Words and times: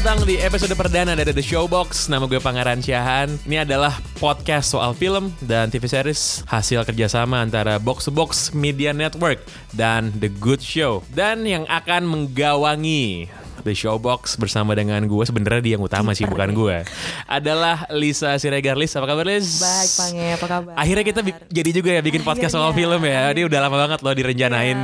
Datang 0.00 0.24
di 0.24 0.40
episode 0.40 0.72
perdana 0.80 1.12
dari 1.12 1.28
The 1.28 1.44
Showbox. 1.44 2.08
Nama 2.08 2.24
gue 2.24 2.40
Pangeran 2.40 2.80
Syahan. 2.80 3.36
Ini 3.44 3.68
adalah 3.68 4.00
podcast 4.16 4.72
soal 4.72 4.96
film 4.96 5.28
dan 5.44 5.68
TV 5.68 5.84
series 5.92 6.40
hasil 6.48 6.88
kerjasama 6.88 7.44
antara 7.44 7.76
Box 7.76 8.08
Box 8.08 8.56
Media 8.56 8.96
Network 8.96 9.44
dan 9.76 10.08
The 10.16 10.32
Good 10.32 10.64
Show. 10.64 11.04
Dan 11.12 11.44
yang 11.44 11.68
akan 11.68 12.08
menggawangi 12.08 13.28
The 13.60 13.72
Showbox 13.72 14.36
bersama 14.36 14.72
dengan 14.72 15.02
gue 15.02 15.22
sebenarnya 15.22 15.60
dia 15.60 15.72
yang 15.72 15.82
utama 15.82 16.10
sih 16.10 16.24
bukan 16.24 16.50
gue 16.50 16.76
adalah 17.26 17.86
Lisa 17.90 18.34
Siregar 18.34 18.74
Lis 18.74 18.92
apa 18.92 19.06
kabar 19.06 19.24
Lis? 19.24 19.58
Baik 19.58 19.90
Pange, 19.94 20.26
apa 20.34 20.46
kabar? 20.46 20.72
Akhirnya 20.74 21.04
kita 21.04 21.20
jadi 21.46 21.70
juga 21.70 21.90
ya 21.90 22.00
bikin 22.00 22.20
podcast 22.20 22.52
soal 22.52 22.72
film 22.72 23.02
ya. 23.02 23.30
Ini 23.30 23.44
udah 23.44 23.58
lama 23.60 23.76
banget 23.78 24.00
loh 24.00 24.12
direncanain. 24.12 24.78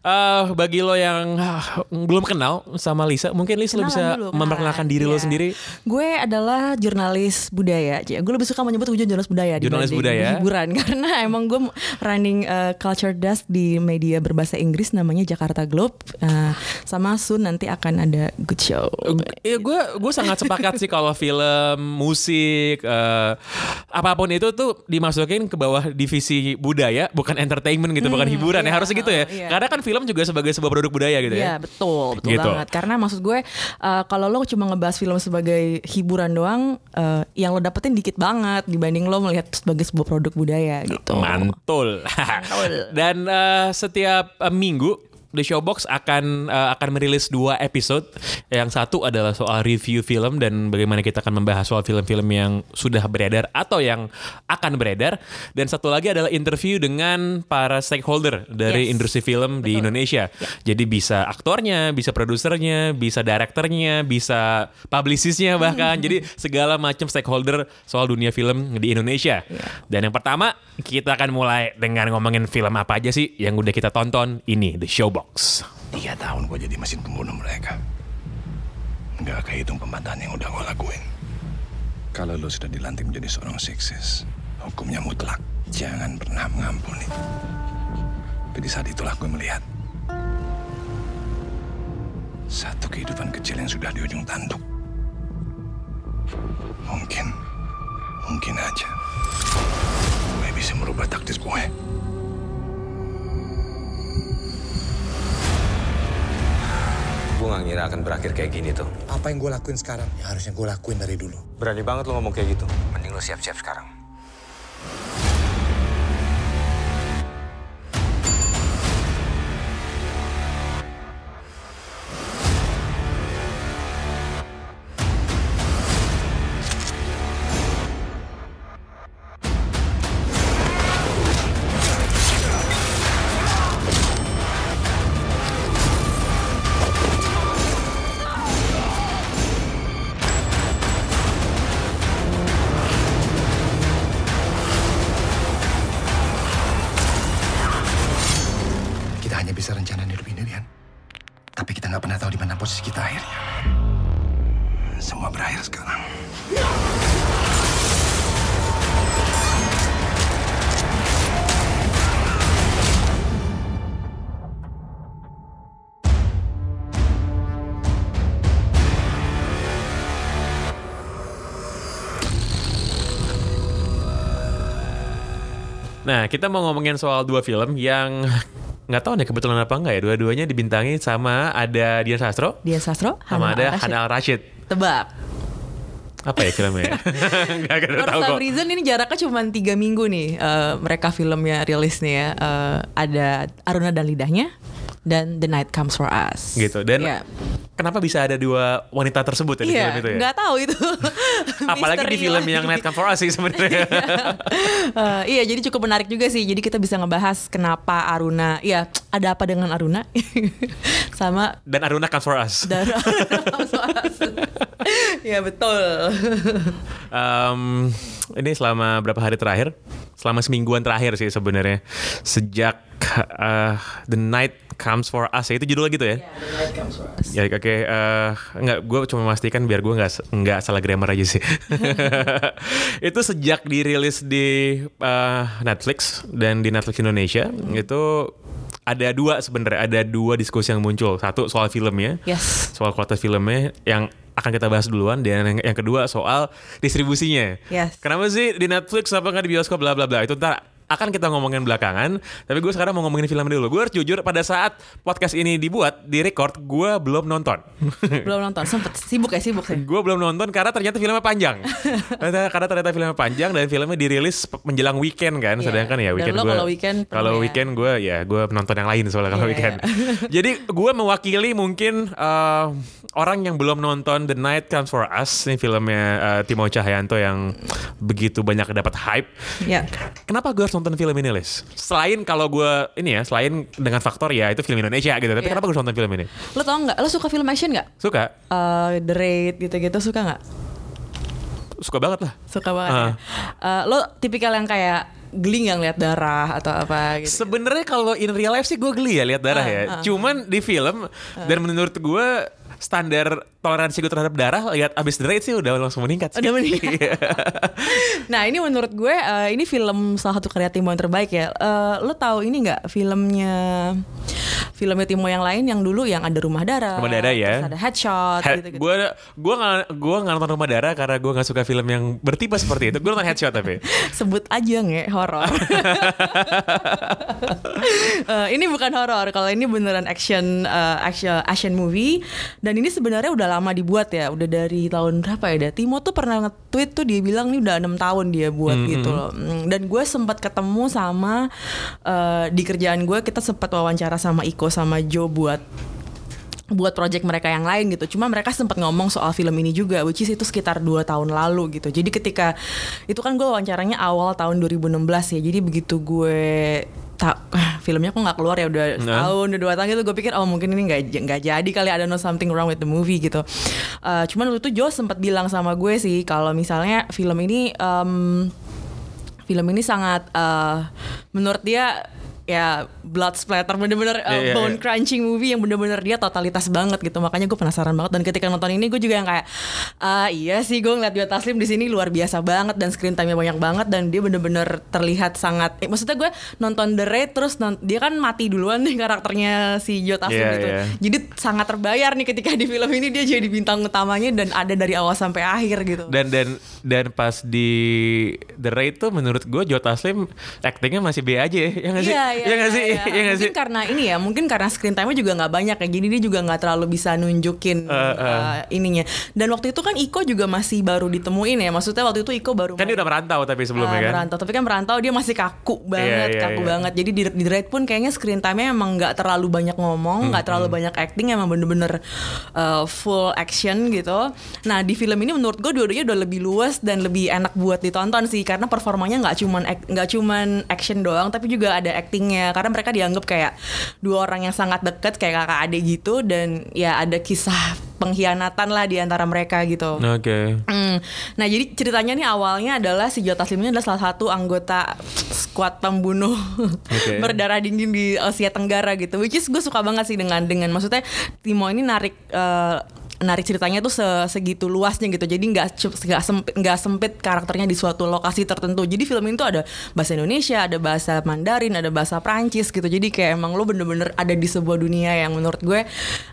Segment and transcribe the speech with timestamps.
[0.00, 4.36] Eh, bagi lo yang ah, belum kenal sama Lisa, mungkin Lis lo bisa dulu, kenalan.
[4.36, 5.22] memperkenalkan diri lo Iya.
[5.22, 5.48] sendiri.
[5.82, 7.98] Gue adalah jurnalis budaya.
[8.02, 10.36] Gue lebih suka menyebut gue jurnalis budaya Jurnalis budaya.
[10.36, 11.60] hiburan karena emang gue
[12.00, 15.94] running uh, culture desk di media berbahasa Inggris namanya Jakarta Globe.
[16.18, 16.52] Uh,
[16.84, 18.86] sama soon nanti akan ada good show.
[19.40, 23.32] Iya, gue gue sangat sepakat sih kalau film, musik, eh,
[23.88, 28.68] apa pun itu tuh dimasukin ke bawah divisi budaya, bukan entertainment gitu, bukan hiburan ya
[28.68, 29.24] iya, harusnya gitu ya.
[29.28, 29.48] iya.
[29.48, 31.44] Karena kan film juga sebagai sebuah produk budaya gitu ya.
[31.44, 32.48] Iya betul betul Gitu.
[32.50, 33.38] banget karena maksud gue
[33.80, 36.62] uh, kalau lo cuma ngebahas film sebagai hiburan doang
[36.98, 41.14] uh, yang lo dapetin dikit banget dibanding lo melihat sebagai sebuah produk budaya gitu.
[41.14, 42.02] Mantul.
[42.04, 42.74] Mantul.
[42.98, 48.06] Dan eh, setiap eh, minggu The Showbox akan eh, akan merilis dua episode.
[48.48, 53.02] Yang satu adalah soal review film dan bagaimana kita akan membahas soal film-film yang sudah
[53.10, 54.06] beredar atau yang
[54.46, 55.18] akan beredar.
[55.52, 58.92] Dan satu lagi adalah interview dengan para stakeholder dari Yes.
[58.94, 60.30] industri film di Indonesia.
[60.62, 65.98] Jadi bisa aktornya, bisa produsernya, bisa direkturnya, bisa publicistnya bahkan.
[65.98, 69.42] Jadi segala macam stakeholder soal dunia film di Indonesia.
[69.90, 73.90] Dan yang pertama kita akan mulai dengan ngomongin film apa aja sih yang udah kita
[73.90, 74.38] tonton.
[74.44, 75.23] Ini The Showbox.
[75.94, 77.78] Tiga tahun gue jadi mesin pembunuh mereka.
[79.22, 81.02] Nggak kehitung pembantahan yang udah gue lakuin.
[82.14, 84.26] Kalau lo sudah dilantik menjadi seorang seksis,
[84.62, 85.38] hukumnya mutlak.
[85.70, 87.06] Jangan pernah mengampuni.
[88.50, 89.62] Tapi di saat itulah gue melihat
[92.46, 94.62] satu kehidupan kecil yang sudah di ujung tanduk.
[96.86, 97.26] Mungkin,
[98.30, 98.88] mungkin aja
[100.38, 101.62] gue bisa merubah takdir gue.
[107.44, 108.88] Gue gak ngira akan berakhir kayak gini tuh.
[109.04, 112.32] apa yang gue lakuin sekarang ya harusnya gue lakuin dari dulu Berani banget lo ngomong
[112.32, 112.64] kayak gitu.
[112.96, 113.84] Mending lo siap-siap sekarang.
[176.24, 178.24] Nah kita mau ngomongin soal dua film yang
[178.88, 183.20] nggak tahu nih kebetulan apa enggak ya dua-duanya dibintangi sama ada Dian Sastro Dia Sastro,
[183.28, 183.76] sama ada.
[183.76, 185.12] Hanal Rashid Tebak.
[186.24, 186.96] apa ya filmnya
[187.60, 191.60] nggak nggak For tahu kok reason ini jaraknya cuma tiga minggu nih eh, mereka filmnya
[191.68, 192.28] rilis nih ya.
[192.32, 193.28] Eh, ada
[193.68, 194.48] Aruna dan Lidahnya
[195.04, 196.56] dan The Night Comes for Us.
[196.56, 197.18] gitu dan Iya.
[197.74, 200.78] kenapa bisa ada dua wanita tersebut ya di Iya, film itu ya nggak tahu itu.
[201.72, 203.84] apalagi di film yang Night Come For Us sih sebenarnya
[204.94, 206.44] Eh, iya, jadi cukup menarik juga sih.
[206.44, 210.04] Jadi kita bisa ngebahas kenapa Aruna, iya ada apa dengan Aruna,
[211.18, 212.88] sama dan Aruna Comes For Us dan
[215.22, 215.82] Iya betul.
[217.08, 217.60] Em,
[218.34, 219.72] ini selama berapa hari terakhir?
[220.14, 221.80] Selama semingguan terakhir sih sebenarnya.
[222.20, 222.80] Sejak
[223.38, 223.74] eh,
[224.06, 226.16] The Night Comes for Us ya, itu judulnya gitu ya?
[227.30, 231.42] Ya oke, eh, nggak gue cuma memastikan biar gue nggak nggak salah grammar aja sih.
[233.08, 238.02] itu sejak dirilis di eh, Netflix dan di Netflix Indonesia itu
[238.84, 241.16] ada dua sebenarnya ada dua diskusi yang muncul.
[241.16, 242.74] Satu soal filmnya, Yes.
[242.76, 246.50] soal kualitas filmnya yang akan kita bahas duluan dan yang, yang kedua soal
[246.82, 247.56] distribusinya.
[247.70, 247.96] Yes.
[248.02, 251.30] Kenapa sih di Netflix apa nggak di bioskop bla bla bla itu ntar akan kita
[251.30, 252.18] ngomongin belakangan.
[252.20, 253.70] Tapi gue sekarang mau ngomongin film dulu.
[253.70, 254.76] Gue harus jujur pada saat
[255.06, 257.62] podcast ini dibuat, di record, gue belum nonton.
[258.26, 259.76] Belum nonton, sempet sibuk ya sibuk sih.
[259.84, 261.60] gue belum nonton karena ternyata filmnya panjang.
[262.52, 265.60] Karena ternyata filmnya panjang dan filmnya dirilis menjelang weekend kan.
[265.60, 265.66] Iya.
[265.66, 267.40] Sedangkan ya weekend gue kalau weekend kalau ya.
[267.40, 269.76] weekend gue ya gue menonton yang lain soalnya kalau Iya, weekend.
[270.34, 272.66] Jadi gue mewakili mungkin eh,
[273.14, 277.52] orang yang belum nonton The Night Comes for Us ini filmnya eh, Timo Cahyanto yang
[278.00, 279.28] begitu banyak dapat hype.
[279.68, 279.86] Ya.
[280.24, 281.62] Kenapa gue harus nonton film ini, Lis?
[281.72, 285.30] Selain kalau gue ini ya, selain dengan faktor ya itu film Indonesia gitu.
[285.30, 285.50] Tapi Iya.
[285.50, 286.24] kenapa gue harus nonton film ini?
[286.52, 286.96] Lo tau nggak?
[286.96, 287.86] Lo suka film action nggak?
[287.96, 290.40] Suka, Eh, The Raid gitu-gitu suka nggak?
[291.76, 292.32] suka banget lah.
[292.44, 292.90] Suka banget.
[292.90, 292.98] Ah.
[293.00, 293.12] ya?
[293.60, 297.42] Eh, lo tipikal yang kayak geli nggak ngeliat darah atau apa gitu?
[297.42, 299.82] Sebenarnya kalau in real life sih gue geli ya lihat darah Ah, ya.
[299.90, 300.00] ah.
[300.00, 302.26] Cuman di film dan menurut gue
[302.78, 306.36] standar toleransi gue terhadap darah lihat abis the raid sih udah langsung meningkat.
[306.36, 306.44] sih.
[306.44, 306.82] Udah meningkat.
[306.94, 307.16] Iya.
[308.32, 311.48] nah ini menurut gue eh, ini film salah satu karya Timo yang terbaik ya.
[311.50, 313.54] Eh, lo tahu ini nggak filmnya
[314.74, 317.62] filmnya Timo yang lain yang dulu yang ada rumah darah, Rumah Darah, ya.
[317.62, 318.80] terus ada headshot He- gitu-gitu.
[318.82, 318.94] Gue
[319.34, 322.92] gue nggak gue nggak nonton Rumah Darah karena gue nggak suka film yang bertipe seperti
[322.92, 322.98] itu.
[323.00, 323.78] Gue nonton Headshot tapi.
[324.18, 325.46] Sebut aja nge horor.
[328.24, 332.24] Eh, ini bukan horor, kalau ini beneran action eh, action action movie
[332.60, 335.70] dan ini sebenarnya udah lama dibuat ya, udah dari tahun berapa ya?
[335.70, 339.30] Timo tuh pernah nge-tweet tuh dia bilang ini udah enam tahun dia buat gitu loh.
[339.30, 341.48] Mm, Dan gue sempat ketemu sama
[342.02, 345.62] eh, di kerjaan gue kita sempat wawancara sama Iko sama Joe buat
[346.64, 348.16] buat project mereka yang lain gitu.
[348.16, 351.76] Cuma mereka sempat ngomong soal film ini juga, which is itu sekitar 2 tahun lalu
[351.80, 351.92] gitu.
[351.92, 352.56] Jadi ketika
[353.04, 355.40] itu kan gue wawancaranya awal tahun 2016 ya.
[355.44, 356.40] Jadi begitu gue
[357.14, 357.38] tak
[357.84, 359.18] filmnya kok nggak keluar ya udah Nah.
[359.22, 362.04] tahun udah dua tahun gitu gue pikir oh mungkin ini nggak nggak jadi kali ada
[362.04, 363.40] no something wrong with the movie gitu
[364.00, 368.12] Eh, cuman waktu itu Joe sempat bilang sama gue sih kalau misalnya film ini em,
[369.42, 370.78] film ini sangat eh,
[371.30, 372.04] menurut dia
[372.44, 372.66] ya
[373.00, 374.78] blood splatter bener-bener uh, Iya, iya, bone iya.
[374.78, 378.68] crunching movie yang bener-bener dia totalitas banget gitu makanya gue penasaran banget dan ketika nonton
[378.70, 379.48] ini gue juga yang kayak
[379.98, 383.32] ah iya sih gue ngeliat Joe Taslim di sini luar biasa banget dan screen time-nya
[383.34, 387.80] banyak banget dan dia bener-bener terlihat sangat eh, maksudnya gue nonton The Raid terus non-
[387.80, 390.82] dia kan mati duluan nih karakternya si Joe Taslim Iya, gitu iya.
[391.00, 394.92] jadi sangat terbayar nih ketika di film ini dia jadi bintang utamanya dan ada dari
[394.92, 397.70] awal sampai akhir gitu Dan dan dan pas di
[398.54, 400.28] The Raid tuh menurut gue Joe Taslim
[400.60, 401.72] actingnya masih B aja ya.
[401.72, 402.14] Ya nggak sih?
[402.34, 402.84] Iya, iya, Ya nggak iya, sih?
[402.84, 403.02] iya.
[403.06, 403.48] Ya nggak sih?
[403.48, 405.88] Mungkin karena ini ya, mungkin karena screen time-nya juga nggak banyak ya.
[405.88, 408.14] Jadi dia juga nggak terlalu bisa nunjukin Eh, eh.
[408.18, 409.04] uh, ininya.
[409.32, 411.70] Dan waktu itu kan Iko juga masih baru ditemuin ya.
[411.70, 414.12] Maksudnya waktu itu Iko baru Kan dia udah merantau tapi sebelumnya Ah, kan.
[414.18, 414.36] merantau.
[414.42, 416.68] Tapi kan merantau dia masih kaku banget, iya, kaku iya.
[416.74, 416.92] banget.
[416.98, 420.66] Jadi di, di Red pun kayaknya screen time-nya emang nggak terlalu banyak ngomong, nggak terlalu
[420.72, 422.00] banyak acting, emang bener-bener
[422.56, 424.32] uh, full action gitu.
[424.64, 428.26] Nah di film ini menurut gue dua-duanya udah lebih luas dan lebih enak buat ditonton
[428.26, 431.92] sih, karena performanya nggak cuman nggak cuman action doang, tapi juga ada
[432.24, 432.56] actingnya.
[432.56, 433.52] Karena mereka dianggap kayak
[434.00, 438.84] dua orang yang sangat deket kayak kakak adik gitu, dan ya ada kisah pengkhianatan lah
[438.88, 440.00] di antara mereka gitu.
[440.00, 440.58] Oke.
[440.66, 440.98] Hmm.
[441.38, 444.98] Nah jadi ceritanya nih awalnya adalah si Joe Taslim ini adalah salah satu anggota
[445.30, 446.34] skuad pembunuh
[446.90, 447.18] Oke.
[447.22, 449.22] berdarah dingin di Asia Tenggara gitu.
[449.22, 451.06] Which is gue suka banget sih dengan dengan maksudnya
[451.40, 452.78] Timo ini narik eh,
[453.22, 455.26] narik ceritanya tuh se- segitu luasnya gitu.
[455.26, 458.82] Jadi nggak nggak sempit nggak sempit karakternya di suatu lokasi tertentu.
[458.82, 459.60] Jadi film ini tuh ada
[459.94, 462.84] bahasa Indonesia, ada bahasa Mandarin, ada bahasa Prancis gitu.
[462.84, 465.86] Jadi kayak emang lo bener-bener ada di sebuah dunia yang menurut gue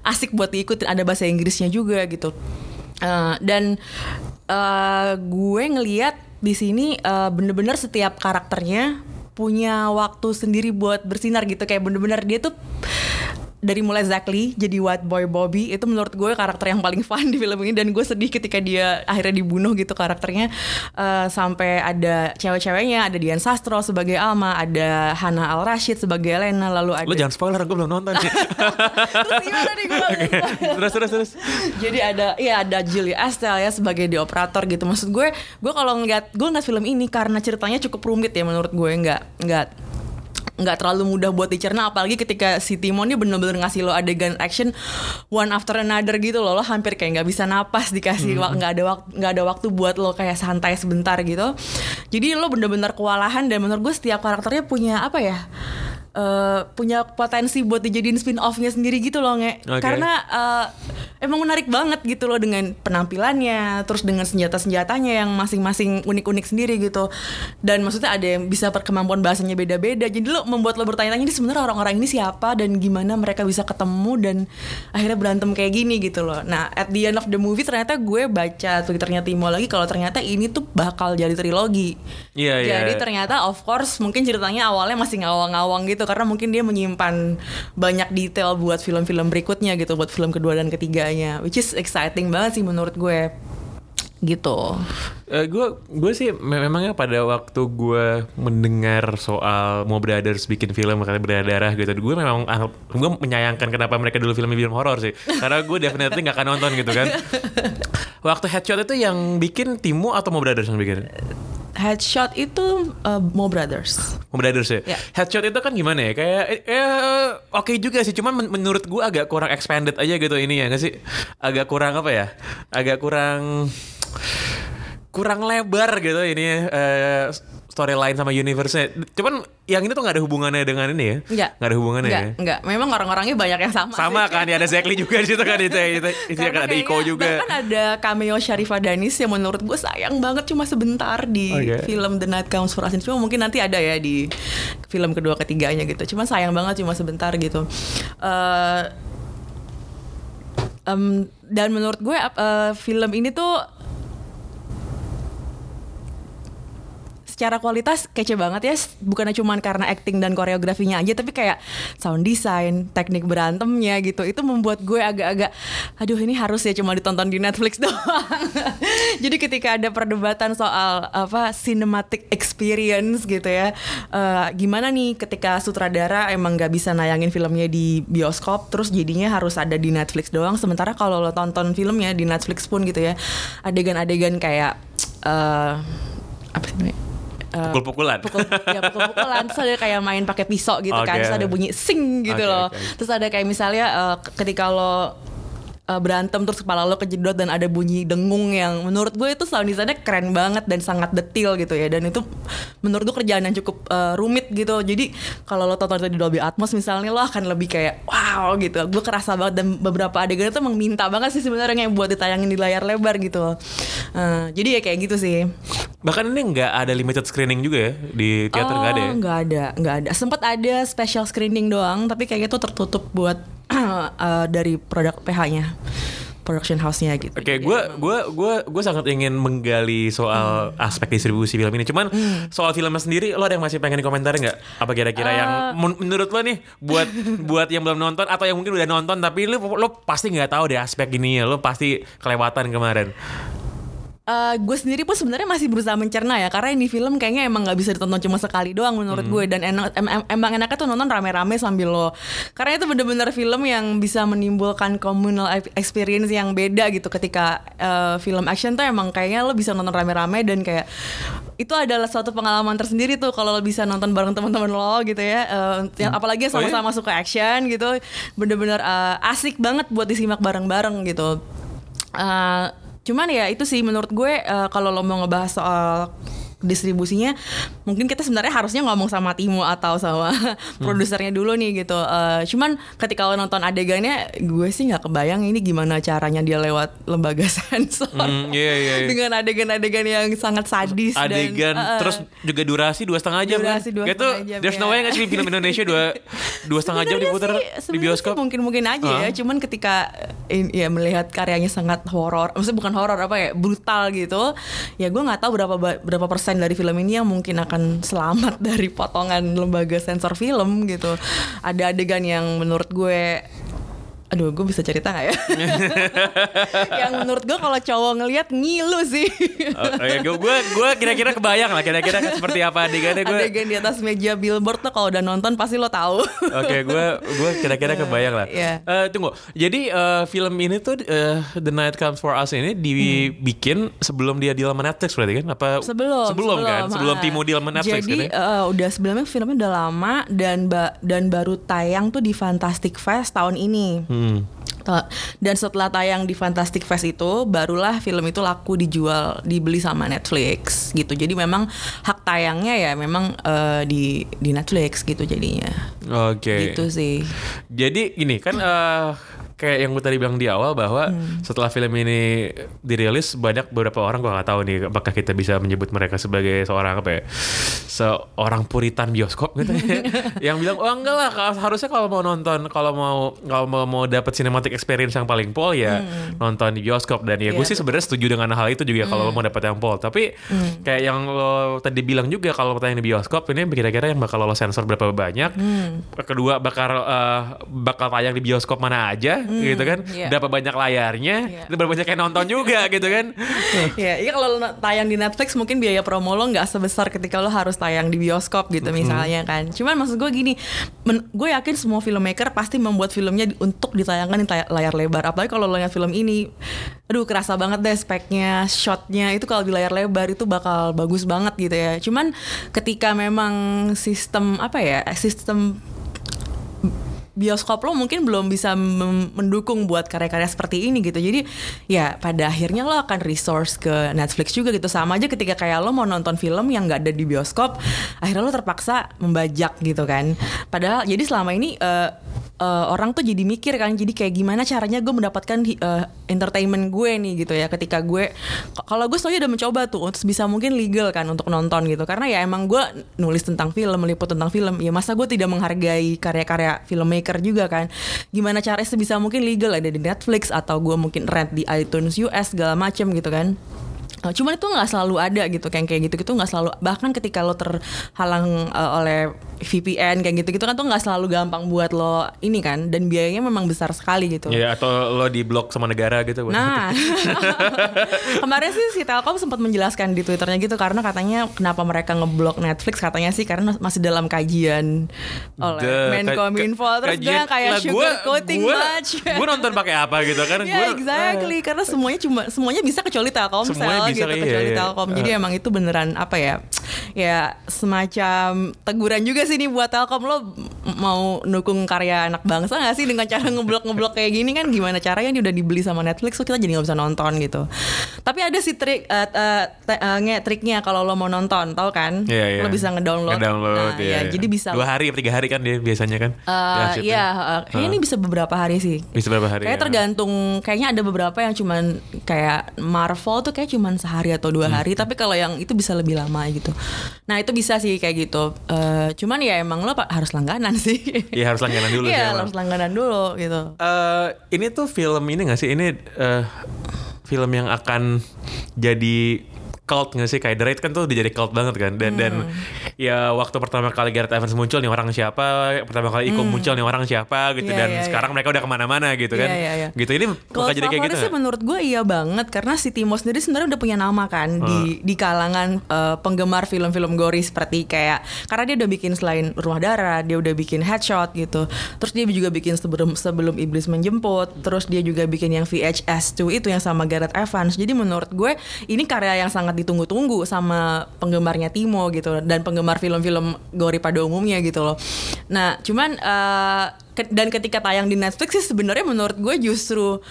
[0.06, 0.90] asik buat diikutin.
[0.90, 2.34] Ada bahasa Inggrisnya juga gitu.
[3.02, 3.82] Eh, dan
[4.46, 9.02] eh, gue ngeliat di sini eh, bener-bener setiap karakternya
[9.32, 12.54] punya waktu sendiri buat bersinar gitu kayak bener-bener dia tuh
[13.62, 17.38] dari mulai Zachary jadi White Boy Bobby itu menurut gue karakter yang paling fun di
[17.38, 20.50] film ini dan gue sedih ketika dia akhirnya dibunuh gitu karakternya
[20.92, 26.68] Eh, sampai ada cewek-ceweknya ada Dian Sastro sebagai Alma ada Hana Al Rashid sebagai Elena
[26.68, 28.14] lalu ada Lo jangan spoiler, gue belum nonton.
[29.26, 30.76] terus gimana nih gue nggak bisa spoiler?
[30.76, 31.30] terus terus terus.
[31.80, 34.84] Jadi ada iya ada Julia Estelle ya sebagai di operator gitu.
[34.84, 38.76] Maksud gue, gue kalau ngeliat gue ngeliat film ini karena ceritanya cukup rumit ya menurut
[38.76, 39.66] gue nggak nggak
[40.62, 44.76] nggak terlalu mudah buat dicerna apalagi ketika si Timon ini bener-bener ngasih lo adegan action
[45.34, 46.54] one after another gitu loh.
[46.58, 49.96] Lo hampir kayak nggak bisa napas dikasih wak- nggak ada waktu nggak ada waktu buat
[49.98, 51.54] lo kayak santai sebentar gitu.
[52.14, 55.38] Jadi lo bener-bener kewalahan dan menurut gue setiap karakternya punya apa ya
[56.16, 59.82] eh, punya potensi buat dijadiin spin offnya sendiri gitu loh nge Oke.
[59.82, 60.66] karena eh,
[61.22, 67.14] emang menarik banget gitu loh dengan penampilannya, terus dengan senjata-senjatanya yang masing-masing unik-unik sendiri gitu.
[67.62, 70.10] Dan maksudnya ada yang bisa perkemampuan bahasanya beda-beda.
[70.10, 74.12] Jadi lo membuat lo bertanya-tanya ini sebenarnya orang-orang ini siapa dan gimana mereka bisa ketemu
[74.18, 74.38] dan
[74.98, 76.42] akhirnya berantem kayak gini gitu loh.
[76.42, 80.18] Nah, at the end of the movie ternyata gue baca twitternya Timo lagi kalau ternyata
[80.18, 81.94] ini tuh bakal jadi trilogi.
[82.34, 82.74] Iya, iya.
[82.82, 87.38] Jadi ternyata of course mungkin ceritanya awalnya masih ngawang-ngawang gitu karena mungkin dia menyimpan
[87.78, 92.60] banyak detail buat film-film berikutnya gitu, buat film kedua dan ketiganya, which is exciting banget
[92.60, 93.32] sih menurut gue.
[94.22, 94.58] Gitu.
[95.26, 101.26] gue gue sih me- memangnya pada waktu gue mendengar soal mau Brothers bikin film katanya
[101.26, 102.46] berdarah gitu gue memang
[102.94, 106.70] gue menyayangkan kenapa mereka dulu filmnya film horor sih karena gue definitely nggak akan nonton
[106.78, 107.10] gitu kan
[108.30, 111.10] waktu headshot itu yang bikin Timo atau mau Brothers yang bikin
[111.82, 114.22] Headshot itu uh, Mo Brothers.
[114.30, 114.86] Mau Brothers ya?
[114.86, 114.98] Ya.
[115.18, 116.12] Headshot itu kan gimana ya?
[116.14, 120.38] Kayak eh, eh, oke juga sih, cuman men- menurut gue agak kurang expanded aja gitu
[120.38, 120.94] ini ya nggak sih?
[121.42, 122.26] Agak kurang apa ya?
[122.70, 123.74] Agak kurang
[125.12, 127.28] kurang lebar gitu ini eh,
[127.72, 128.92] storyline sama universe-nya.
[129.16, 131.18] Cuman yang ini tuh nggak ada hubungannya dengan ini ya?
[131.24, 131.50] Enggak.
[131.56, 132.32] Nggak ada hubungannya Enggak, ya?
[132.36, 132.60] enggak.
[132.68, 133.94] Memang orang-orangnya banyak yang sama.
[133.96, 134.32] Sama sih.
[134.36, 137.40] kan, ya ada Zekli juga di situ kan itu, itu, itu kan ada Iko juga.
[137.40, 141.88] Bahkan ada cameo Sharifah Danis yang menurut gue sayang banget cuma sebentar di Oke.
[141.88, 142.92] film The Night Comes for Us.
[143.00, 144.28] Cuma mungkin nanti ada ya di
[144.92, 146.12] film kedua ketiganya gitu.
[146.12, 147.64] Cuma sayang banget cuma sebentar gitu.
[148.20, 148.84] Eh,
[150.92, 153.80] em, dan menurut gue eh, film ini tuh
[157.42, 158.76] secara kualitas kece banget ya.
[159.02, 161.58] Bukannya cuman karena acting dan koreografinya aja tapi kayak
[161.98, 165.50] sound design teknik berantemnya gitu itu membuat gue agak-agak
[165.98, 168.46] aduh ini harus ya cuma ditonton di Netflix doang.
[169.18, 173.74] Jadi ketika ada perdebatan soal apa cinematic experience gitu ya
[174.14, 179.58] eh, gimana nih ketika sutradara emang nggak bisa nayangin filmnya di bioskop terus jadinya harus
[179.58, 183.18] ada di Netflix doang sementara kalau lo tonton filmnya di Netflix pun gitu ya
[183.66, 184.78] adegan-adegan kayak
[185.26, 185.74] eh,
[186.52, 187.11] apa namanya
[187.52, 188.24] Eh, Pukul-pukulan.
[188.24, 191.28] pukul ya pukul-pukulan terus ada kayak main pakai pisau gitu kan Oke.
[191.28, 192.80] terus ada bunyi sing gitu Oke, loh oke.
[192.96, 195.20] terus ada kayak misalnya eh, ketika lo
[195.88, 199.70] eh, berantem terus kepala lo kejedot dan ada bunyi dengung yang menurut gue itu sound
[199.70, 201.88] design-nya keren banget dan sangat detail gitu ya.
[201.90, 202.22] Dan itu
[202.82, 204.82] menurut gue kerjaan yang cukup eh, rumit gitu.
[204.82, 205.16] Jadi
[205.48, 208.86] kalau lo tonton di Dolby Atmos misalnya lo akan lebih kayak wow gitu.
[208.92, 212.50] Gue kerasa banget dan beberapa adegan itu emang minta banget sih sebenarnya yang buat ditayangin
[212.50, 213.56] di layar lebar gitu.
[214.12, 215.48] Eh, jadi ya kayak gitu sih.
[216.02, 217.92] Bahkan ini nggak ada limited screening juga ya?
[217.94, 219.10] Di teater nggak ada ya?
[219.10, 220.10] Oh, nggak ada, nggak ada.
[220.18, 223.38] Sempat ada special screening doang, tapi kayaknya tuh tertutup buat
[224.28, 225.76] eh, dari produk PH-nya,
[226.42, 227.34] production house-nya gitu.
[227.38, 231.86] Oke, Jadi gue gue gue gue sangat ingin menggali soal aspek distribusi film ini.
[231.86, 232.10] Cuman
[232.50, 234.58] soal filmnya sendiri, lo ada yang masih pengen komentar nggak?
[234.82, 237.08] Apa kira-kira yang men- menurut lo nih buat
[237.50, 240.74] buat yang belum nonton atau yang mungkin udah nonton tapi lo lo pasti nggak tahu
[240.74, 241.48] deh aspek ini ya.
[241.48, 243.14] Lo pasti kelewatan kemarin.
[244.32, 247.76] Eh, gue sendiri pun sebenarnya masih berusaha mencerna ya karena ini film kayaknya emang nggak
[247.76, 249.44] bisa ditonton cuma sekali doang menurut gue.
[249.46, 252.08] Dan enak em- em- emang enaknya tuh nonton rame-rame sambil lo.
[252.54, 258.48] Karena itu bener-bener film yang bisa menimbulkan communal experience yang beda gitu ketika eh, film
[258.48, 260.88] action tuh emang kayaknya lo bisa nonton rame-rame dan kayak
[261.58, 265.42] itu adalah suatu pengalaman tersendiri tuh kalau lo bisa nonton bareng teman-teman lo gitu ya
[265.44, 266.72] Eh, yang apalagi yang Oh, iya?
[266.72, 268.00] sama-sama suka action gitu
[268.34, 271.42] bener-bener eh, asik banget buat disimak bareng-bareng gitu.
[272.14, 272.68] Eh,
[273.02, 275.94] cuman ya itu sih menurut gue eh, kalau lo mau ngebahas soal
[276.62, 277.34] distribusinya
[277.84, 280.30] mungkin kita sebenarnya harusnya ngomong sama Timo atau sama
[280.80, 285.60] produsernya dulu nih gitu Eh, cuman ketika lo nonton adegannya gue sih nggak kebayang ini
[285.60, 289.08] gimana caranya dia lewat lembaga sensor Hmm, iya, iya, iya.
[289.08, 293.60] dengan adegan-adegan yang sangat sadis Adegan dan eh, eh, terus juga durasi dua setengah jam
[293.60, 293.94] Durasi kan?
[293.94, 294.82] dua Kayak setengah jam, there's ya.
[294.82, 296.04] no way nggak sih film Indonesia dua
[296.64, 298.34] dua setengah jam diputar sih- di bioskop?
[298.34, 299.20] sih mungkin-mungkin aja Ah.
[299.22, 299.30] ya.
[299.32, 300.12] Cuman ketika
[300.48, 304.54] eh, ya melihat karyanya sangat horor, maksudnya bukan horor apa ya, brutal gitu.
[304.96, 308.90] Ya gue nggak tahu berapa berapa persen dari film ini yang mungkin akan selamat dari
[308.92, 311.16] potongan lembaga sensor film gitu.
[311.64, 313.46] Ada adegan yang menurut gue
[314.32, 315.36] Aduh, gue bisa cerita gak ya?
[317.02, 319.28] yang menurut gue kalau cowok ngelihat ngilu sih.
[319.72, 320.36] Oh, ya, gue
[320.72, 323.40] gue kira-kira kebayang lah kira-kira seperti apa adegannya gue.
[323.42, 326.24] Adegan di atas meja billboard tuh kalau udah nonton pasti lo tahu.
[326.54, 328.48] Oke, gue gue kira-kira kebayang lah.
[328.48, 328.74] Iya.
[328.82, 333.92] Eh, tunggu, jadi eh, film ini tuh eh, The Night Comes for Us ini dibikin
[334.00, 335.48] sebelum dia deal sama Netflix berarti kan?
[335.52, 336.88] Apa sebelum sebelum, kan?
[336.88, 337.22] Sebelum ah.
[337.22, 338.28] Timo deal sama Netflix jadi kan?
[338.28, 338.30] ya?
[338.32, 343.36] eh, udah sebelumnya filmnya udah lama dan ba- dan baru tayang tuh di Fantastic Fest
[343.36, 344.21] tahun ini Hmm.
[344.82, 345.06] Ta-
[345.38, 350.90] dan setelah tayang di Fantastic Fest itu barulah film itu laku dijual dibeli sama Netflix
[350.98, 351.14] gitu.
[351.14, 351.70] Jadi memang
[352.02, 355.70] hak tayangnya ya memang eh, di di Netflix gitu jadinya.
[356.34, 356.74] Oke.
[356.74, 357.22] gitu sih.
[357.70, 359.10] Jadi gini kan eh,
[359.62, 362.50] kayak yang gue tadi bilang di awal bahwa setelah film ini
[362.82, 366.98] dirilis banyak beberapa orang gue nggak tahu nih apakah kita bisa menyebut mereka sebagai seorang
[366.98, 367.22] apa ya
[367.86, 370.02] seorang puritan bioskop gitu ya.
[370.50, 374.04] Yang bilang oh enggak lah kalau- harusnya kalau mau nonton kalau mau kalau mau mau
[374.06, 376.02] dapat cinematic experience yang paling pol ya
[376.36, 377.22] nonton di bioskop.
[377.22, 379.62] Dan ya gue Iya, sih sebenarnya setuju dengan hal itu juga kalau lo mau dapat
[379.62, 380.34] yang pol tapi
[380.82, 384.56] kayak yang lo tadi bilang juga kalau tayang di bioskop ini kira-kira yang bakal lo
[384.56, 385.52] sensor berapa banyak.
[386.18, 390.28] Kedua bakal eh, bakal tayang di bioskop mana aja gitu kan iya.
[390.32, 393.36] berapa banyak layarnya dan berapa banyak yang nonton juga gitu kan
[394.00, 397.76] ya, iya kalau tayang di Netflix mungkin biaya promo lo nggak sebesar ketika lo harus
[397.76, 399.74] tayang di bioskop gitu misalnya kan.
[399.74, 400.54] Cuman maksud gue gini,
[401.34, 405.26] gue yakin semua filmmaker pasti membuat filmnya di- untuk ditayangkan di tay- layar lebar.
[405.26, 406.48] Apalagi kalau lo lihat film ini,
[407.10, 411.54] aduh kerasa banget deh speknya, shotnya itu kalau di layar lebar itu bakal bagus banget
[411.58, 411.92] gitu ya.
[412.00, 412.32] Cuman
[412.72, 413.54] ketika memang
[413.98, 415.82] sistem apa ya, sistem
[417.32, 421.16] bioskop lo mungkin belum bisa mendukung buat karya-karya seperti ini gitu.
[421.16, 421.48] Jadi
[421.88, 424.92] ya pada akhirnya lo akan resource ke Netflix juga gitu.
[424.92, 427.80] Sama aja ketika kayak lo mau nonton film yang nggak ada di bioskop,
[428.20, 430.36] akhirnya lo terpaksa membajak gitu kan.
[430.68, 432.10] Padahal jadi selama ini eh,
[432.62, 437.12] eh, orang tuh jadi mikir kan, jadi kayak gimana caranya gue mendapatkan eh, entertainment gue
[437.18, 437.66] nih gitu ya.
[437.66, 438.30] Ketika gue
[438.86, 442.06] kalau gue soalnya udah mencoba tuh untuk bisa mungkin legal kan untuk nonton gitu.
[442.06, 442.82] Karena ya emang gue
[443.18, 444.78] nulis tentang film, meliput tentang film.
[444.78, 447.90] Ya masa gue tidak menghargai karya-karya filmmaker juga kan.
[448.30, 452.54] Gimana caranya sebisa mungkin legal ada di Netflix atau gue mungkin rent di iTunes US
[452.54, 453.58] segala macem gitu kan.
[454.22, 457.42] Uh, cuman itu nggak selalu ada gitu kayak kayak gitu gitu nggak selalu bahkan ketika
[457.42, 462.30] lo terhalang uh, oleh VPN kayak gitu gitu kan tuh nggak selalu gampang buat lo
[462.40, 464.50] ini kan dan biayanya memang besar sekali gitu.
[464.50, 466.90] ya atau lo di blok sama negara gitu Nah,
[468.44, 473.00] kemarin sih si Telkom sempat menjelaskan di twitternya gitu karena katanya kenapa mereka ngeblok Netflix
[473.00, 475.08] katanya sih karena masih dalam kajian
[475.56, 479.10] oleh Menkominfo ka- terus kajian- dia kayak lah, sugar coating gua, much.
[479.22, 480.60] Gue nonton pakai apa gitu kan?
[480.72, 483.74] Ya Gua- exactly karena semuanya cuma semuanya bisa kecuali Telkomsel
[484.14, 484.78] gitu iya, kecuali iya.
[484.78, 485.10] Telkom.
[485.12, 485.38] Jadi Uh.
[485.38, 486.56] emang itu beneran apa ya?
[487.12, 488.50] Ya semacam
[488.80, 490.38] teguran juga sih nih buat Telkom lo
[490.96, 495.30] mau dukung karya anak bangsa gak sih dengan cara ngeblok-ngeblok kayak gini kan gimana caranya
[495.30, 497.62] ini udah dibeli sama Netflix so kita jadi nggak bisa nonton gitu.
[498.22, 502.24] Tapi ada sih trik eh, te- eh, nge- triknya kalau lo mau nonton, tau kan?
[502.26, 502.62] Iya, iya.
[502.62, 503.38] Lo bisa ngedownload.
[503.38, 504.32] Ngedownload, Nah, iya, ya, iya.
[504.32, 506.32] jadi bisa Dua hari, tiga hari kan dia biasanya kan?
[506.42, 507.06] Diarsipnya.
[507.06, 508.98] iya, eh, kayaknya ini bisa beberapa hari sih.
[509.06, 509.64] Bisa berapa hari?
[509.66, 509.84] Kayak ya?
[509.84, 511.84] tergantung, kayaknya ada beberapa yang cuman
[512.24, 514.82] kayak Marvel tuh kayak cuman sehari atau dua Hmm.
[514.82, 516.74] hari, tapi kalau yang itu bisa lebih lama gitu.
[517.30, 518.58] Nah itu bisa sih kayak gitu.
[518.66, 520.98] Eh, cuman ya emang lo harus langganan sih.
[521.30, 523.62] Iya harus langganan dulu sih Iya harus langganan dulu gitu.
[523.78, 525.70] Eh, ini tuh film ini gak sih?
[525.70, 525.86] Ini
[526.18, 526.44] eh,
[527.22, 528.20] film yang akan
[528.74, 529.46] jadi
[529.92, 530.40] cult gak sih?
[530.40, 532.00] Kayak The Raid kan tuh udah jadi cult banget kan.
[532.00, 532.48] Dan dan Hmm.
[532.96, 535.44] ya waktu pertama kali Gareth Evans muncul nih orang siapa?
[535.84, 537.68] Pertama kali Iko muncul nih orang siapa gitu.
[537.68, 537.76] Hmm.
[537.76, 539.52] Iya, dan iya, sekarang mereka udah ke mana-mana gitu kan.
[539.52, 539.88] Iya, iya, iya.
[539.92, 541.16] Gitu ini Kalau bakal jadi kayak gitu.
[541.18, 541.36] sih nggak?
[541.36, 545.14] menurut gue iya banget karena si Timo sendiri sebenarnya udah punya nama kan di di
[545.18, 550.38] kalangan eh, penggemar film-film gori seperti kayak karena dia udah bikin selain Rumah Darah, dia
[550.38, 551.66] udah bikin Headshot gitu.
[551.98, 556.62] Terus dia juga bikin sebelum sebelum Iblis menjemput, terus dia juga bikin yang VHS 2
[556.62, 557.76] itu yang sama Gareth Evans.
[557.76, 558.54] Jadi menurut gue
[558.86, 560.80] ini karya yang sangat ditunggu-tunggu sama
[561.18, 564.96] penggemarnya Timo gitu dan penggemar film-film gori pada umumnya gitu loh.
[565.48, 570.22] Nah, cuman eh, ke- dan ketika tayang di Netflix sih sebenarnya menurut gue justru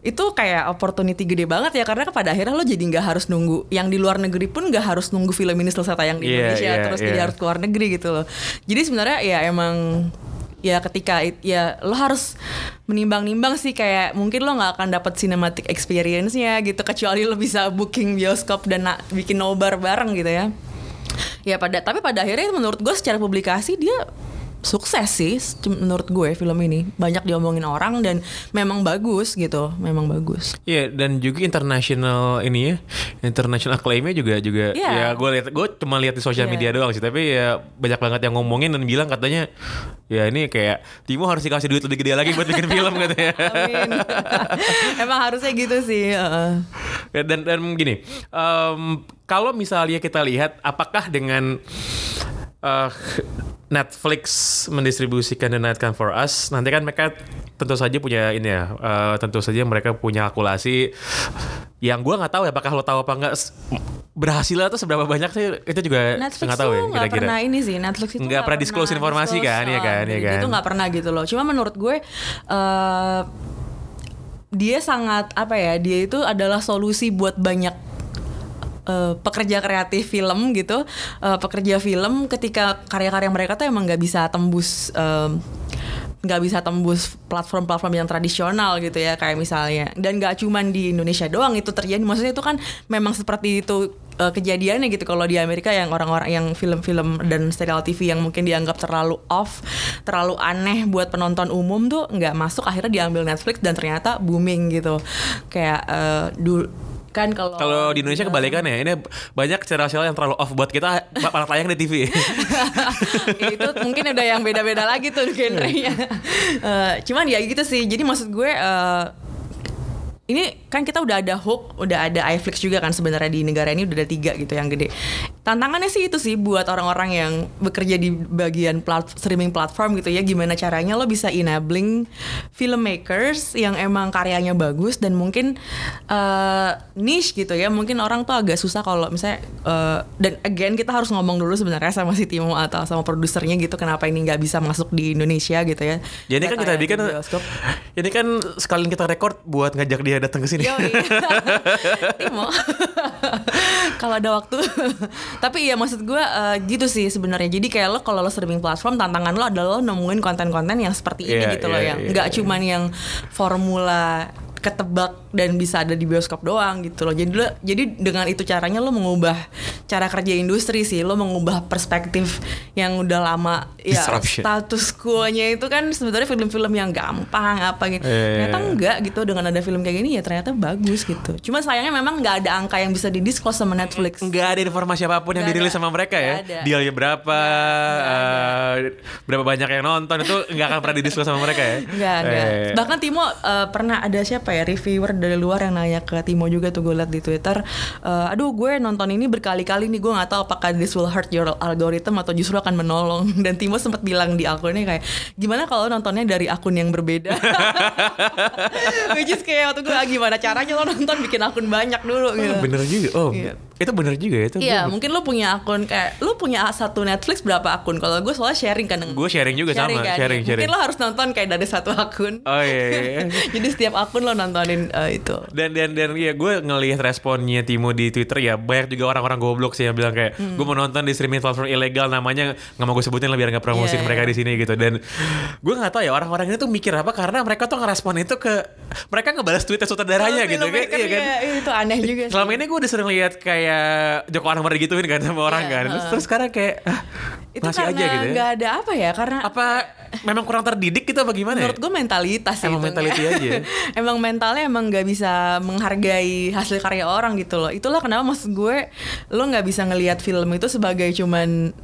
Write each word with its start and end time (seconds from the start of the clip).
itu 0.00 0.22
kayak 0.30 0.70
opportunity 0.70 1.26
gede 1.26 1.44
banget 1.44 1.74
ya 1.74 1.82
karena 1.82 2.06
pada 2.08 2.30
akhirnya 2.30 2.54
lo 2.54 2.62
jadi 2.62 2.78
nggak 2.78 3.04
harus 3.04 3.26
nunggu 3.26 3.66
yang 3.68 3.90
di 3.90 3.98
luar 3.98 4.16
negeri 4.16 4.46
pun 4.46 4.70
nggak 4.70 4.86
harus 4.86 5.10
nunggu 5.10 5.34
film 5.34 5.58
ini 5.58 5.66
selesai 5.66 5.98
tayang 5.98 6.22
di 6.22 6.30
Iya, 6.30 6.34
Indonesia 6.38 6.62
iya, 6.70 6.84
terus 6.86 7.00
iya. 7.02 7.06
jadi 7.10 7.18
harus 7.20 7.34
keluar 7.34 7.58
negeri 7.58 7.86
gitu 7.90 8.14
loh 8.14 8.22
jadi 8.64 8.80
sebenarnya 8.80 9.18
ya 9.20 9.38
emang 9.44 10.06
ya 10.64 10.80
ketika 10.80 11.20
it- 11.20 11.42
ya 11.44 11.76
lo 11.84 11.92
harus 11.92 12.34
menimbang-nimbang 12.88 13.60
sih 13.60 13.76
kayak 13.76 14.16
mungkin 14.16 14.40
lo 14.42 14.56
nggak 14.56 14.80
akan 14.80 14.88
dapat 14.92 15.12
cinematic 15.14 15.68
experience-nya 15.68 16.60
gitu 16.64 16.80
kecuali 16.80 17.28
lo 17.28 17.36
bisa 17.36 17.68
booking 17.68 18.16
bioskop 18.16 18.64
dan 18.64 18.88
na- 18.88 19.00
bikin 19.12 19.36
nobar 19.36 19.76
bareng 19.76 20.16
gitu 20.16 20.28
ya. 20.30 20.44
Ya 21.46 21.56
pada 21.62 21.78
tapi 21.80 22.02
pada 22.02 22.26
akhirnya 22.26 22.50
menurut 22.50 22.82
gue 22.82 22.94
secara 22.96 23.16
publikasi 23.20 23.78
dia 23.78 23.94
sukses 24.66 25.06
sih 25.06 25.38
menurut 25.70 26.10
gue 26.10 26.34
film 26.34 26.58
ini 26.58 26.82
banyak 26.98 27.22
diomongin 27.22 27.62
orang 27.62 28.02
dan 28.02 28.18
memang 28.50 28.82
bagus 28.82 29.38
gitu 29.38 29.70
memang 29.78 30.10
bagus 30.10 30.58
Iya 30.66 30.90
dan 30.90 31.22
juga 31.22 31.46
international 31.46 32.42
ini 32.42 32.74
ya 32.74 32.76
international 33.22 33.78
acclaimnya 33.78 34.10
juga 34.10 34.42
juga 34.42 34.74
Iya. 34.74 34.90
ya 34.90 35.08
gue 35.14 35.28
lihat 35.38 35.46
gue 35.48 35.66
cuma 35.78 36.02
lihat 36.02 36.18
di 36.18 36.22
sosial 36.22 36.50
Iya. 36.50 36.52
media 36.52 36.70
doang 36.74 36.90
sih 36.90 36.98
tapi 36.98 37.30
ya 37.30 37.62
banyak 37.78 38.00
banget 38.02 38.20
yang 38.26 38.34
ngomongin 38.34 38.74
dan 38.74 38.82
bilang 38.82 39.06
katanya 39.06 39.46
ya 40.10 40.26
ini 40.26 40.46
kayak 40.46 40.82
Timo 41.06 41.26
harus 41.26 41.42
dikasih 41.42 41.70
duit 41.70 41.82
lebih 41.82 42.02
gede 42.02 42.14
lagi 42.14 42.30
buat 42.30 42.46
bikin 42.46 42.66
film 42.66 42.94
katanya. 43.02 43.32
Amin. 43.38 43.90
emang 45.02 45.18
harusnya 45.20 45.50
gitu 45.50 45.76
sih. 45.82 46.14
Ya, 46.14 47.22
dan 47.22 47.42
dan 47.42 47.58
gini 47.74 48.02
em, 48.30 48.82
kalau 49.26 49.50
misalnya 49.50 49.98
kita 49.98 50.22
lihat 50.22 50.58
apakah 50.62 51.06
dengan 51.06 51.58
eh, 52.66 52.90
Netflix 53.66 54.22
mendistribusikan 54.70 55.50
The 55.50 55.58
Night 55.58 55.78
Come 55.78 55.94
For 55.94 56.14
Us. 56.14 56.54
Nanti 56.54 56.70
kan 56.70 56.86
mereka 56.86 57.14
tentu 57.58 57.74
saja 57.74 57.96
punya 57.98 58.30
ini 58.34 58.46
ya 58.50 58.74
eh, 58.74 59.14
tentu 59.22 59.38
saja 59.42 59.62
mereka 59.66 59.94
punya 59.94 60.30
kalkulasi. 60.30 60.90
Yang 61.82 62.00
gua 62.02 62.14
nggak 62.24 62.32
tahu 62.32 62.42
ya 62.46 62.52
apakah 62.54 62.70
lo 62.74 62.82
tahu 62.86 62.98
apa 63.02 63.12
nggak. 63.14 63.34
Berhasilnya 64.16 64.72
tuh 64.72 64.80
seberapa 64.80 65.04
banyak 65.04 65.28
sih? 65.28 65.44
Itu 65.68 65.80
juga 65.84 66.16
nggak 66.16 66.56
tahu 66.56 66.72
ya 66.72 66.80
tuh 66.80 66.88
nggak 66.88 67.04
kira-kira 67.04 67.22
pernah 67.28 67.38
ini 67.44 67.58
sih 67.60 67.76
Netflix 67.76 68.16
itu 68.16 68.24
Nggak 68.24 68.42
pernah 68.48 68.60
disclose 68.64 68.92
informasi 68.96 69.36
kan, 69.44 69.68
ya 69.68 69.80
kan, 69.84 70.08
ya 70.08 70.18
kan. 70.24 70.40
itu 70.40 70.48
nggak 70.48 70.64
pernah 70.64 70.86
gitu 70.88 71.10
loh. 71.12 71.24
Cuma 71.28 71.44
menurut 71.44 71.74
gue 71.76 72.00
eh 72.48 73.22
dia 74.56 74.78
sangat 74.80 75.36
apa 75.36 75.58
ya 75.58 75.76
dia 75.76 76.08
itu 76.08 76.16
adalah 76.24 76.64
solusi 76.64 77.12
buat 77.12 77.36
banyak 77.36 77.85
eh, 78.86 79.12
pekerja 79.20 79.58
kreatif 79.60 80.08
film 80.08 80.54
gitu 80.54 80.86
eh, 81.22 81.38
pekerja 81.38 81.76
film 81.82 82.30
ketika 82.30 82.80
karya-karya 82.86 83.30
mereka 83.30 83.58
tuh 83.58 83.66
emang 83.68 83.84
nggak 83.84 84.00
bisa 84.00 84.30
tembus 84.32 84.94
em, 84.94 85.42
nggak 86.26 86.40
bisa 86.42 86.58
tembus 86.58 87.14
platform-platform 87.30 88.02
yang 88.02 88.08
tradisional 88.10 88.82
gitu 88.82 88.98
ya 88.98 89.14
kayak 89.14 89.38
misalnya 89.38 89.94
dan 89.94 90.18
nggak 90.18 90.42
cuman 90.42 90.74
di 90.74 90.90
Indonesia 90.90 91.30
doang 91.30 91.54
itu 91.54 91.70
terjadi 91.70 92.02
maksudnya 92.02 92.34
itu 92.34 92.42
kan 92.42 92.58
memang 92.90 93.14
seperti 93.14 93.62
itu 93.62 93.94
uh, 94.18 94.32
kejadiannya 94.32 94.88
gitu 94.92 95.04
kalau 95.04 95.24
di 95.28 95.36
Amerika 95.36 95.70
yang 95.70 95.92
orang-orang 95.92 96.30
yang 96.32 96.46
film-film 96.56 97.20
dan 97.28 97.52
serial 97.52 97.84
TV 97.84 98.12
yang 98.12 98.20
mungkin 98.20 98.48
dianggap 98.48 98.80
terlalu 98.80 99.20
off, 99.28 99.62
terlalu 100.02 100.36
aneh 100.40 100.88
buat 100.88 101.12
penonton 101.12 101.52
umum 101.52 101.88
tuh 101.88 102.08
nggak 102.10 102.34
masuk 102.34 102.64
akhirnya 102.66 103.04
diambil 103.04 103.22
Netflix 103.28 103.60
dan 103.60 103.76
ternyata 103.76 104.18
booming 104.18 104.72
gitu. 104.72 104.98
Kayak 105.52 105.80
uh, 105.86 106.26
dulu 106.36 106.68
kan 107.16 107.32
kalau 107.32 107.56
Kalau 107.56 107.96
di 107.96 108.04
Indonesia 108.04 108.28
kebalikan 108.28 108.60
ya, 108.68 108.76
ini 108.84 108.92
banyak 109.32 109.64
serial-serial 109.64 110.12
yang 110.12 110.16
terlalu 110.16 110.36
off 110.36 110.52
buat 110.52 110.68
kita 110.68 111.08
malah 111.32 111.48
tayang 111.48 111.72
di 111.72 111.76
TV. 111.80 112.04
itu 113.56 113.68
mungkin 113.80 114.04
udah 114.12 114.26
yang 114.36 114.44
beda-beda 114.44 114.84
lagi 114.84 115.08
tuh 115.08 115.32
genrenya. 115.32 115.96
Eh, 116.60 116.92
cuman 117.08 117.24
ya 117.24 117.40
gitu 117.40 117.64
sih. 117.64 117.88
Jadi 117.88 118.04
maksud 118.04 118.28
gue 118.28 118.52
eh, 118.52 119.04
ini 120.26 120.58
kan 120.66 120.82
kita 120.82 120.98
udah 120.98 121.22
ada 121.22 121.38
hook, 121.38 121.78
udah 121.78 122.10
ada 122.10 122.26
iFlix 122.34 122.58
juga 122.58 122.82
kan 122.82 122.90
sebenarnya 122.90 123.30
di 123.30 123.46
negara 123.46 123.70
ini 123.70 123.86
udah 123.86 124.02
ada 124.02 124.08
tiga 124.10 124.34
gitu 124.34 124.58
yang 124.58 124.66
gede. 124.66 124.90
Tantangannya 125.46 125.86
sih 125.86 126.10
itu 126.10 126.18
sih 126.18 126.34
buat 126.34 126.66
orang-orang 126.66 127.10
yang 127.14 127.32
bekerja 127.62 127.94
di 127.94 128.10
bagian 128.10 128.82
plat 128.82 129.06
streaming 129.06 129.54
platform 129.54 129.94
gitu 130.02 130.10
ya, 130.10 130.26
gimana 130.26 130.58
caranya 130.58 130.98
lo 130.98 131.06
bisa 131.06 131.30
enabling 131.30 132.10
filmmakers 132.50 133.54
yang 133.54 133.78
emang 133.78 134.10
karyanya 134.10 134.50
bagus 134.58 134.98
dan 134.98 135.14
mungkin 135.14 135.54
eh, 136.10 136.70
niche 136.98 137.38
gitu 137.38 137.54
ya, 137.54 137.70
mungkin 137.70 138.02
orang 138.02 138.26
tuh 138.26 138.34
agak 138.34 138.58
susah 138.58 138.82
kalau 138.82 139.06
misalnya 139.06 139.38
eh, 139.62 140.00
dan 140.18 140.42
again 140.42 140.74
kita 140.74 140.90
harus 140.90 141.14
ngomong 141.14 141.38
dulu 141.38 141.54
sebenarnya 141.54 141.94
sama 141.94 142.18
si 142.18 142.26
Timo 142.26 142.58
atau 142.58 142.82
sama 142.82 143.06
produsernya 143.06 143.54
gitu 143.54 143.78
kenapa 143.78 144.10
ini 144.10 144.26
nggak 144.26 144.42
bisa 144.42 144.58
masuk 144.58 144.90
di 144.90 145.14
Indonesia 145.14 145.62
gitu 145.62 145.82
ya. 145.86 146.02
Ya 146.26 146.42
ini 146.42 146.50
kan 146.50 146.58
kita 146.58 146.74
Kayak 146.74 146.82
bikin, 146.82 146.98
ini 148.02 148.08
kan 148.10 148.26
sekalian 148.58 148.90
kita 148.90 149.06
record 149.06 149.38
buat 149.46 149.78
ngajak 149.78 150.02
dia 150.02 150.15
datang 150.22 150.40
ke 150.44 150.48
sini. 150.48 150.64
Timo. 152.20 152.48
kalau 154.00 154.14
ada 154.16 154.30
waktu. 154.36 154.58
Tapi 155.44 155.68
ya 155.68 155.74
maksud 155.74 156.04
gue 156.06 156.20
eh, 156.20 156.56
gitu 156.66 156.86
sih 156.86 157.10
sebenarnya. 157.10 157.50
Jadi 157.50 157.66
kayak 157.68 157.88
lo 157.90 157.98
kalau 158.00 158.22
lo 158.24 158.30
streaming 158.30 158.62
platform 158.62 158.96
tantangan 158.96 159.34
lo 159.34 159.44
adalah 159.46 159.70
lo 159.78 159.80
nemuin 159.84 160.20
konten-konten 160.22 160.76
yang 160.78 160.94
seperti 160.94 161.28
ini 161.28 161.44
Iya, 161.46 161.54
gitu 161.58 161.66
loh 161.68 161.80
iya, 161.80 161.88
yang 161.94 161.98
iya, 162.00 162.10
nggak 162.12 162.26
iya. 162.30 162.34
cuman 162.40 162.60
yang 162.62 162.82
formula 163.30 164.30
ketebak 164.62 165.25
dan 165.36 165.54
bisa 165.54 165.84
ada 165.84 165.92
di 165.92 166.02
bioskop 166.02 166.40
doang 166.40 166.80
gitu 166.80 167.04
loh. 167.04 167.12
Jadi 167.12 167.30
lo, 167.30 167.46
jadi 167.60 167.82
dengan 167.92 168.24
itu 168.24 168.42
caranya 168.42 168.80
lo 168.80 168.88
mengubah 168.88 169.36
cara 169.84 170.08
kerja 170.08 170.32
industri 170.32 170.82
sih. 170.82 171.04
Lo 171.04 171.14
mengubah 171.14 171.68
perspektif 171.68 172.40
yang 172.72 172.96
udah 172.96 173.20
lama 173.22 173.68
ya 173.78 174.00
Disruption. 174.00 174.42
status 174.42 174.90
quo-nya 174.90 175.52
itu 175.52 175.66
kan 175.66 175.84
sebenarnya 175.86 176.24
film-film 176.24 176.72
yang 176.72 176.90
gampang 176.90 177.60
apa 177.60 177.84
gitu. 177.88 178.02
Iya, 178.02 178.48
Ternyata 178.48 178.58
enggak 178.64 178.96
gitu 179.04 179.20
dengan 179.22 179.44
ada 179.46 179.60
film 179.60 179.80
kayak 179.80 179.96
gini 179.96 180.16
ya 180.16 180.22
ternyata 180.24 180.50
bagus 180.50 181.04
gitu. 181.04 181.36
Cuma 181.42 181.60
sayangnya 181.60 181.92
memang 181.92 182.18
nggak 182.18 182.42
ada 182.42 182.56
angka 182.56 182.80
yang 182.80 182.90
bisa 182.90 183.06
didisclose 183.06 183.56
sama 183.56 183.76
Netflix. 183.76 184.18
Nggak 184.18 184.46
ada 184.48 184.60
informasi 184.62 185.04
apa 185.04 185.20
pun 185.20 185.34
yang 185.34 185.44
Nggak 185.44 185.52
dirilis 185.52 185.70
ada. 185.70 185.76
sama 185.76 185.88
mereka 185.90 186.16
ya. 186.16 186.40
Nggak 186.40 186.46
ada. 186.48 186.58
Dealnya 186.64 186.92
berapa, 186.92 187.38
eh, 188.00 188.74
berapa 189.24 189.44
banyak 189.44 189.68
yang 189.68 189.84
nonton 189.84 190.16
itu 190.22 190.36
nggak 190.50 190.66
akan 190.66 190.78
pernah 190.80 190.96
didiskus 190.96 191.24
sama 191.24 191.40
mereka 191.40 191.62
ya. 191.62 191.76
Enggak, 191.82 192.18
enggak. 192.22 192.46
Eh, 192.46 192.72
Bahkan 192.74 192.96
Timo 192.98 193.24
eh, 193.24 193.66
pernah 193.68 193.96
ada 194.00 194.20
siapa 194.22 194.50
ya 194.50 194.62
reviewer 194.62 195.10
dari 195.26 195.36
luar 195.36 195.60
yang 195.60 195.74
nanya 195.74 196.00
ke 196.00 196.22
Timo 196.22 196.46
juga 196.46 196.70
tuh 196.70 196.82
gue 196.82 196.94
liat 196.94 197.08
di 197.08 197.18
Twitter. 197.18 197.60
eh, 198.00 198.32
Aduh 198.32 198.50
gue 198.52 198.78
nonton 198.78 199.08
ini 199.08 199.26
berkali-kali 199.26 199.86
nih 199.86 199.98
gue 199.98 200.12
nggak 200.12 200.28
tahu 200.28 200.40
apakah 200.44 200.70
this 200.70 200.94
will 200.94 201.06
hurt 201.06 201.26
your 201.28 201.50
algorithm 201.58 202.16
atau 202.16 202.30
justru 202.30 202.54
akan 202.54 202.74
menolong. 202.74 203.34
Dan 203.44 203.56
Timo 203.56 203.76
sempat 203.76 204.00
bilang 204.00 204.34
di 204.34 204.44
akunnya 204.44 204.86
kayak 204.86 205.02
gimana 205.34 205.66
kalau 205.66 205.86
nontonnya 205.86 206.22
dari 206.24 206.46
akun 206.46 206.72
yang 206.72 206.88
berbeda. 206.88 207.34
Which 209.16 209.28
is 209.28 209.42
kayak 209.42 209.72
waktu 209.72 209.82
gue 209.82 209.92
"Ah, 209.92 210.06
gimana 210.06 210.36
caranya 210.36 210.72
lo 210.72 210.84
nonton 210.84 211.16
bikin 211.20 211.40
akun 211.40 211.66
banyak 211.66 212.00
dulu 212.00 212.32
gitu. 212.32 212.54
bener 212.60 212.80
juga. 212.82 213.08
Oh, 213.14 213.30
Iya. 213.32 213.54
Itu 213.76 213.90
bener 213.90 214.14
juga 214.14 214.36
ya. 214.36 214.46
Itu 214.46 214.56
Iya, 214.58 214.80
mungkin 214.86 215.10
lo 215.10 215.20
punya 215.20 215.54
akun 215.54 215.84
kayak 215.84 216.16
lo 216.18 216.34
punya 216.34 216.64
satu 216.70 217.02
Netflix 217.02 217.40
berapa 217.40 217.68
akun? 217.70 217.96
Kalau 217.96 218.18
gue 218.18 218.32
soalnya 218.32 218.56
sharing 218.56 218.86
kan. 218.86 219.04
Gue 219.06 219.28
sharing 219.28 219.52
juga 219.52 219.72
sama, 219.72 220.00
kan? 220.00 220.16
sharing, 220.16 220.40
Mungkin 220.42 220.56
sharing. 220.58 220.68
lo 220.68 220.78
harus 220.78 220.96
nonton 220.96 221.26
kayak 221.30 221.48
dari 221.50 221.66
satu 221.66 221.92
akun. 221.92 222.40
Oh 222.42 222.58
iya, 222.58 222.82
iya, 222.86 223.00
iya. 223.02 223.20
Jadi 223.54 223.66
setiap 223.68 223.94
akun 223.94 224.22
lo 224.22 224.32
nontonin 224.32 224.88
eh, 224.88 225.10
itu. 225.14 225.36
Dan 225.50 225.72
dan 225.72 225.92
dan 225.92 226.12
ya 226.12 226.32
gue 226.32 226.52
ngelihat 226.58 226.98
responnya 226.98 227.60
Timo 227.62 227.90
di 227.90 228.08
Twitter 228.08 228.40
ya 228.42 228.54
banyak 228.56 228.90
juga 228.90 229.10
orang-orang 229.10 229.36
goblok 229.36 229.72
sih 229.72 229.84
yang 229.84 229.92
bilang 229.92 230.12
kayak 230.12 230.32
Hmm. 230.36 230.54
gue 230.54 230.64
mau 230.64 230.74
nonton 230.74 231.00
di 231.00 231.12
streaming 231.12 231.38
platform 231.38 231.64
ilegal 231.66 232.08
namanya 232.08 232.44
nggak 232.52 232.84
mau 232.84 232.92
gue 232.92 233.02
sebutin 233.02 233.26
lah 233.26 233.36
biar 233.36 233.50
nggak 233.50 233.62
promosiin 233.62 233.94
Iya, 233.94 234.04
mereka 234.04 234.22
iya. 234.22 234.28
di 234.28 234.34
sini 234.34 234.50
gitu 234.54 234.74
dan 234.74 234.92
gue 235.58 235.74
nggak 235.74 235.90
tahu 235.90 236.02
ya 236.02 236.12
orang-orang 236.12 236.46
ini 236.46 236.56
tuh 236.56 236.66
mikir 236.66 236.92
apa 236.92 237.10
karena 237.10 237.40
mereka 237.40 237.64
tuh 237.64 237.76
ngerespon 237.76 238.16
itu 238.18 238.36
ke 238.36 238.52
mereka 239.06 239.32
ngebalas 239.32 239.62
tweetnya 239.62 239.84
sutradaranya 239.84 240.44
gitu 240.46 240.66
kan 240.66 240.82
iya 240.90 241.06
kan 241.06 241.20
ya, 241.20 241.34
itu 241.56 241.70
aneh 241.70 241.98
juga 242.00 242.22
sih. 242.24 242.32
selama 242.32 242.50
ini 242.52 242.64
gue 242.64 242.76
udah 242.76 242.90
sering 242.90 243.08
lihat 243.08 243.32
kayak 243.38 243.65
Joko 244.26 244.46
Anwar 244.48 244.72
gituin 244.74 245.04
kan 245.04 245.18
sama 245.18 245.42
orang 245.42 245.62
Iya, 245.62 245.72
kan 245.72 245.82
terus, 245.84 245.96
heeh. 245.98 246.10
terus 246.12 246.24
sekarang 246.24 246.48
kayak 246.48 246.74
ah, 246.84 247.00
itu 247.50 247.62
masih 247.62 247.82
karena 247.82 247.92
aja 247.92 248.04
gitu 248.06 248.16
ya 248.20 248.32
nggak 248.32 248.48
ada 248.54 248.68
apa 248.76 248.92
ya? 248.92 249.10
Karena 249.10 249.38
apa 249.40 249.66
memang 250.22 250.44
kurang 250.44 250.62
terdidik 250.62 251.04
gitu 251.04 251.18
apa 251.18 251.30
gimana 251.30 251.56
menurut 251.56 251.76
ya? 251.76 251.82
gue 251.82 251.92
mentalitas 251.92 252.56
sih 252.56 252.66
Emang 252.66 252.78
itu. 252.78 252.86
mentality 252.86 253.22
aja. 253.22 253.50
emang 254.00 254.16
mentalnya 254.16 254.62
emang 254.62 254.84
nggak 254.86 255.04
bisa 255.04 255.32
menghargai 255.60 256.50
hasil 256.50 256.78
karya 256.78 257.04
orang 257.04 257.34
gitu 257.34 257.58
loh 257.58 257.68
itulah 257.68 257.98
kenapa 257.98 258.22
maksud 258.22 258.50
gue 258.50 258.88
lo 259.28 259.42
nggak 259.44 259.62
bisa 259.62 259.82
ngelihat 259.82 260.18
film 260.18 260.46
itu 260.50 260.66
sebagai 260.66 261.10
cuman 261.12 261.74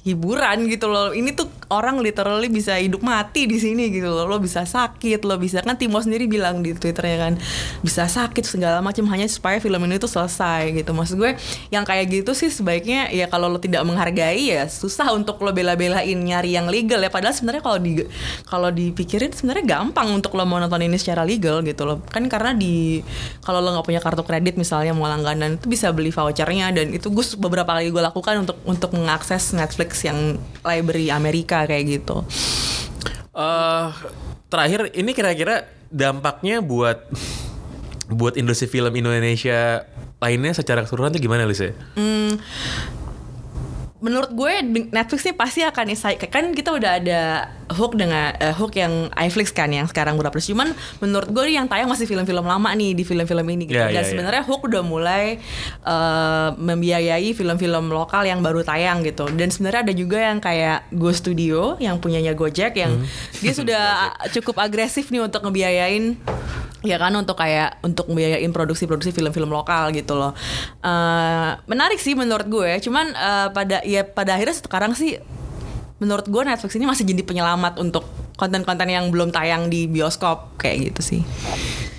hiburan 0.00 0.64
gitu 0.66 0.88
loh 0.88 1.12
ini 1.12 1.30
tuh 1.30 1.46
orang 1.70 2.02
literally 2.02 2.50
bisa 2.50 2.74
hidup 2.76 3.00
mati 3.06 3.46
di 3.46 3.56
sini 3.62 3.88
gitu 3.94 4.10
loh. 4.10 4.26
Lo 4.26 4.42
bisa 4.42 4.66
sakit 4.66 5.22
lo 5.22 5.38
bisa 5.38 5.62
kan 5.62 5.78
Timo 5.78 6.02
sendiri 6.02 6.26
bilang 6.26 6.66
di 6.66 6.74
twitternya 6.74 7.16
kan 7.16 7.34
bisa 7.80 8.10
sakit 8.10 8.42
segala 8.42 8.82
macam 8.82 9.06
hanya 9.08 9.30
supaya 9.30 9.62
film 9.62 9.86
ini 9.86 10.02
tuh 10.02 10.10
selesai 10.10 10.74
gitu. 10.74 10.90
Maksud 10.90 11.16
gue 11.16 11.38
yang 11.70 11.86
kayak 11.86 12.10
gitu 12.10 12.34
sih 12.34 12.50
sebaiknya 12.50 13.08
ya 13.14 13.30
kalau 13.30 13.46
lo 13.46 13.62
tidak 13.62 13.86
menghargai 13.86 14.50
ya 14.50 14.66
susah 14.66 15.14
untuk 15.14 15.38
lo 15.46 15.54
bela-belain 15.54 16.18
nyari 16.18 16.58
yang 16.58 16.66
legal 16.66 16.98
ya. 16.98 17.08
Padahal 17.08 17.32
sebenarnya 17.32 17.62
kalau 17.62 17.78
di 17.78 17.92
kalau 18.50 18.68
dipikirin 18.74 19.30
sebenarnya 19.30 19.78
gampang 19.78 20.10
untuk 20.10 20.34
lo 20.34 20.42
mau 20.42 20.58
nonton 20.58 20.82
ini 20.82 20.98
secara 20.98 21.22
legal 21.22 21.62
gitu 21.62 21.86
loh. 21.86 22.02
Kan 22.10 22.26
karena 22.26 22.50
di 22.50 22.98
kalau 23.46 23.62
lo 23.62 23.78
nggak 23.78 23.86
punya 23.86 24.02
kartu 24.02 24.26
kredit 24.26 24.58
misalnya 24.58 24.90
mau 24.90 25.06
langganan 25.06 25.54
itu 25.54 25.70
bisa 25.70 25.94
beli 25.94 26.10
vouchernya. 26.10 26.74
Dan 26.74 26.90
itu 26.90 27.14
gue 27.14 27.22
beberapa 27.38 27.78
kali 27.78 27.94
gue 27.94 28.02
lakukan 28.02 28.42
untuk 28.42 28.58
untuk 28.66 28.90
mengakses 28.98 29.54
Netflix 29.54 30.02
yang 30.02 30.34
library 30.66 31.14
Amerika 31.14 31.59
kayak 31.66 32.00
gitu 32.00 32.22
eh 33.34 33.88
terakhir 34.50 34.90
ini 34.94 35.10
kira-kira 35.14 35.64
dampaknya 35.90 36.62
buat 36.62 37.06
buat 38.10 38.34
industri 38.34 38.66
film 38.66 38.90
Indonesia 38.94 39.86
lainnya 40.20 40.52
secara 40.52 40.84
keseluruhan 40.84 41.16
tuh 41.16 41.22
gimana 41.22 41.48
Lisa? 41.48 41.72
Hmm, 41.96 42.36
menurut 44.00 44.32
gue 44.32 44.52
Netflix 44.90 45.28
nih 45.28 45.36
pasti 45.36 45.60
akan 45.60 45.92
isai 45.92 46.16
kan 46.16 46.56
kita 46.56 46.72
udah 46.72 46.90
ada 46.96 47.20
hook 47.70 47.94
dengan 48.00 48.32
eh, 48.40 48.50
hook 48.56 48.72
yang 48.74 49.12
iFlix 49.12 49.52
kan 49.52 49.68
yang 49.68 49.84
sekarang 49.86 50.16
berapa 50.16 50.34
cuman 50.34 50.72
menurut 51.04 51.28
gue 51.28 51.52
yang 51.52 51.68
tayang 51.68 51.86
masih 51.86 52.08
film-film 52.08 52.42
lama 52.42 52.72
nih 52.72 52.96
di 52.96 53.04
film-film 53.04 53.46
ini 53.52 53.68
gitu. 53.68 53.78
Ya, 53.78 53.92
dan 53.92 54.00
ya, 54.00 54.02
ya. 54.02 54.08
sebenarnya 54.08 54.42
hook 54.48 54.66
udah 54.66 54.82
mulai 54.82 55.36
eh, 55.84 56.48
membiayai 56.56 57.30
film-film 57.36 57.92
lokal 57.92 58.24
yang 58.24 58.40
baru 58.40 58.64
tayang 58.64 59.04
gitu. 59.04 59.28
Dan 59.30 59.52
sebenarnya 59.52 59.92
ada 59.92 59.94
juga 59.94 60.18
yang 60.18 60.40
kayak 60.40 60.88
Go 60.96 61.12
Studio 61.12 61.76
yang 61.78 62.00
punyanya 62.00 62.32
Gojek 62.32 62.80
yang 62.80 63.04
dia 63.38 63.52
sudah 63.52 63.84
cukup 64.34 64.64
agresif 64.64 65.12
nih 65.12 65.22
untuk 65.22 65.44
ngebiayain 65.44 66.16
ya 66.80 66.96
kan 66.96 67.12
untuk 67.12 67.36
kayak 67.36 67.80
untuk 67.84 68.08
membiayain 68.08 68.52
produksi-produksi 68.52 69.12
film-film 69.12 69.52
lokal 69.52 69.92
gitu 69.92 70.16
loh. 70.16 70.32
Eh, 70.80 71.50
menarik 71.68 72.00
sih 72.00 72.16
menurut 72.16 72.48
gue. 72.48 72.80
Cuman 72.80 73.12
eh, 73.12 73.48
pada 73.52 73.84
ya 73.84 74.02
pada 74.04 74.36
akhirnya 74.36 74.56
sekarang 74.56 74.96
sih 74.96 75.20
menurut 76.00 76.26
gue 76.26 76.42
Netflix 76.42 76.72
ini 76.80 76.88
masih 76.88 77.04
jadi 77.04 77.22
penyelamat 77.22 77.76
untuk 77.76 78.08
konten-konten 78.40 78.88
yang 78.88 79.12
belum 79.12 79.28
tayang 79.30 79.68
di 79.68 79.84
bioskop 79.84 80.56
kayak 80.56 80.90
gitu 80.90 81.00
sih 81.04 81.22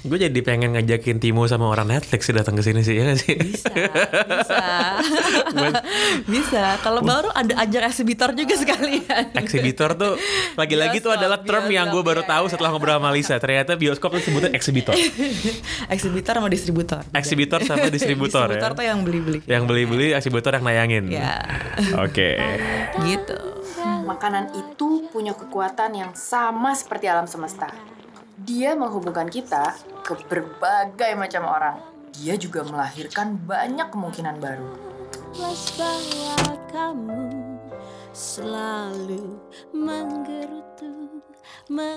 Gue 0.01 0.17
jadi 0.17 0.39
pengen 0.41 0.73
ngajakin 0.73 1.21
Timo 1.21 1.45
sama 1.45 1.69
orang 1.69 1.85
Netflix 1.85 2.25
sih 2.25 2.33
datang 2.33 2.57
ke 2.57 2.65
sini 2.65 2.81
sih 2.81 2.97
ya 2.97 3.13
gak 3.13 3.21
sih? 3.21 3.37
bisa 3.37 3.69
bisa 4.25 4.65
bisa 6.33 6.63
kalau 6.81 7.05
baru 7.05 7.29
ada 7.37 7.53
ajak 7.61 7.93
eksibitor 7.93 8.33
juga 8.33 8.57
sekalian 8.57 9.29
Eksibitor 9.37 9.93
tuh 9.93 10.17
lagi-lagi 10.57 11.05
tuh 11.05 11.13
Bioskop, 11.13 11.21
adalah 11.21 11.39
term 11.45 11.69
yang 11.69 11.93
gue 11.93 12.01
bioskop, 12.01 12.09
baru 12.09 12.21
ya, 12.25 12.29
tahu 12.33 12.45
ya. 12.45 12.51
setelah 12.57 12.69
ngobrol 12.73 12.97
sama 12.97 13.09
Lisa. 13.13 13.35
Ternyata 13.37 13.71
bioskop 13.77 14.09
tuh 14.17 14.23
sebutnya 14.25 14.49
eksibitor. 14.57 14.97
eksibitor 15.93 16.33
sama 16.33 16.49
distributor 16.49 17.01
Eksibitor 17.13 17.59
sama 17.61 17.85
distributor, 17.93 18.47
ya. 18.49 18.57
distributor 18.57 18.71
tuh 18.73 18.85
yang 18.89 18.99
beli-beli 19.05 19.39
Yang 19.45 19.63
beli-beli 19.69 20.07
eksibitor 20.17 20.51
yang 20.57 20.65
nayangin. 20.65 21.13
ya 21.13 21.45
Oke. 22.01 22.41
gitu 23.05 23.37
Makanan 24.01 24.49
itu 24.57 25.05
punya 25.13 25.37
kekuatan 25.37 25.93
yang 25.93 26.11
sama 26.17 26.73
seperti 26.73 27.05
alam 27.05 27.29
semesta. 27.29 27.69
Dia 28.41 28.73
menghubungkan 28.73 29.29
kita 29.29 29.77
ke 30.01 30.17
berbagai 30.25 31.13
macam 31.13 31.45
orang. 31.45 31.77
Dia 32.17 32.33
juga 32.41 32.65
melahirkan 32.65 33.37
banyak 33.37 33.93
kemungkinan 33.93 34.41
baru. 34.41 34.65
Mas 35.37 35.69
bahwa 35.77 36.57
kamu 36.73 37.21
selalu 38.17 39.37
menggerutu 39.69 41.21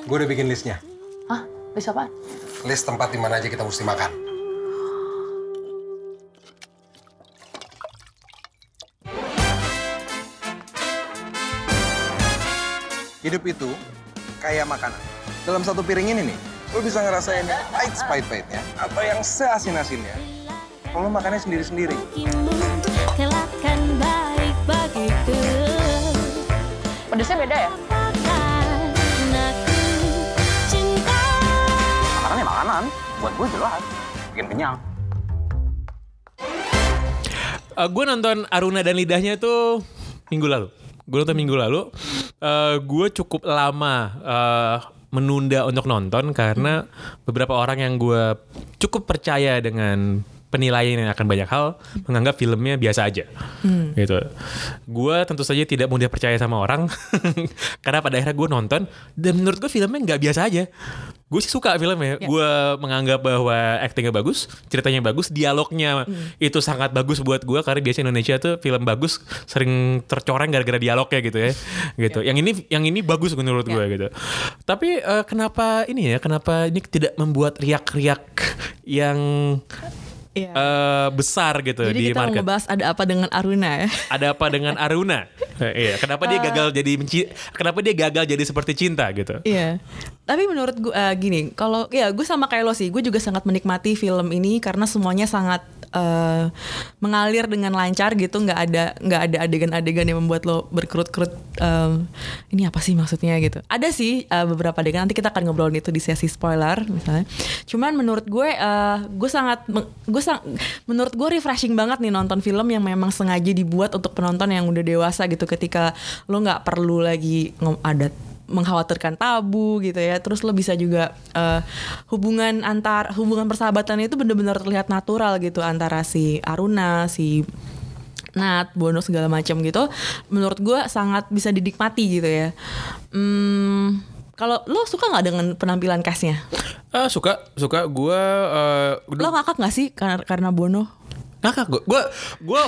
Gue 0.04 0.16
udah 0.20 0.28
bikin 0.28 0.52
listnya. 0.52 0.84
Hah? 1.32 1.48
Bisa 1.72 1.96
apa? 1.96 2.12
List 2.68 2.84
tempat 2.84 3.08
di 3.08 3.16
mana 3.16 3.40
aja 3.40 3.48
kita 3.48 3.64
mesti 3.64 3.80
makan. 3.80 4.12
Hidup 13.24 13.40
itu 13.48 13.72
kayak 14.44 14.68
makanan. 14.68 15.13
Dalam 15.44 15.60
satu 15.60 15.84
piring 15.84 16.16
ini 16.16 16.32
nih, 16.32 16.38
lo 16.72 16.80
bisa 16.80 17.04
ngerasain 17.04 17.44
yang 17.44 17.64
pahit 17.68 17.92
pahit-pahitnya 18.08 18.60
atau 18.80 19.00
yang 19.04 19.20
seasin-asinnya. 19.20 20.16
Kalau 20.88 21.06
lo 21.06 21.10
makannya 21.12 21.36
sendiri-sendiri. 21.36 21.96
Pedesnya 27.12 27.36
beda 27.38 27.56
ya? 27.56 27.70
Makanan 32.24 32.36
ya 32.40 32.46
makanan. 32.48 32.82
Buat 33.22 33.32
gue 33.36 33.48
jelas. 33.54 33.82
Bikin 34.34 34.46
kenyang. 34.48 34.76
gue 37.74 38.04
nonton 38.06 38.46
Aruna 38.54 38.86
dan 38.86 38.94
Lidahnya 38.94 39.34
itu 39.36 39.82
minggu 40.30 40.46
lalu. 40.46 40.68
Gue 41.04 41.18
nonton 41.20 41.36
minggu 41.36 41.54
lalu. 41.58 41.80
Eh, 42.44 42.76
gue 42.82 43.06
cukup 43.14 43.46
lama 43.46 43.96
eh, 44.20 44.76
menunda 45.14 45.62
untuk 45.62 45.86
nonton 45.86 46.34
karena 46.34 46.82
beberapa 47.22 47.54
orang 47.54 47.78
yang 47.78 47.94
gue 48.02 48.34
cukup 48.82 49.06
percaya 49.06 49.62
dengan 49.62 50.26
penilaian 50.54 51.02
yang 51.02 51.10
akan 51.10 51.26
banyak 51.26 51.50
hal 51.50 51.82
menganggap 52.06 52.38
filmnya 52.38 52.78
biasa 52.78 53.10
aja 53.10 53.26
gitu. 53.98 54.22
Gue 54.86 55.16
tentu 55.26 55.42
saja 55.42 55.66
tidak 55.66 55.90
mudah 55.90 56.06
percaya 56.06 56.38
sama 56.38 56.62
orang 56.62 56.86
karena 57.84 57.98
pada 57.98 58.14
akhirnya 58.22 58.36
gue 58.38 58.48
nonton 58.48 58.80
dan 59.18 59.32
menurut 59.34 59.58
gue 59.58 59.70
filmnya 59.70 60.14
nggak 60.14 60.20
biasa 60.22 60.46
aja. 60.46 60.70
Gue 61.24 61.40
sih 61.42 61.50
suka 61.50 61.74
filmnya. 61.82 62.20
Gue 62.22 62.46
menganggap 62.78 63.18
bahwa 63.24 63.82
actingnya 63.82 64.14
bagus, 64.14 64.46
ceritanya 64.70 65.02
bagus, 65.02 65.34
dialognya 65.34 66.06
itu 66.38 66.62
sangat 66.62 66.94
bagus 66.94 67.18
buat 67.26 67.42
gue 67.42 67.58
karena 67.64 67.80
biasa 67.82 68.06
Indonesia 68.06 68.38
tuh 68.38 68.62
film 68.62 68.86
bagus 68.86 69.18
sering 69.50 70.04
tercoreng 70.06 70.54
gara-gara 70.54 70.78
dialognya 70.78 71.18
gitu 71.24 71.38
ya. 71.42 71.50
gitu. 72.06 72.22
Yang 72.22 72.36
ini 72.38 72.50
yang 72.70 72.84
ini 72.86 73.00
bagus 73.02 73.34
menurut 73.34 73.66
gue 73.66 73.84
gitu. 73.90 74.06
Tapi 74.62 75.02
eh, 75.02 75.24
kenapa 75.26 75.88
ini 75.90 76.14
ya? 76.14 76.22
Kenapa 76.22 76.70
ini 76.70 76.78
tidak 76.84 77.18
membuat 77.18 77.58
riak-riak 77.58 78.22
yang 78.86 79.18
Iya. 80.34 80.50
eh, 80.50 81.08
besar 81.14 81.62
gitu 81.62 81.86
Jadi 81.86 81.94
di 81.94 82.04
kita 82.10 82.18
mau 82.18 82.26
market? 82.26 82.36
ngebahas 82.42 82.64
ada 82.66 82.84
apa 82.90 83.02
dengan 83.06 83.28
Aruna 83.30 83.70
ya. 83.86 83.88
Ada 84.18 84.26
apa 84.34 84.46
dengan 84.50 84.74
Aruna? 84.76 85.20
Eh, 85.54 85.70
iya, 85.86 85.94
kenapa 86.02 86.26
dia 86.26 86.42
gagal 86.42 86.74
jadi 86.74 86.98
menci 86.98 87.30
kenapa 87.54 87.78
dia 87.78 87.94
gagal 87.94 88.26
jadi 88.26 88.42
seperti 88.42 88.74
cinta 88.74 89.06
gitu? 89.14 89.38
Iya. 89.46 89.78
Tapi 90.24 90.48
menurut 90.48 90.76
gue 90.80 90.92
eh, 90.92 91.14
gini, 91.20 91.52
kalau 91.52 91.84
ya 91.92 92.08
gue 92.08 92.24
sama 92.24 92.48
kayak 92.48 92.64
lo 92.64 92.72
sih, 92.72 92.88
gue 92.88 93.04
juga 93.04 93.20
sangat 93.20 93.44
menikmati 93.44 93.92
film 93.92 94.32
ini 94.32 94.56
karena 94.56 94.88
semuanya 94.88 95.28
sangat 95.28 95.60
eh, 95.92 96.48
mengalir 96.96 97.44
dengan 97.44 97.76
lancar 97.76 98.16
gitu, 98.16 98.40
nggak 98.40 98.58
ada 98.58 98.84
nggak 99.04 99.20
ada 99.20 99.36
adegan-adegan 99.44 100.08
yang 100.08 100.18
membuat 100.24 100.48
lo 100.48 100.64
berkerut-kerut. 100.72 101.36
em, 101.54 102.10
ini 102.50 102.66
apa 102.66 102.82
sih 102.82 102.96
maksudnya 102.96 103.36
gitu? 103.38 103.60
Ada 103.68 103.92
sih 103.92 104.24
eh, 104.24 104.46
beberapa 104.48 104.80
adegan 104.80 105.04
nanti 105.04 105.12
kita 105.12 105.28
akan 105.28 105.44
ngobrolin 105.44 105.78
itu 105.78 105.92
di 105.92 106.00
sesi 106.00 106.24
spoiler 106.24 106.82
misalnya. 106.88 107.28
Cuman 107.68 107.92
menurut 107.92 108.24
gue, 108.24 108.48
eh, 108.48 108.98
gue 109.04 109.30
sangat 109.30 109.68
gue 110.08 110.22
sang, 110.24 110.40
menurut 110.88 111.12
gue 111.12 111.28
refreshing 111.36 111.76
banget 111.76 112.00
nih 112.00 112.10
nonton 112.10 112.40
film 112.40 112.64
yang 112.72 112.80
memang 112.82 113.12
sengaja 113.12 113.52
dibuat 113.52 113.92
untuk 113.92 114.16
penonton 114.16 114.48
yang 114.50 114.64
udah 114.64 114.80
dewasa 114.80 115.28
gitu 115.28 115.44
ketika 115.44 115.92
lo 116.32 116.40
nggak 116.40 116.64
perlu 116.64 117.04
lagi 117.04 117.52
ngom- 117.60 117.84
ada 117.84 118.08
mengkhawatirkan 118.48 119.16
tabu 119.16 119.80
gitu 119.80 119.98
ya. 119.98 120.20
Terus 120.20 120.44
lo 120.44 120.52
bisa 120.52 120.76
juga 120.76 121.16
eh, 121.32 121.60
hubungan 122.12 122.62
antar 122.62 123.12
hubungan 123.16 123.48
persahabatan 123.48 124.04
itu 124.04 124.14
bener-bener 124.16 124.56
terlihat 124.56 124.92
natural 124.92 125.40
gitu 125.40 125.64
antara 125.64 126.04
si 126.04 126.40
Aruna 126.44 127.08
si 127.08 127.42
Nat, 128.34 128.74
Bono 128.74 128.98
segala 128.98 129.30
macam 129.30 129.62
gitu. 129.62 129.86
Menurut 130.28 130.58
gue 130.58 130.80
sangat 130.90 131.30
bisa 131.30 131.54
dinikmati 131.54 132.18
gitu 132.18 132.26
ya. 132.26 132.50
Hmm, 133.14 134.02
kalau 134.34 134.60
lo 134.66 134.82
suka 134.90 135.06
nggak 135.10 135.24
dengan 135.24 135.46
penampilan 135.54 136.02
castnya? 136.02 136.42
Ah 136.90 137.06
suka 137.06 137.46
suka. 137.54 137.86
Gue 137.86 138.18
uh, 138.18 138.98
lo 139.06 139.28
ngakak 139.30 139.58
nggak 139.58 139.74
sih 139.74 139.94
karena 139.94 140.22
karena 140.26 140.50
Bono? 140.50 140.90
Ngakak 141.46 141.66
gue 141.70 141.82
gue 141.86 142.02
gue 142.42 142.62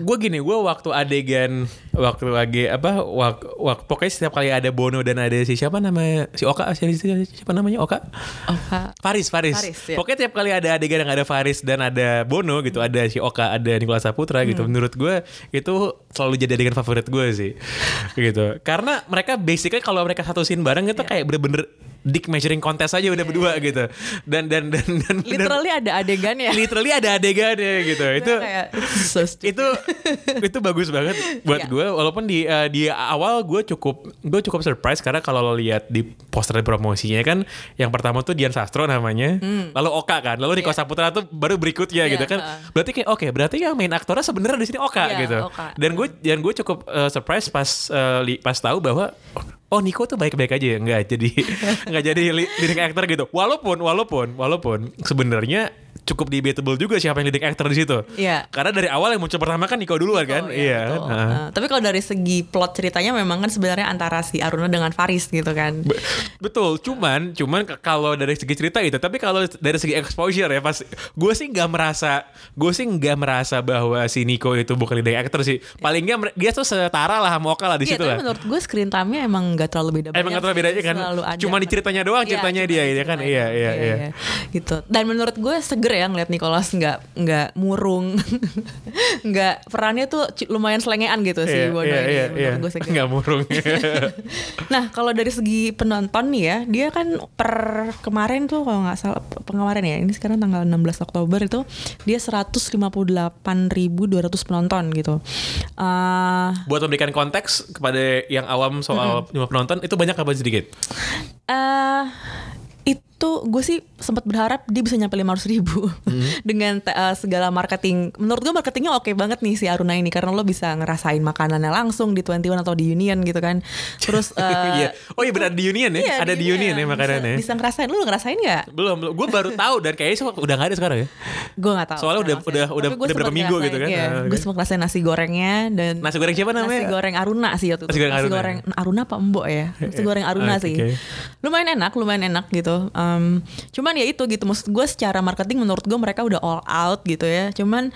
gue 0.00 0.16
gini 0.16 0.38
gue 0.40 0.56
waktu 0.62 0.88
adegan 0.94 1.68
waktu 1.92 2.24
lagi 2.26 2.64
apa 2.66 3.00
wak, 3.00 3.36
wak, 3.56 3.78
pokoknya 3.84 4.08
setiap 4.10 4.32
kali 4.32 4.48
ada 4.48 4.68
Bono 4.68 5.00
dan 5.00 5.16
ada 5.16 5.36
si 5.42 5.54
siapa 5.54 5.76
namanya 5.76 6.28
si 6.32 6.42
Oka 6.42 6.64
si, 6.72 6.88
si- 6.92 7.08
siapa 7.28 7.52
namanya 7.52 7.78
Oka 7.78 7.92
Kak. 7.92 8.96
Faris, 8.98 9.28
Faris. 9.28 9.52
Faris, 9.54 9.78
ya. 9.86 9.96
Pokoknya 9.96 10.18
tiap 10.24 10.32
kali 10.32 10.50
ada 10.50 10.68
adegan 10.72 11.04
yang 11.04 11.12
ada 11.12 11.22
Faris 11.22 11.60
dan 11.60 11.82
ada 11.82 12.24
Bono 12.24 12.60
gitu, 12.60 12.80
ada 12.80 13.04
si 13.04 13.20
Oka, 13.20 13.52
ada 13.52 13.72
Nicholas 13.76 14.02
Saputra 14.02 14.40
gitu. 14.42 14.64
Menurut 14.64 14.92
gue 14.92 15.20
itu 15.50 15.74
selalu 16.08 16.34
jadi 16.38 16.56
adegan 16.56 16.72
favorit 16.72 17.04
gue 17.04 17.26
sih. 17.30 17.52
gitu. 18.14 18.56
Karena 18.60 19.04
mereka 19.06 19.36
basically 19.36 19.78
kalau 19.78 20.00
mereka 20.00 20.22
satu 20.22 20.40
scene 20.40 20.60
bareng 20.60 20.86
itu 20.86 21.02
kayak 21.02 21.24
bener-bener 21.24 21.68
dick 22.02 22.26
measuring 22.26 22.58
contest 22.58 22.92
aja 22.92 23.08
udah 23.08 23.22
berdua 23.22 23.54
gitu. 23.58 23.86
Dan 24.24 24.50
dan 24.50 24.68
dan 24.68 24.82
dan 25.02 25.16
literally 25.22 25.70
ada 25.70 25.90
adegannya 25.96 26.50
dan, 26.50 26.56
literally 26.56 26.90
ada 26.90 27.14
adegannya 27.14 27.74
gitu. 27.84 28.06
itu 28.16 28.32
kayak 28.34 28.66
so 29.04 29.22
stupid. 29.22 29.54
itu 29.54 29.66
itu 30.42 30.58
bagus 30.58 30.88
banget 30.88 31.14
buat 31.42 31.62
Iya. 31.62 31.70
gue 31.70 31.81
walaupun 31.84 32.22
di 32.22 32.42
eh, 32.42 32.66
di 32.66 32.86
awal 32.86 33.42
gue 33.42 33.64
cukup 33.66 33.94
gue 34.20 34.40
cukup 34.42 34.60
surprise 34.60 34.98
karena 34.98 35.18
kalau 35.18 35.40
lo 35.40 35.52
lihat 35.52 35.86
di 35.86 36.00
poster 36.04 36.58
promosinya 36.58 37.18
kan 37.20 37.42
yang 37.74 37.88
pertama 37.88 38.20
tuh 38.20 38.32
Dian 38.32 38.50
Sastro 38.50 38.84
namanya 38.84 39.40
lalu 39.70 39.90
Oka 39.90 40.18
kan 40.18 40.36
lalu 40.36 40.58
Niko 40.58 40.70
Saputra 40.70 41.08
tuh 41.08 41.24
baru 41.26 41.56
berikutnya 41.56 41.70
Hmm. 41.94 42.04
Iya, 42.04 42.14
gitu 42.14 42.24
kan 42.26 42.38
ha. 42.38 42.52
berarti 42.68 42.90
kayak 42.92 43.08
oke 43.08 43.26
berarti 43.28 43.56
yang 43.58 43.72
main 43.72 43.90
aktornya 43.90 44.20
sebenarnya 44.20 44.56
di 44.56 44.66
sini 44.66 44.78
Oka 44.78 45.04
Iya, 45.06 45.18
gitu 45.20 45.38
Oka. 45.44 45.66
dan 45.72 45.90
gue 45.92 46.06
dan 46.18 46.38
gue 46.38 46.52
cukup 46.56 46.78
eh, 46.84 47.08
surprise 47.08 47.46
pas 47.46 47.68
eh, 47.88 48.20
li- 48.22 48.38
pas 48.38 48.54
tahu 48.54 48.78
bahwa 48.78 49.10
Oh 49.72 49.80
Niko 49.80 50.04
tuh 50.04 50.14
baik-baik 50.14 50.52
aja 50.52 50.66
ya 50.66 50.78
nggak 50.78 51.00
jadi 51.08 51.28
nggak 51.90 52.04
jadi 52.04 52.22
leading 52.30 52.80
actor 52.82 53.04
gitu 53.06 53.24
walaupun 53.30 53.80
walaupun 53.80 54.26
walaupun 54.34 54.78
sebenarnya 55.00 55.72
cukup 56.02 56.28
debatable 56.28 56.74
juga 56.74 56.98
siapa 56.98 57.14
yang 57.16 57.30
leading 57.30 57.46
actor 57.46 57.64
di 57.64 57.76
situ 57.76 58.02
Iya. 58.16 58.44
karena 58.48 58.68
dari 58.70 58.88
awal 58.88 59.12
yang 59.12 59.20
muncul 59.20 59.38
pertama 59.38 59.64
kan 59.64 59.78
Niko 59.78 59.94
duluan 59.94 60.24
kan 60.24 60.50
iya 60.50 60.90
betul. 60.90 60.98
kan? 61.00 61.08
Nah. 61.08 61.28
Nah, 61.32 61.46
tapi 61.48 61.66
kalau 61.66 61.80
dari 61.80 62.00
segi 62.00 62.42
plot 62.42 62.74
ceritanya 62.74 63.14
memang 63.14 63.38
kan 63.38 63.48
sebenarnya 63.48 63.86
antara 63.86 64.20
si 64.20 64.38
Aruna 64.38 64.66
dengan 64.66 64.90
Faris 64.90 65.24
gitu 65.26 65.46
kan. 65.48 65.80
Be- 65.80 65.96
Betul, 66.38 66.82
cuman 66.82 67.32
cuman 67.32 67.62
kalau 67.78 68.12
dari 68.12 68.34
segi 68.34 68.50
cerita 68.52 68.82
itu, 68.82 68.98
tapi 68.98 69.16
kalau 69.16 69.46
dari 69.56 69.78
segi 69.78 69.94
exposure 69.94 70.50
ya 70.50 70.58
pas 70.58 70.74
gue 71.14 71.32
sih 71.32 71.46
nggak 71.46 71.68
merasa, 71.70 72.26
gue 72.52 72.72
sih 72.72 72.82
nggak 72.84 73.14
merasa 73.16 73.62
bahwa 73.62 74.02
si 74.04 74.22
Nico 74.22 74.50
itu 74.52 74.74
bukan 74.74 74.98
leading 74.98 75.14
actor 75.16 75.40
sih. 75.40 75.62
Paling 75.78 76.02
nggak 76.02 76.34
dia 76.34 76.50
tuh 76.50 76.66
setara 76.66 77.16
lah 77.16 77.30
sama 77.30 77.46
Oka 77.48 77.64
lah 77.64 77.78
di 77.78 77.86
Iya, 77.86 77.94
situ 77.94 78.02
lah. 78.02 78.18
menurut 78.18 78.42
gue 78.42 78.58
screen 78.58 78.90
time-nya 78.90 79.22
emang 79.22 79.54
gak 79.62 79.70
terlalu 79.70 79.90
beda 79.96 80.08
Emang 80.12 80.28
nggak 80.28 80.42
terlalu 80.42 80.50
sih. 80.50 80.60
bedanya 80.60 80.82
kan? 80.82 80.96
Ada. 81.24 81.38
Cuma 81.38 81.56
di 81.56 81.66
ceritanya 81.66 82.02
doang, 82.02 82.22
Iya, 82.22 82.30
ceritanya 82.32 82.60
cuma 82.60 82.68
dia, 82.68 82.82
di 82.82 82.90
ya 82.92 83.04
kan? 83.04 83.18
ceritanya. 83.18 83.24
Iya, 83.24 83.46
iya, 83.52 83.70
iya. 83.78 84.08
Gitu. 84.50 84.74
Dan 84.84 85.02
menurut 85.04 85.36
gue 85.36 85.54
seger 85.58 85.92
ya 85.94 86.06
ngeliat 86.06 86.28
Nicholas 86.28 86.68
nggak 86.68 86.98
nggak 87.14 87.48
murung, 87.54 88.18
nggak 89.28 89.54
perannya 89.66 90.06
tuh 90.06 90.22
lumayan 90.48 90.78
selengean 90.78 91.22
gitu 91.22 91.44
sih 91.44 91.62
Iya, 91.62 91.70
Bono 91.70 91.84
iya, 91.84 92.00
ini. 92.00 92.10
iya, 92.10 92.24
menurut 92.26 92.40
iya. 92.40 92.52
gue 92.58 92.70
seger. 92.70 92.90
Nggak 92.90 93.08
murung. 93.08 93.42
Nah 94.68 94.88
kalau 94.88 95.12
dari 95.12 95.28
segi 95.28 95.70
penonton 95.70 96.32
nih 96.32 96.42
ya, 96.42 96.56
dia 96.64 96.86
kan 96.88 97.06
per 97.30 97.52
kemarin 98.00 98.46
tuh 98.46 98.62
kalau 98.62 98.82
nggak 98.82 98.96
salah 98.96 99.20
per 99.20 99.52
kemarin 99.52 99.84
ya, 99.84 99.96
ini 99.98 100.10
sekarang 100.10 100.40
tanggal 100.40 100.64
16 100.64 100.72
Oktober 101.02 101.38
itu 101.38 101.60
dia 102.02 102.16
158.200 102.16 102.88
penonton 104.42 104.84
gitu. 104.92 105.14
Eh, 105.76 106.50
Buat 106.64 106.80
memberikan 106.82 107.10
konteks 107.10 107.74
kepada 107.74 108.00
yang 108.26 108.46
awam 108.46 108.80
soal 108.80 109.28
jumlah 109.30 109.48
penonton 109.52 109.84
itu 109.84 109.94
banyak 109.94 110.16
apa 110.16 110.32
sedikit? 110.32 110.64
eh 111.44 112.04
itu 112.88 113.11
gue 113.42 113.62
sih 113.62 113.78
sempat 113.96 114.22
berharap 114.22 114.66
dia 114.66 114.80
bisa 114.80 114.94
nyampe 114.94 115.14
500 115.14 115.46
ribu 115.48 115.86
dengan 116.48 116.78
te- 116.78 116.90
eh, 116.90 117.14
segala 117.14 117.48
marketing. 117.48 118.14
Menurut 118.16 118.42
gue 118.42 118.52
marketingnya 118.52 118.92
oke 118.92 119.10
banget 119.12 119.40
nih 119.40 119.54
si 119.54 119.66
Aruna 119.66 119.92
ini 119.92 120.08
karena 120.08 120.30
lo 120.30 120.42
bisa 120.42 120.72
ngerasain 120.72 121.20
makanannya 121.20 121.68
langsung 121.68 122.10
di 122.10 122.20
21 122.20 122.42
atau 122.58 122.72
di 122.72 122.88
Union 122.88 123.20
gitu 123.20 123.38
kan. 123.38 123.60
Terus 123.98 124.34
eh, 124.40 124.50
Iya. 124.74 124.88
Oh 125.12 125.22
iya 125.22 125.30
benar 125.30 125.50
di 125.50 125.64
Union 125.64 125.92
ya? 125.92 126.00
iya, 126.00 126.14
ada 126.18 126.32
di 126.32 126.46
Union 126.46 126.72
ya 126.72 126.84
makanannya. 126.84 127.34
Bisa, 127.34 127.42
bisa 127.44 127.52
ngerasain. 127.54 127.86
Lu 127.86 127.98
ngerasain 128.00 128.36
nggak? 128.36 128.64
Belum, 128.70 128.96
belum. 128.96 129.12
Gue 129.12 129.26
baru 129.28 129.50
tahu 129.62 129.74
dan 129.80 129.92
kayaknya 129.92 130.16
sih 130.16 130.24
udah 130.26 130.54
nggak 130.54 130.68
ada 130.68 130.76
sekarang 130.76 130.98
ya. 130.98 131.08
Gue 131.54 131.72
gak 131.72 131.88
tahu. 131.88 132.00
Soalnya 132.00 132.20
udah- 132.22 132.38
udah- 132.40 132.66
sih. 132.66 132.76
udah- 132.78 132.90
udah 132.94 133.14
berapa 133.14 133.32
minggu 133.32 133.56
gitu 133.60 133.76
kan? 133.76 133.88
Iya, 133.88 134.04
Ah, 134.04 134.22
gue 134.24 134.36
sempat 134.36 134.54
ngerasain 134.58 134.78
nasi 134.78 134.98
gorengnya 135.00 135.54
dan 135.68 135.94
Nasi 135.98 136.16
goreng 136.16 136.32
siapa 136.32 136.50
namanya? 136.50 136.80
Nasi 136.80 136.86
goreng 136.88 137.14
Aruna 137.14 137.50
sih 137.56 137.68
waktu 137.70 137.84
itu. 137.84 137.90
Nasi 137.90 138.00
goreng 138.00 138.16
Aruna. 138.16 138.32
goreng 138.32 138.56
Aruna 138.74 139.00
apa 139.02 139.16
Mbok 139.18 139.46
ya? 139.46 139.66
Nasi 139.78 140.00
goreng 140.00 140.24
Aruna 140.24 140.52
Oke, 140.56 140.64
sih. 140.64 140.74
oke. 140.74 140.88
Lumayan 141.40 141.68
enak, 141.74 141.92
lumayan 141.92 142.22
enak 142.26 142.46
gitu. 142.48 142.76
Um, 143.18 143.44
cuman 143.74 143.96
ya 143.98 144.06
itu 144.08 144.22
gitu. 144.24 144.44
Maksud 144.48 144.72
gue 144.72 144.86
secara 144.88 145.20
marketing 145.20 145.64
menurut 145.64 145.84
gue 145.84 145.98
mereka 145.98 146.24
udah 146.24 146.40
all 146.40 146.60
out 146.64 147.00
gitu 147.04 147.24
ya. 147.28 147.52
Cuman 147.52 147.92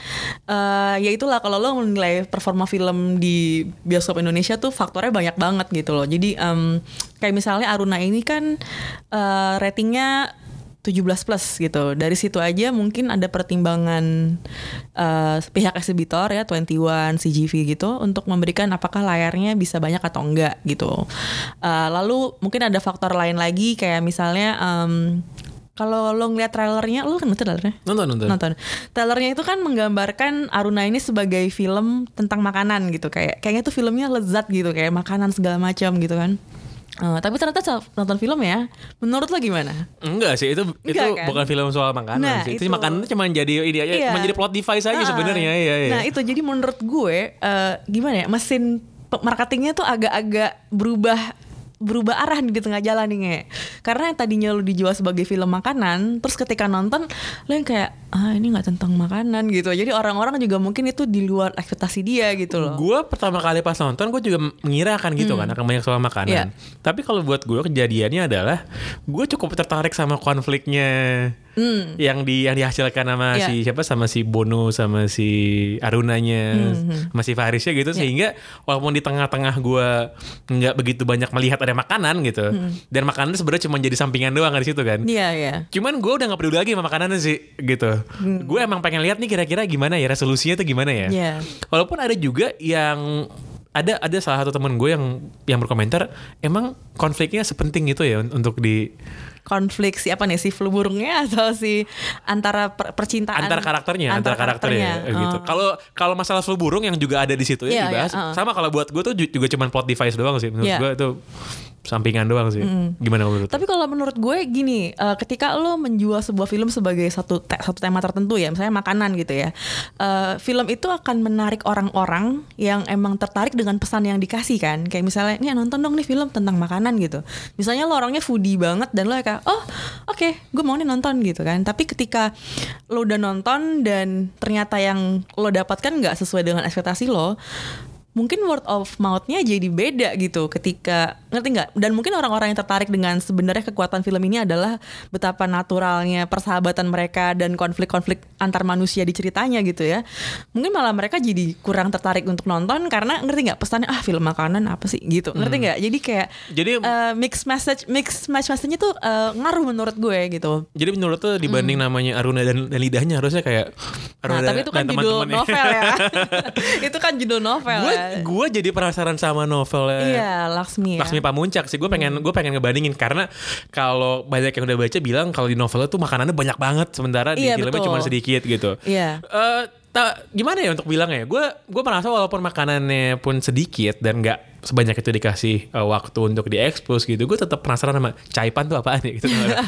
eh, 0.49 0.97
ya 1.01 1.11
itulah 1.13 1.41
kalau 1.41 1.57
lo 1.57 1.81
menilai 1.81 2.29
performa 2.29 2.69
film 2.69 3.17
di 3.17 3.69
bioskop 3.85 4.21
Indonesia 4.21 4.61
tuh 4.61 4.71
faktornya 4.71 5.13
banyak 5.13 5.37
banget 5.37 5.67
gitu 5.73 5.97
loh. 5.97 6.07
Jadi 6.07 6.37
em, 6.37 6.81
kayak 7.19 7.35
misalnya 7.35 7.73
Aruna 7.73 7.99
ini 8.01 8.21
kan 8.21 8.61
eh, 9.11 9.55
ratingnya 9.59 10.37
17 10.87 11.27
plus 11.27 11.45
gitu. 11.59 11.99
Dari 11.99 12.15
situ 12.15 12.39
aja 12.39 12.71
mungkin 12.71 13.11
ada 13.11 13.27
pertimbangan 13.27 14.39
eh, 14.95 15.39
pihak 15.43 15.75
eksibitor 15.75 16.31
ya 16.31 16.47
21 16.47 17.19
CGV 17.19 17.77
gitu 17.77 17.99
untuk 17.99 18.31
memberikan 18.31 18.71
apakah 18.71 19.03
layarnya 19.03 19.59
bisa 19.59 19.83
banyak 19.83 20.01
atau 20.01 20.23
enggak 20.23 20.63
gitu. 20.63 21.05
Eh, 21.59 21.89
lalu 21.91 22.39
mungkin 22.39 22.71
ada 22.71 22.79
faktor 22.79 23.13
lain 23.19 23.35
lagi 23.35 23.75
kayak 23.75 24.07
misalnya 24.07 24.55
em, 24.63 25.27
kalau 25.77 26.17
lo 26.17 26.33
ngeliat 26.33 26.57
trailernya, 26.57 27.05
lo 27.05 27.21
kan 27.21 27.29
nonton 27.29 27.45
trailernya? 27.45 27.77
Nonton 27.85 28.09
nonton. 28.09 28.27
nonton. 28.33 28.53
Trailernya 28.97 29.37
itu 29.37 29.45
kan 29.45 29.61
menggambarkan 29.61 30.49
Aruna 30.49 30.89
ini 30.89 30.97
sebagai 30.97 31.53
film 31.53 32.09
tentang 32.17 32.41
makanan 32.41 32.89
gitu 32.97 33.13
kayak 33.13 33.45
kayaknya 33.45 33.63
tuh 33.69 33.77
filmnya 33.77 34.09
lezat 34.09 34.49
gitu 34.49 34.73
kayak 34.73 34.89
makanan 34.97 35.37
segala 35.37 35.61
macam 35.61 36.01
gitu 36.01 36.17
kan. 36.17 36.41
Eh, 36.97 37.19
tapi 37.21 37.37
ternyata 37.37 37.61
nonton 37.93 38.17
film 38.17 38.41
ya, 38.41 38.73
menurut 38.99 39.29
lo 39.29 39.37
gimana? 39.37 39.85
Enggak 40.01 40.41
sih 40.41 40.49
itu 40.51 40.65
itu 40.81 40.97
Enggak, 40.97 41.13
kan? 41.13 41.27
bukan 41.29 41.45
film 41.45 41.69
soal 41.69 41.93
makanan 41.93 42.25
Nah, 42.25 42.41
sih. 42.41 42.57
Itu, 42.57 42.65
itu. 42.65 42.73
makanan 42.73 43.05
itu 43.05 43.09
cuma 43.13 43.29
jadi 43.29 43.55
ini 43.63 43.79
aja, 43.79 43.93
Iya. 43.93 44.09
cuma 44.09 44.19
jadi 44.25 44.33
plot 44.33 44.53
device 44.55 44.87
aja 44.87 44.97
Ah, 44.97 45.05
sebenarnya. 45.05 45.53
Iya, 45.53 45.75
iya. 45.77 45.91
Nah 45.93 46.03
itu 46.03 46.19
jadi 46.19 46.41
menurut 46.41 46.81
gue 46.81 47.37
eh, 47.37 47.75
gimana 47.85 48.25
ya 48.25 48.27
mesin 48.27 48.81
marketingnya 49.13 49.73
tuh 49.73 49.85
agak-agak 49.85 50.57
berubah 50.69 51.21
berubah 51.77 52.25
arah 52.25 52.41
nih 52.41 52.57
di 52.57 52.61
tengah 52.65 52.81
jalan 52.81 53.05
nih 53.05 53.19
Nge. 53.21 53.39
Karena 53.85 54.09
yang 54.09 54.17
tadinya 54.17 54.49
lu 54.57 54.65
dijual 54.65 54.97
sebagai 54.97 55.29
film 55.29 55.53
makanan, 55.53 56.25
terus 56.25 56.35
ketika 56.35 56.65
nonton 56.67 57.05
lu 57.47 57.53
yang 57.53 57.69
kayak 57.69 57.93
ah 58.17 58.33
ini 58.33 58.49
nggak 58.49 58.73
tentang 58.73 58.97
makanan 58.97 59.53
gitu. 59.53 59.69
Jadi 59.77 59.93
orang-orang 59.93 60.41
juga 60.41 60.57
mungkin 60.57 60.89
itu 60.89 61.05
di 61.05 61.29
luar 61.29 61.53
ekspektasi 61.53 62.01
dia 62.01 62.33
gitu 62.33 62.57
loh. 62.57 62.81
Gue 62.81 63.05
pertama 63.05 63.45
kali 63.45 63.61
pas 63.61 63.77
nonton 63.77 64.09
gue 64.09 64.23
juga 64.25 64.39
mengira 64.65 64.97
akan 64.97 65.13
gitu 65.21 65.37
Hmm. 65.37 65.45
kan 65.45 65.49
akan 65.53 65.65
banyak 65.69 65.83
soal 65.85 66.01
makanan. 66.01 66.33
Iya. 66.33 66.45
Tapi 66.81 67.05
kalau 67.05 67.21
buat 67.21 67.45
gue 67.45 67.61
kejadiannya 67.69 68.25
adalah 68.25 68.65
gue 69.05 69.25
cukup 69.37 69.53
tertarik 69.53 69.93
sama 69.93 70.17
konfliknya 70.17 70.89
Hmm. 71.57 71.97
yang 71.97 72.23
di 72.23 72.45
yang 72.45 72.53
dihasilkan 72.53 73.09
sama 73.09 73.41
Iya. 73.41 73.47
si 73.49 73.55
siapa 73.65 73.81
sama 73.81 74.05
si 74.07 74.21
Bono 74.23 74.69
sama 74.71 75.09
si 75.09 75.29
Arunanya 75.81 76.53
Hmm. 76.77 77.09
sama 77.11 77.23
si 77.25 77.33
Farisnya 77.33 77.73
gitu 77.73 77.91
Iya. 77.91 77.99
sehingga 77.99 78.29
walaupun 78.63 78.93
di 78.93 79.01
tengah-tengah 79.01 79.57
gue 79.57 79.89
nggak 80.47 80.75
begitu 80.77 81.03
banyak 81.03 81.33
melihat 81.33 81.57
ada 81.59 81.73
makanan 81.73 82.21
gitu 82.23 82.53
Hmm. 82.53 82.77
dan 82.87 83.03
makanan 83.03 83.33
sebenarnya 83.35 83.65
cuma 83.67 83.77
jadi 83.79 83.97
sampingan 83.97 84.31
doang 84.31 84.53
di 84.53 84.69
situ 84.69 84.85
kan. 84.85 85.01
Iya 85.03 85.29
iya. 85.33 85.55
Cuman 85.67 85.97
gue 85.97 86.13
udah 86.13 86.29
gak 86.29 86.39
peduli 86.39 86.57
lagi 86.57 86.77
sama 86.77 86.85
makanannya 86.85 87.17
sih 87.17 87.37
gitu. 87.57 88.05
Gue 88.45 88.61
emang 88.61 88.85
pengen 88.85 89.01
lihat 89.01 89.17
nih 89.17 89.27
kira-kira 89.27 89.65
gimana 89.65 89.97
ya 89.97 90.07
resolusinya 90.07 90.61
tuh 90.61 90.69
gimana 90.69 90.93
ya. 90.93 91.09
Iya. 91.09 91.33
Walaupun 91.69 91.97
ada 91.97 92.13
juga 92.13 92.53
yang 92.61 93.27
ada 93.77 94.01
ada 94.01 94.19
salah 94.19 94.41
satu 94.41 94.51
temen 94.51 94.75
gue 94.75 94.89
yang 94.89 95.05
yang 95.45 95.61
berkomentar 95.61 96.09
emang 96.41 96.65
konfliknya 96.97 97.45
sepenting 97.45 97.85
itu 97.87 98.01
ya 98.01 98.19
un- 98.19 98.33
untuk 98.33 98.57
di 98.57 98.89
konflik 99.43 99.95
si 99.95 100.09
apa 100.09 100.25
nih 100.25 100.35
si 100.37 100.49
flu 100.49 100.69
burungnya 100.69 101.23
atau 101.23 101.53
si 101.53 101.85
antara 102.25 102.73
per- 102.73 102.91
percintaan 102.91 103.37
antar 103.39 103.61
karakternya 103.61 104.11
antar, 104.11 104.35
karakternya, 104.35 105.07
gitu. 105.07 105.37
Oh. 105.39 105.45
Kalau 105.45 105.69
kalau 105.93 106.15
masalah 106.15 106.41
flu 106.41 106.57
burung 106.57 106.83
yang 106.83 106.97
juga 106.97 107.23
ada 107.23 107.31
di 107.31 107.45
situ 107.45 107.69
ya 107.69 107.73
Iya, 107.77 107.85
dibahas. 107.87 108.11
iya, 108.11 108.23
uh. 108.23 108.33
Sama 108.33 108.51
kalau 108.51 108.69
buat 108.69 108.89
gue 108.89 109.03
tuh 109.05 109.15
ju- 109.15 109.31
juga 109.31 109.47
cuman 109.47 109.69
plot 109.69 109.87
device 109.87 110.17
doang 110.17 110.41
sih. 110.41 110.49
Menurut 110.49 110.67
Iya. 110.67 110.79
gue 110.81 110.91
itu 110.95 111.09
sampingan 111.87 112.27
doang 112.27 112.51
sih. 112.51 112.61
Mm. 112.61 112.99
Gimana 112.99 113.25
menurut? 113.25 113.49
Tapi 113.49 113.65
kalau 113.65 113.87
menurut 113.87 114.17
gue 114.19 114.37
gini, 114.51 114.91
eh, 114.91 115.17
ketika 115.17 115.55
lo 115.55 115.79
menjual 115.79 116.21
sebuah 116.21 116.51
film 116.51 116.69
sebagai 116.69 117.07
satu 117.09 117.41
te- 117.41 117.63
satu 117.63 117.79
tema 117.79 118.03
tertentu 118.03 118.37
ya, 118.37 118.51
misalnya 118.51 118.75
makanan 118.75 119.15
gitu 119.15 119.33
ya, 119.33 119.55
eh, 120.03 120.35
film 120.43 120.67
itu 120.67 120.91
akan 120.91 121.23
menarik 121.23 121.63
orang-orang 121.65 122.43
yang 122.59 122.83
emang 122.91 123.17
tertarik 123.17 123.55
dengan 123.55 123.79
pesan 123.79 124.05
yang 124.05 124.19
dikasih 124.19 124.59
kan. 124.59 124.85
Kayak 124.85 125.05
misalnya, 125.07 125.37
nih 125.39 125.55
nonton 125.55 125.79
dong 125.81 125.95
nih 125.95 126.05
film 126.05 126.29
tentang 126.29 126.59
makanan 126.59 126.99
gitu. 126.99 127.23
Misalnya 127.57 127.87
lo 127.87 127.95
orangnya 127.97 128.21
foodie 128.21 128.59
banget 128.59 128.91
dan 128.91 129.07
lo 129.07 129.15
kayak, 129.17 129.47
oh 129.47 129.63
oke, 130.11 130.29
gue 130.53 130.65
mau 130.67 130.75
nih 130.75 130.85
nonton 130.85 131.23
gitu 131.23 131.47
kan. 131.47 131.63
Tapi 131.63 131.87
ketika 131.87 132.35
lo 132.91 133.07
udah 133.07 133.17
nonton 133.17 133.87
dan 133.87 134.35
ternyata 134.43 134.83
yang 134.83 135.23
lo 135.39 135.49
dapatkan 135.49 136.03
nggak 136.03 136.19
sesuai 136.19 136.43
dengan 136.43 136.63
ekspektasi 136.67 137.07
lo, 137.07 137.39
mungkin 138.17 138.41
word 138.43 138.65
of 138.65 138.89
mouth-nya 138.97 139.45
jadi 139.45 139.69
beda 139.69 140.09
gitu 140.17 140.49
ketika 140.49 141.21
ngerti 141.29 141.49
nggak 141.53 141.69
dan 141.75 141.93
mungkin 141.93 142.11
orang-orang 142.11 142.49
yang 142.49 142.57
tertarik 142.57 142.89
dengan 142.89 143.21
sebenarnya 143.21 143.69
kekuatan 143.69 144.01
film 144.01 144.23
ini 144.23 144.41
adalah 144.41 144.81
betapa 145.07 145.45
naturalnya 145.45 146.25
persahabatan 146.25 146.89
mereka 146.89 147.37
dan 147.37 147.55
konflik-konflik 147.55 148.25
antar 148.37 148.65
manusia 148.65 149.05
di 149.05 149.13
ceritanya 149.13 149.61
gitu 149.61 149.85
ya 149.85 150.01
mungkin 150.51 150.73
malah 150.73 150.91
mereka 150.91 151.19
jadi 151.19 151.53
kurang 151.61 151.91
tertarik 151.91 152.25
untuk 152.25 152.47
nonton 152.47 152.89
karena 152.89 153.21
ngerti 153.21 153.41
nggak 153.47 153.61
pesannya 153.61 153.85
ah 153.85 154.01
film 154.01 154.25
makanan 154.25 154.65
apa 154.65 154.87
sih 154.87 154.99
gitu 154.99 155.31
ngerti 155.31 155.53
Hmm. 155.53 155.63
nggak 155.63 155.79
jadi 155.79 155.99
kayak 155.99 156.29
Jadi 156.53 156.71
eh, 156.79 157.13
mix 157.15 157.45
message 157.45 157.85
mix 157.87 158.07
match 158.27 158.49
message-nya 158.49 158.77
tuh 158.77 158.93
eh, 158.95 159.31
ngaruh 159.35 159.65
menurut 159.67 159.93
gue 159.95 160.19
gitu 160.31 160.65
Jadi 160.73 160.91
menurut 160.91 161.19
tuh 161.19 161.37
dibanding 161.37 161.77
namanya 161.77 162.17
Aruna 162.17 162.41
dan, 162.41 162.67
dan 162.67 162.79
lidahnya 162.79 163.21
harusnya 163.21 163.41
kayak 163.41 163.77
Hmm. 163.77 164.25
Aruna 164.25 164.37
Nah, 164.37 164.43
tapi 164.43 164.59
itu 164.59 164.71
kan 164.71 164.83
dan 164.83 164.97
judul 164.97 165.21
novel 165.29 165.67
ya. 165.67 165.83
itu 166.89 166.99
kan 166.99 167.13
judul 167.15 167.41
novel 167.41 167.79
gue 167.79 167.95
ya. 167.95 168.06
Gue 168.17 168.47
jadi 168.53 168.69
penasaran 168.71 169.17
sama 169.17 169.45
novelnya 169.45 170.03
Iya, 170.03 170.33
Laksmi 170.49 170.97
ya. 170.97 171.01
Laksmi 171.01 171.19
Pamuncak 171.19 171.67
sih 171.67 171.77
gue 171.77 171.87
pengen 171.87 172.19
gue 172.19 172.33
pengen 172.33 172.53
ngebandingin 172.53 172.93
karena 172.93 173.27
kalau 173.69 174.23
banyak 174.23 174.51
yang 174.51 174.65
udah 174.65 174.79
baca 174.79 174.99
bilang 174.99 175.27
kalau 175.31 175.47
di 175.47 175.55
novelnya 175.55 175.87
tuh 175.87 175.99
makanannya 175.99 176.33
banyak 176.33 176.57
banget 176.57 176.89
sementara 176.91 177.33
di 177.33 177.45
Iya, 177.45 177.57
filmnya 177.57 177.81
cuma 177.81 177.99
sedikit 178.01 178.43
gitu. 178.43 178.77
Iya. 178.83 179.21
Eh, 179.21 179.63
tak 179.91 180.29
gimana 180.31 180.61
ya 180.61 180.71
untuk 180.71 180.85
bilang 180.85 181.09
ya 181.09 181.25
gue 181.25 181.41
gue 181.65 181.83
merasa 181.83 182.07
walaupun 182.07 182.39
makanannya 182.39 183.17
pun 183.17 183.41
sedikit 183.41 183.97
dan 183.97 184.21
nggak 184.21 184.61
sebanyak 184.61 184.93
itu 184.93 185.09
dikasih 185.11 185.57
eh, 185.67 185.87
waktu 185.87 186.21
untuk 186.27 186.47
diekspos 186.47 187.09
gitu 187.09 187.25
gue 187.25 187.39
tetap 187.39 187.65
penasaran 187.65 187.97
sama 187.97 188.13
caipan 188.29 188.69
tuh 188.69 188.77
apaan 188.77 189.01
ya 189.01 189.13
gitu 189.15 189.27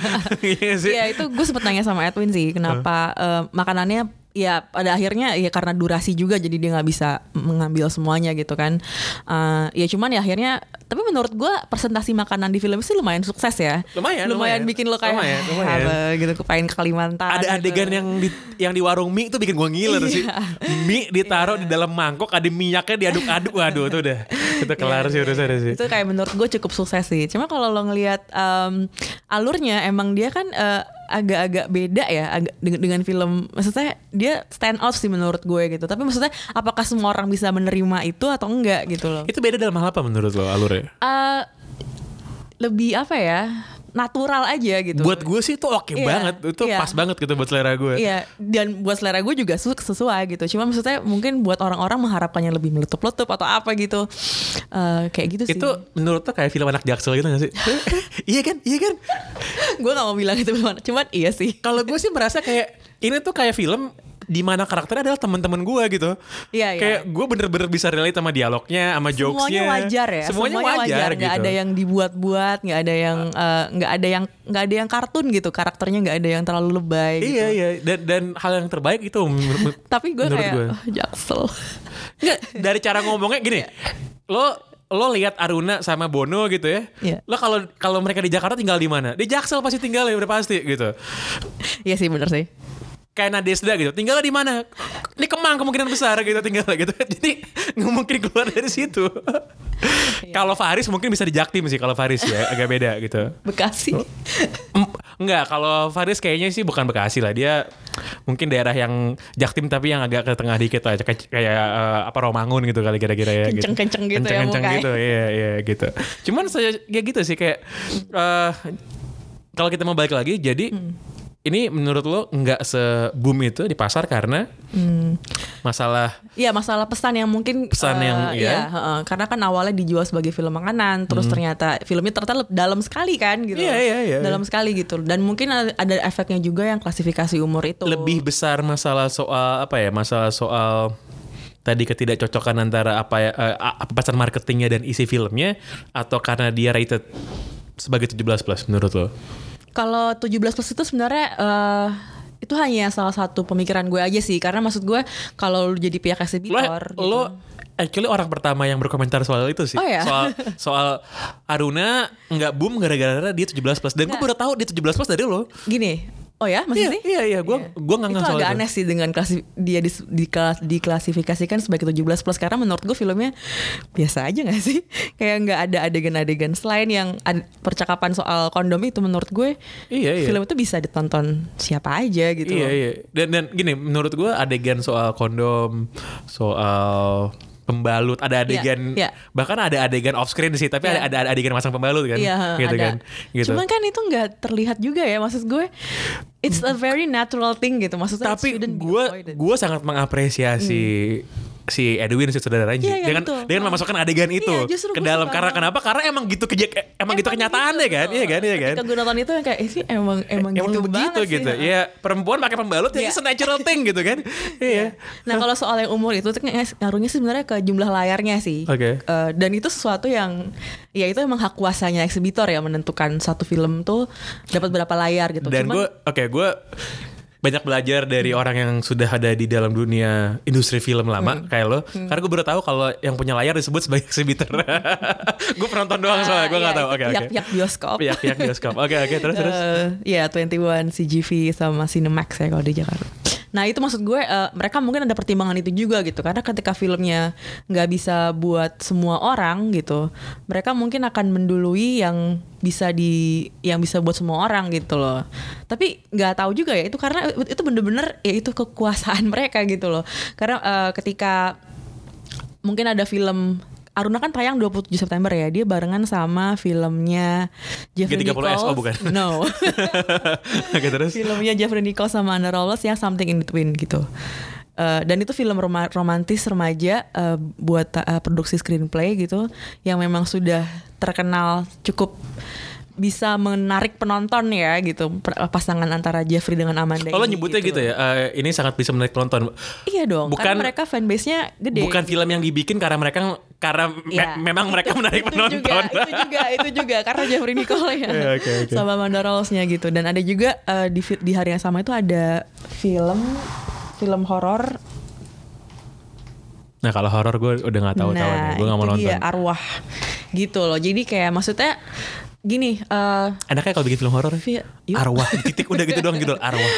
Iya 0.44 0.74
Iya 0.76 1.04
itu 1.08 1.22
gue 1.26 1.44
sempet 1.44 1.64
nanya 1.64 1.80
sama 1.80 2.04
Edwin 2.04 2.28
sih 2.28 2.52
kenapa 2.52 3.16
eh, 3.16 3.42
makanannya 3.50 4.04
ya 4.38 4.62
pada 4.64 4.92
akhirnya 4.92 5.34
ya 5.34 5.48
karena 5.48 5.72
durasi 5.72 6.14
juga 6.14 6.36
jadi 6.36 6.54
dia 6.54 6.70
nggak 6.72 6.86
bisa 6.86 7.08
mengambil 7.34 7.88
semuanya 7.88 8.30
gitu 8.32 8.54
kan 8.54 8.78
Eh, 9.20 9.66
ya 9.74 9.86
cuman 9.86 10.10
ya 10.10 10.20
akhirnya 10.20 10.52
tapi 10.84 11.02
menurut 11.02 11.30
gue 11.30 11.50
presentasi 11.66 12.14
makanan 12.14 12.48
di 12.48 12.58
film 12.58 12.78
sih 12.78 12.94
lumayan 12.94 13.20
sukses 13.20 13.52
ya 13.54 13.82
Lumayan, 13.92 14.24
lumayan, 14.24 14.28
lumayan. 14.28 14.60
bikin 14.64 14.86
lo 14.86 14.96
kayak 14.96 15.14
Lumayan, 15.14 15.40
lumayan. 15.44 15.78
"Ah, 15.84 16.10
gitu 16.14 16.32
kepain 16.34 16.64
ke 16.64 16.72
Kalimantan 16.72 17.28
ada 17.28 17.42
gitu." 17.42 17.52
adegan 17.60 17.88
yang 17.90 18.08
di 18.16 18.28
yang 18.56 18.72
di 18.72 18.80
warung 18.80 19.10
mie 19.10 19.26
tuh 19.26 19.36
bikin 19.36 19.52
gue 19.52 19.68
ngiler 19.68 20.02
sih 20.06 20.24
Iya. 20.24 20.38
mie 20.84 21.10
ditaruh 21.10 21.56
di 21.56 21.66
dalam 21.66 21.90
mangkok 21.90 22.30
ada 22.30 22.46
minyaknya 22.46 22.96
diaduk-aduk 23.00 23.52
waduh 23.52 23.84
itu 23.86 23.98
udah 24.00 24.18
itu 24.58 24.74
kelar 24.74 25.04
sih 25.06 25.18
urusannya 25.18 25.58
sih 25.60 25.72
itu 25.74 25.84
kayak 25.84 26.06
menurut 26.06 26.32
gue 26.32 26.48
cukup 26.52 26.70
sukses 26.72 27.04
sih 27.04 27.26
cuma 27.26 27.44
kalau 27.44 27.68
lo 27.68 27.82
ngelihat 27.84 28.22
em, 28.28 28.86
alurnya 29.26 29.84
emang 29.84 30.12
dia 30.12 30.28
kan 30.28 30.46
eh, 30.48 30.82
agak-agak 31.08 31.66
beda 31.72 32.04
ya 32.06 32.28
agak 32.36 32.54
dengan, 32.60 32.80
dengan 32.84 33.00
film 33.02 33.30
maksudnya 33.56 33.96
dia 34.12 34.44
stand 34.52 34.78
out 34.84 34.92
sih 34.94 35.08
menurut 35.08 35.42
gue 35.42 35.62
gitu. 35.72 35.84
Tapi 35.88 36.04
maksudnya 36.04 36.30
apakah 36.52 36.84
semua 36.84 37.16
orang 37.16 37.32
bisa 37.32 37.48
menerima 37.48 38.04
itu 38.04 38.28
atau 38.28 38.46
enggak 38.52 38.86
gitu 38.92 39.08
loh? 39.08 39.24
Itu 39.24 39.40
beda 39.40 39.56
dalam 39.56 39.74
hal 39.80 39.90
apa 39.90 40.04
menurut 40.04 40.36
lo 40.36 40.44
alurnya? 40.46 40.92
Eh, 41.00 41.42
lebih 42.60 42.92
apa 42.98 43.16
ya 43.16 43.40
natural 43.90 44.44
aja 44.44 44.76
gitu 44.80 45.00
buat 45.00 45.20
gue 45.20 45.40
sih 45.40 45.54
itu 45.54 45.64
oke 45.64 45.92
Iya, 45.92 46.04
banget 46.04 46.34
itu 46.46 46.64
iya. 46.64 46.76
pas 46.76 46.92
banget 46.92 47.16
gitu 47.16 47.32
buat 47.32 47.48
selera 47.48 47.72
gue 47.72 47.94
Iya, 47.96 48.18
dan 48.36 48.80
buat 48.80 48.96
selera 48.96 49.18
gue 49.18 49.34
juga 49.34 49.54
su- 49.54 49.72
sesuai 49.72 50.22
gitu. 50.30 50.44
Cuma 50.54 50.64
maksudnya 50.64 51.00
mungkin 51.00 51.40
buat 51.40 51.58
orang-orang 51.58 51.98
mengharapkannya 51.98 52.50
lebih 52.50 52.70
meletup-letup 52.70 53.26
atau 53.26 53.44
apa 53.44 53.72
gitu. 53.74 54.04
Eh, 54.68 55.04
kayak 55.08 55.28
gitu 55.30 55.42
sih. 55.44 55.56
itu 55.56 55.68
menurut 55.92 56.20
lo 56.20 56.30
kayak 56.30 56.48
film 56.48 56.66
anak 56.66 56.84
jaksel 56.84 57.14
gitu 57.14 57.26
gak 57.26 57.40
sih 57.40 57.52
iya 58.30 58.40
kan 58.42 58.60
iya 58.62 58.78
kan 58.78 58.94
gue 59.74 59.90
gak 59.90 60.04
mau 60.04 60.14
bilang 60.14 60.36
itu 60.36 60.50
gimana. 60.50 60.78
Cuman 60.78 61.06
iya 61.10 61.30
sih. 61.30 61.56
kalau 61.58 61.80
gue 61.80 61.96
sih 61.96 62.08
merasa 62.08 62.38
kayak 62.38 62.76
ini 62.98 63.18
tuh 63.18 63.32
kayak 63.32 63.52
film 63.52 63.90
di 64.28 64.44
mana 64.44 64.62
karakternya 64.62 65.08
adalah 65.08 65.16
teman-teman 65.16 65.64
gue 65.64 65.82
gitu. 65.90 66.10
Iya, 66.52 66.68
iya. 66.76 66.80
Kayak 66.80 67.00
gue 67.08 67.24
bener-bener 67.26 67.66
bisa 67.66 67.88
relate 67.88 68.12
sama 68.12 68.28
dialognya, 68.28 68.92
sama 68.92 69.10
jokesnya. 69.10 69.40
Semuanya 69.40 69.62
wajar 69.64 70.08
ya. 70.12 70.24
Semuanya, 70.28 70.56
wajar, 70.60 71.08
Nggak 71.08 71.32
gitu. 71.32 71.40
ada 71.40 71.50
yang 71.50 71.68
dibuat-buat, 71.72 72.58
nggak 72.60 72.78
ada 72.78 72.94
yang 72.94 73.18
eh, 73.28 73.64
nggak 73.74 73.90
ada 73.90 74.08
yang 74.08 74.24
nggak 74.44 74.62
ada 74.62 74.74
yang 74.76 74.88
kartun 74.88 75.26
gitu. 75.32 75.48
Karakternya 75.48 75.98
nggak 76.04 76.16
ada 76.20 76.28
yang 76.30 76.42
terlalu 76.44 76.70
lebay. 76.76 77.14
gitu. 77.18 77.32
Iya 77.32 77.46
iya 77.48 77.68
dan 77.80 77.98
dan 78.04 78.22
hal 78.36 78.52
yang 78.54 78.68
terbaik 78.68 79.00
itu 79.00 79.16
menurut- 79.26 79.80
Tapi 79.88 80.12
gue 80.12 80.26
kayak 80.28 80.52
gue. 80.52 80.66
"Ah, 80.68 80.80
jaksel. 80.86 81.42
Nggak, 82.22 82.38
dari 82.52 82.78
cara 82.78 82.98
ngomongnya 83.00 83.40
gini. 83.40 83.60
Lo 84.26 84.52
lo 84.88 85.12
lihat 85.12 85.36
Aruna 85.36 85.80
sama 85.80 86.08
Bono 86.08 86.48
gitu 86.48 86.64
ya. 86.64 86.82
Iya. 86.98 87.18
Lo 87.22 87.36
kalau 87.36 87.64
kalau 87.76 88.00
mereka 88.00 88.18
di 88.18 88.28
Jakarta 88.28 88.52
tinggal 88.52 88.76
di 88.76 88.88
mana? 88.88 89.12
Di 89.12 89.24
Jaksel 89.24 89.60
pasti 89.60 89.76
tinggal 89.76 90.08
ya 90.08 90.16
udah 90.16 90.26
pasti 90.26 90.58
gitu. 90.58 90.96
Iya 91.82 91.94
sih 91.94 92.08
bener 92.08 92.26
sih. 92.26 92.48
Kayak 93.18 93.34
Nadesda 93.34 93.74
gitu. 93.74 93.90
Tinggalnya 93.90 94.22
di 94.22 94.30
mana? 94.30 94.62
Di 95.12 95.26
Kemang 95.26 95.58
kemungkinan 95.58 95.90
besar 95.90 96.14
gitu 96.22 96.38
tinggal 96.38 96.62
gitu. 96.72 96.94
Jadi 97.18 97.42
nggak 97.74 97.90
mungkin 97.90 98.16
keluar 98.22 98.46
dari 98.46 98.70
situ. 98.70 99.10
kalau 100.30 100.54
Faris 100.54 100.86
mungkin 100.86 101.10
bisa 101.10 101.22
di 101.22 101.30
Jaktim 101.30 101.66
sih 101.66 101.76
kalau 101.76 101.94
Faris 101.94 102.22
ya 102.22 102.46
agak 102.48 102.66
beda 102.68 102.98
gitu. 102.98 103.34
Bekasi. 103.42 103.98
Enggak, 105.18 105.46
kalau 105.46 105.90
Faris 105.90 106.18
kayaknya 106.18 106.48
sih 106.48 106.62
bukan 106.62 106.86
Bekasi 106.86 107.18
lah. 107.18 107.30
Dia 107.30 107.66
mungkin 108.22 108.46
daerah 108.46 108.70
yang 108.70 109.18
Jaktim 109.34 109.66
tapi 109.66 109.90
yang 109.90 109.98
agak 110.00 110.22
ke 110.22 110.32
tengah 110.34 110.54
dikit 110.54 110.82
lah. 110.82 110.94
Kayak, 110.96 111.26
kayak 111.26 111.54
eh, 111.54 112.00
apa 112.06 112.18
Romangun 112.20 112.62
gitu 112.64 112.80
kali 112.80 112.96
kira-kira 112.96 113.32
ya. 113.32 113.46
gitu. 113.48 113.58
Kenceng-kenceng 113.60 114.04
gitu 114.06 114.18
ya 114.20 114.22
Kenceng-kenceng 114.40 114.62
mukanya. 114.62 114.78
gitu, 114.78 114.90
iya 114.94 115.24
iya 115.28 115.50
gitu. 115.60 115.86
Cuman 116.24 116.44
saya 116.46 116.78
kayak 116.80 117.04
gitu 117.08 117.20
sih 117.24 117.34
kayak 117.34 117.58
eh 118.08 118.50
kalau 119.52 119.68
kita 119.68 119.82
mau 119.82 119.94
balik 119.94 120.14
lagi 120.14 120.38
jadi 120.38 120.70
Hmm. 120.70 120.94
Ini 121.40 121.70
menurut 121.70 122.04
lo 122.04 122.20
nggak 122.28 122.60
se-boom 122.60 123.38
itu 123.42 123.64
di 123.64 123.72
pasar 123.72 124.04
karena 124.04 124.50
Hmm. 124.68 125.16
masalah 125.62 126.20
Iya 126.36 126.52
masalah 126.52 126.84
pesan 126.84 127.16
yang 127.16 127.30
mungkin 127.30 127.72
Pesan 127.72 127.96
eh, 127.98 128.04
yang, 128.04 128.18
iya, 128.36 128.50
iya. 128.52 128.58
heeh. 128.68 128.98
karena 129.06 129.24
kan 129.24 129.40
awalnya 129.40 129.72
dijual 129.72 130.04
sebagai 130.04 130.28
film 130.28 130.52
makanan, 130.52 131.08
terus 131.08 131.24
Hmm. 131.24 131.32
ternyata 131.32 131.80
filmnya 131.82 132.12
ternyata 132.12 132.44
dalam 132.46 132.84
sekali 132.84 133.16
kan 133.16 133.40
gitu, 133.42 133.56
Iya, 133.56 133.74
iya, 133.80 133.98
iya, 134.04 134.18
dalam 134.20 134.44
sekali 134.44 134.76
gitu, 134.76 135.00
dan 135.00 135.24
mungkin 135.24 135.48
ada, 135.48 135.72
efeknya 136.04 136.36
juga 136.36 136.68
yang 136.68 136.76
klasifikasi 136.78 137.40
umur 137.40 137.64
itu. 137.64 137.88
lebih 137.88 138.20
besar 138.20 138.60
masalah 138.60 139.08
soal 139.08 139.64
apa 139.64 139.80
ya 139.80 139.88
masalah 139.88 140.28
soal 140.28 140.92
tadi 141.64 141.84
ketidakcocokan 141.84 142.60
antara 142.60 143.00
apa 143.00 143.16
ya 143.18 143.30
eh, 143.32 143.56
apa 143.56 143.88
pesan 143.88 144.16
marketingnya 144.16 144.68
dan 144.68 144.82
isi 144.84 145.04
filmnya 145.04 145.56
atau 145.92 146.20
karena 146.20 146.52
dia 146.52 146.72
rated 146.72 147.08
sebagai 147.74 148.10
17 148.10 148.44
plus 148.44 148.68
menurut 148.68 148.92
lo? 148.92 149.06
Kalau 149.78 150.10
17 150.12 150.26
plus 150.42 150.68
itu 150.68 150.82
sebenarnya 150.82 151.26
eh, 151.38 151.88
itu 152.38 152.54
hanya 152.54 152.90
salah 152.90 153.14
satu 153.14 153.46
pemikiran 153.46 153.86
gue 153.86 154.02
aja 154.02 154.18
sih, 154.18 154.38
karena 154.38 154.58
maksud 154.58 154.82
gue 154.82 155.06
kalau 155.34 155.70
lu 155.70 155.78
jadi 155.78 155.98
pihak 155.98 156.18
Lo, 156.18 156.24
eksibitor, 156.24 156.82
gitu. 156.90 156.98
lo 157.00 157.22
actually 157.74 158.10
orang 158.10 158.26
pertama 158.26 158.66
yang 158.66 158.82
berkomentar 158.82 159.22
soal 159.22 159.46
itu 159.46 159.62
sih. 159.64 159.78
Oh, 159.78 159.86
ya? 159.86 160.02
Soal 160.02 160.24
soal 160.66 160.86
Aruna 161.46 162.10
nggak 162.26 162.52
boom 162.52 162.82
gara-gara 162.82 163.30
dia 163.30 163.46
17 163.46 163.54
plus 163.54 163.94
dan 163.94 164.06
gue 164.06 164.10
Nggak. 164.10 164.22
baru 164.22 164.34
tahu 164.34 164.52
dia 164.58 164.66
17 164.66 164.98
plus 164.98 165.08
dari 165.08 165.22
lo. 165.22 165.46
gini. 165.64 166.17
Oh 166.38 166.46
ya, 166.46 166.62
masih 166.64 166.80
Iya, 166.80 166.90
sih? 166.90 167.00
iya, 167.04 167.22
iya. 167.26 167.40
Gua- 167.42 167.66
gua 167.74 167.96
nggak 167.98 168.14
Itu 168.14 168.22
agak 168.30 168.38
itu. 168.40 168.54
aneh 168.54 168.68
sih 168.68 168.82
dengan 168.82 169.10
klasi, 169.10 169.42
dia 169.52 169.78
dis, 169.78 170.00
dikelas- 170.00 170.62
diklasifikasikan 170.62 171.58
sebagai 171.58 171.82
17 171.84 172.22
plus 172.22 172.38
karena 172.38 172.54
menurut 172.56 172.78
gue 172.80 172.94
filmnya 172.94 173.34
biasa 173.90 174.22
aja 174.24 174.46
gak 174.46 174.56
sih? 174.56 174.86
Kayak 175.18 175.36
nggak 175.42 175.60
ada 175.66 175.78
adegan-adegan 175.84 176.54
selain 176.54 176.86
yang 176.86 177.18
ad- 177.22 177.42
percakapan 177.58 178.14
soal 178.14 178.48
kondom 178.48 178.78
itu 178.80 178.98
menurut 178.98 179.26
gue 179.28 179.58
Iya, 179.88 180.14
iya. 180.14 180.26
film 180.26 180.40
itu 180.40 180.54
bisa 180.54 180.78
ditonton 180.78 181.26
siapa 181.56 181.98
aja 181.98 182.30
gitu. 182.32 182.46
Iya 182.48 182.62
loh. 182.62 182.70
iya. 182.72 182.90
Dan 183.10 183.26
dan 183.28 183.44
gini 183.50 183.74
menurut 183.74 184.14
gue 184.14 184.30
adegan 184.30 184.78
soal 184.78 185.10
kondom, 185.12 185.90
soal 186.24 187.34
pembalut, 187.68 188.16
ada 188.24 188.40
adegan 188.40 188.96
Iya, 188.96 189.04
iya. 189.04 189.08
bahkan 189.36 189.60
ada 189.60 189.84
adegan 189.84 190.16
off 190.16 190.32
screen 190.32 190.56
sih, 190.56 190.72
tapi 190.72 190.88
Iya. 190.88 191.04
ada 191.04 191.16
ada 191.20 191.28
adegan 191.36 191.52
masang 191.52 191.68
pembalut 191.68 192.08
kan, 192.08 192.16
Iya, 192.16 192.56
gitu 192.56 192.74
ada. 192.74 192.84
kan, 192.88 192.94
gitu. 193.36 193.52
Cuman 193.52 193.68
kan 193.68 193.80
itu 193.84 194.00
nggak 194.00 194.26
terlihat 194.40 194.80
juga 194.80 195.04
ya 195.04 195.20
maksud 195.20 195.44
gue. 195.44 195.68
It's 196.40 196.64
a 196.64 196.72
very 196.72 197.04
natural 197.04 197.52
thing 197.52 197.76
gitu 197.78 198.00
maksudnya. 198.00 198.32
tapi 198.32 198.56
gue 198.56 199.04
gue 199.36 199.54
sangat 199.58 199.84
mengapresiasi 199.84 201.20
si 201.68 201.96
Edwin 201.96 202.28
si 202.28 202.38
saudaranya 202.38 202.80
Iya, 202.80 202.96
iya, 202.96 203.06
dengan 203.06 203.22
betul. 203.22 203.40
dengan 203.44 203.62
memasukkan 203.68 203.96
adegan 203.98 204.28
itu 204.28 204.48
Iya, 204.48 204.64
justru 204.66 204.90
ke 204.90 205.00
dalam 205.00 205.28
karena 205.28 205.52
kenapa? 205.52 205.78
Karena 205.78 206.02
emang 206.04 206.24
gitu 206.24 206.44
keja- 206.44 206.68
emang, 206.94 207.14
gitu 207.14 207.28
kenyataannya 207.28 207.86
kan? 207.86 208.08
Iya 208.08 208.24
kan? 208.26 208.40
Iya 208.40 208.56
kan? 208.56 208.72
Ketika 208.74 208.84
gue 208.84 208.96
nonton 208.96 209.16
itu 209.18 209.30
yang 209.30 209.44
kayak 209.44 209.58
eh, 209.58 209.68
sih 209.68 209.82
emang 209.84 210.18
emang, 210.26 210.52
emang 210.52 210.70
gitu 210.70 210.80
begitu 210.82 211.20
sih, 211.20 211.28
gitu. 211.38 211.50
Ya 211.54 211.92
perempuan 211.94 212.38
pakai 212.38 212.56
pembalut 212.56 212.88
ya 212.90 213.00
Iya. 213.00 213.08
it's 213.08 213.16
a 213.16 213.22
natural 213.22 213.58
thing 213.60 213.84
gitu 213.84 214.00
kan? 214.00 214.18
Iya. 214.58 214.96
Nah 215.24 215.34
kalau 215.36 215.52
soal 215.52 215.76
yang 215.78 215.90
umur 215.90 216.12
itu 216.12 216.28
tuh 216.28 216.40
ngaruhnya 216.40 217.06
sebenarnya 217.06 217.44
ke 217.44 217.60
jumlah 217.60 217.86
layarnya 217.86 218.40
sih. 218.40 218.64
Oke. 218.64 218.98
Eh, 218.98 219.30
dan 219.32 219.50
itu 219.50 219.68
sesuatu 219.68 220.06
yang 220.06 220.50
ya 220.90 221.04
itu 221.04 221.18
emang 221.18 221.38
hak 221.38 221.54
kuasanya 221.54 222.02
eksibitor 222.02 222.44
ya 222.44 222.58
menentukan 222.58 223.18
satu 223.18 223.44
film 223.44 223.82
tuh 223.82 224.08
dapat 224.48 224.72
berapa 224.72 224.94
layar 224.98 225.30
gitu. 225.30 225.46
Dan 225.46 225.68
gue, 225.68 225.84
oke, 226.02 226.22
gue 226.26 226.48
banyak 227.38 227.62
belajar 227.62 228.02
dari 228.02 228.34
Hmm. 228.34 228.40
orang 228.42 228.56
yang 228.58 228.72
sudah 228.82 229.06
ada 229.06 229.30
di 229.30 229.46
dalam 229.46 229.70
dunia 229.70 230.42
industri 230.42 230.82
film 230.82 231.06
lama 231.06 231.46
kayak 231.46 231.66
lo. 231.66 231.80
Hmm. 231.86 232.10
Karena 232.10 232.18
gue 232.18 232.30
baru 232.30 232.44
tahu 232.44 232.60
kalau 232.60 232.90
yang 232.98 233.14
punya 233.14 233.38
layar 233.38 233.54
disebut 233.54 233.78
sebagai 233.80 234.04
exhibitor. 234.04 234.50
gue 235.58 235.68
penonton 235.70 236.02
doang 236.02 236.26
soalnya, 236.26 236.46
gue 236.46 236.58
Ah, 236.58 236.60
nggak 236.60 236.74
iya, 236.74 236.78
tahu. 236.78 236.88
Oke, 236.88 236.94
oke. 236.98 237.12
Pihak-pihak 237.14 237.46
bioskop. 237.54 237.96
Pihak-pihak 237.98 238.36
bioskop. 238.38 238.74
Oke, 238.74 238.96
oke, 238.98 239.16
terus 239.16 239.34
terus. 239.38 239.54
Eh, 239.54 239.86
ya 240.18 240.26
21 240.26 240.90
CGV 240.90 241.54
sama 241.54 241.86
Cinemax 241.86 242.28
ya 242.38 242.46
kalau 242.50 242.64
di 242.64 242.74
Jakarta. 242.74 243.06
Nah 243.58 243.66
itu 243.66 243.82
maksud 243.82 244.06
gue 244.06 244.22
eh, 244.22 244.48
mereka 244.54 244.78
mungkin 244.78 245.02
ada 245.02 245.18
pertimbangan 245.18 245.58
itu 245.58 245.74
juga 245.74 245.98
gitu 246.06 246.22
karena 246.22 246.46
ketika 246.46 246.78
filmnya 246.78 247.34
nggak 247.66 247.90
bisa 247.90 248.30
buat 248.30 248.78
semua 248.78 249.18
orang 249.18 249.74
gitu, 249.74 250.14
mereka 250.46 250.78
mungkin 250.78 251.02
akan 251.02 251.34
mendului 251.34 252.06
yang 252.06 252.38
bisa 252.62 252.94
di 252.94 253.50
yang 253.66 253.82
bisa 253.82 253.98
buat 253.98 254.14
semua 254.14 254.46
orang 254.46 254.70
gitu 254.70 254.94
loh. 254.94 255.26
Tapi 255.66 256.06
nggak 256.14 256.38
tahu 256.38 256.54
juga 256.54 256.78
ya 256.78 256.86
itu 256.86 256.94
karena 256.94 257.34
itu 257.34 257.62
bener-bener 257.66 258.22
ya 258.22 258.38
itu 258.38 258.54
kekuasaan 258.54 259.26
mereka 259.34 259.66
gitu 259.66 259.90
loh. 259.90 260.06
Karena 260.38 260.62
eh, 260.62 260.90
ketika 260.94 261.58
mungkin 262.62 262.94
ada 262.94 263.02
film 263.02 263.58
Aruna 263.98 264.22
kan 264.22 264.30
tayang 264.30 264.62
27 264.62 264.94
September 264.94 265.28
ya. 265.28 265.50
Dia 265.50 265.66
barengan 265.66 266.06
sama 266.06 266.54
filmnya 266.54 267.50
Jeffrey 267.98 268.22
G30S, 268.22 268.30
Nichols. 268.30 268.62
oh, 268.62 268.74
bukan. 268.78 268.94
No. 269.10 269.42
Oke, 270.76 270.88
terus. 270.88 271.10
filmnya 271.10 271.58
Jeffrey 271.58 271.82
Nichols 271.82 272.14
sama 272.14 272.38
Anna 272.38 272.54
Rawls 272.54 272.78
yang 272.80 272.94
Something 272.94 273.26
in 273.26 273.42
Between 273.42 273.74
gitu. 273.74 274.06
Eh, 274.78 275.02
dan 275.02 275.18
itu 275.18 275.34
film 275.34 275.58
roma- 275.58 275.90
romantis 275.90 276.46
remaja 276.46 277.02
eh, 277.10 277.34
buat 277.58 277.90
eh, 277.98 278.22
produksi 278.22 278.54
screenplay 278.54 279.18
gitu 279.18 279.50
yang 279.82 279.98
memang 279.98 280.22
sudah 280.22 280.62
terkenal 281.02 281.66
cukup 281.82 282.14
bisa 282.98 283.34
menarik 283.34 283.94
penonton 283.94 284.50
ya 284.50 284.74
gitu 284.78 285.22
pasangan 285.48 285.86
antara 285.86 286.20
Jeffrey 286.20 286.52
dengan 286.52 286.74
Amanda 286.76 287.06
Kalau 287.06 287.22
ini, 287.22 287.32
nyebutnya 287.32 287.62
gitu, 287.62 287.78
ya, 287.78 287.94
eh, 287.94 288.34
ini 288.34 288.50
sangat 288.50 288.74
bisa 288.74 288.90
menarik 288.90 289.10
penonton. 289.10 289.54
Iya 289.84 290.04
dong, 290.04 290.28
Bukan- 290.28 290.42
karena 290.42 290.58
mereka 290.60 290.82
fanbase-nya 290.82 291.54
gede. 291.56 291.86
Bukan 291.86 292.02
film 292.02 292.26
yang 292.26 292.42
dibikin 292.42 292.76
karena 292.76 292.98
mereka 292.98 293.22
karena 293.56 293.88
me- 293.88 294.02
Iya. 294.10 294.34
memang 294.36 294.66
mereka 294.74 294.92
menarik 294.92 295.22
itu 295.22 295.30
penonton. 295.30 295.56
juga, 295.56 295.74
itu 295.86 296.12
juga, 296.12 296.42
itu 296.50 296.68
juga 296.74 296.96
karena 297.00 297.22
Jeffrey 297.24 297.54
Nicole 297.54 297.90
ya, 297.94 298.10
Iya, 298.18 298.30
oke, 298.34 298.50
oke. 298.66 298.72
sama 298.74 298.90
Amanda 298.92 299.20
Rawls-nya 299.20 299.62
gitu. 299.64 299.88
Dan 299.88 300.04
ada 300.04 300.18
juga 300.18 300.58
eh, 300.60 300.86
di 300.88 301.00
di 301.00 301.32
hari 301.32 301.54
yang 301.54 301.62
sama 301.62 301.80
itu 301.80 301.90
ada 301.90 302.42
film 302.72 303.22
film 303.96 304.22
horor. 304.24 304.74
Nah 306.78 306.90
kalau 306.90 307.10
horor 307.10 307.34
gue 307.36 307.52
udah 307.60 307.80
nggak 307.84 307.98
tahu 307.98 308.10
tahu 308.10 308.14
nah, 308.14 308.26
nih, 308.44 308.54
gue 308.54 308.64
nggak 308.64 308.76
mau 308.76 308.84
itu 308.84 308.92
nonton. 308.92 309.06
dia 309.06 309.18
arwah 309.18 309.62
gitu 310.30 310.60
loh. 310.60 310.78
Jadi 310.78 311.02
kayak 311.02 311.30
maksudnya 311.32 311.74
gini. 312.40 312.78
eh 312.80 313.28
Enaknya 313.50 313.72
kalau 313.74 313.86
bikin 313.86 313.98
film 313.98 314.14
horor 314.14 314.32
yuk. 314.38 314.64
arwah 314.94 315.26
titik 315.42 315.66
udah 315.68 315.84
gitu 315.84 316.00
doang 316.00 316.16
gitu 316.16 316.38
arwah 316.38 316.72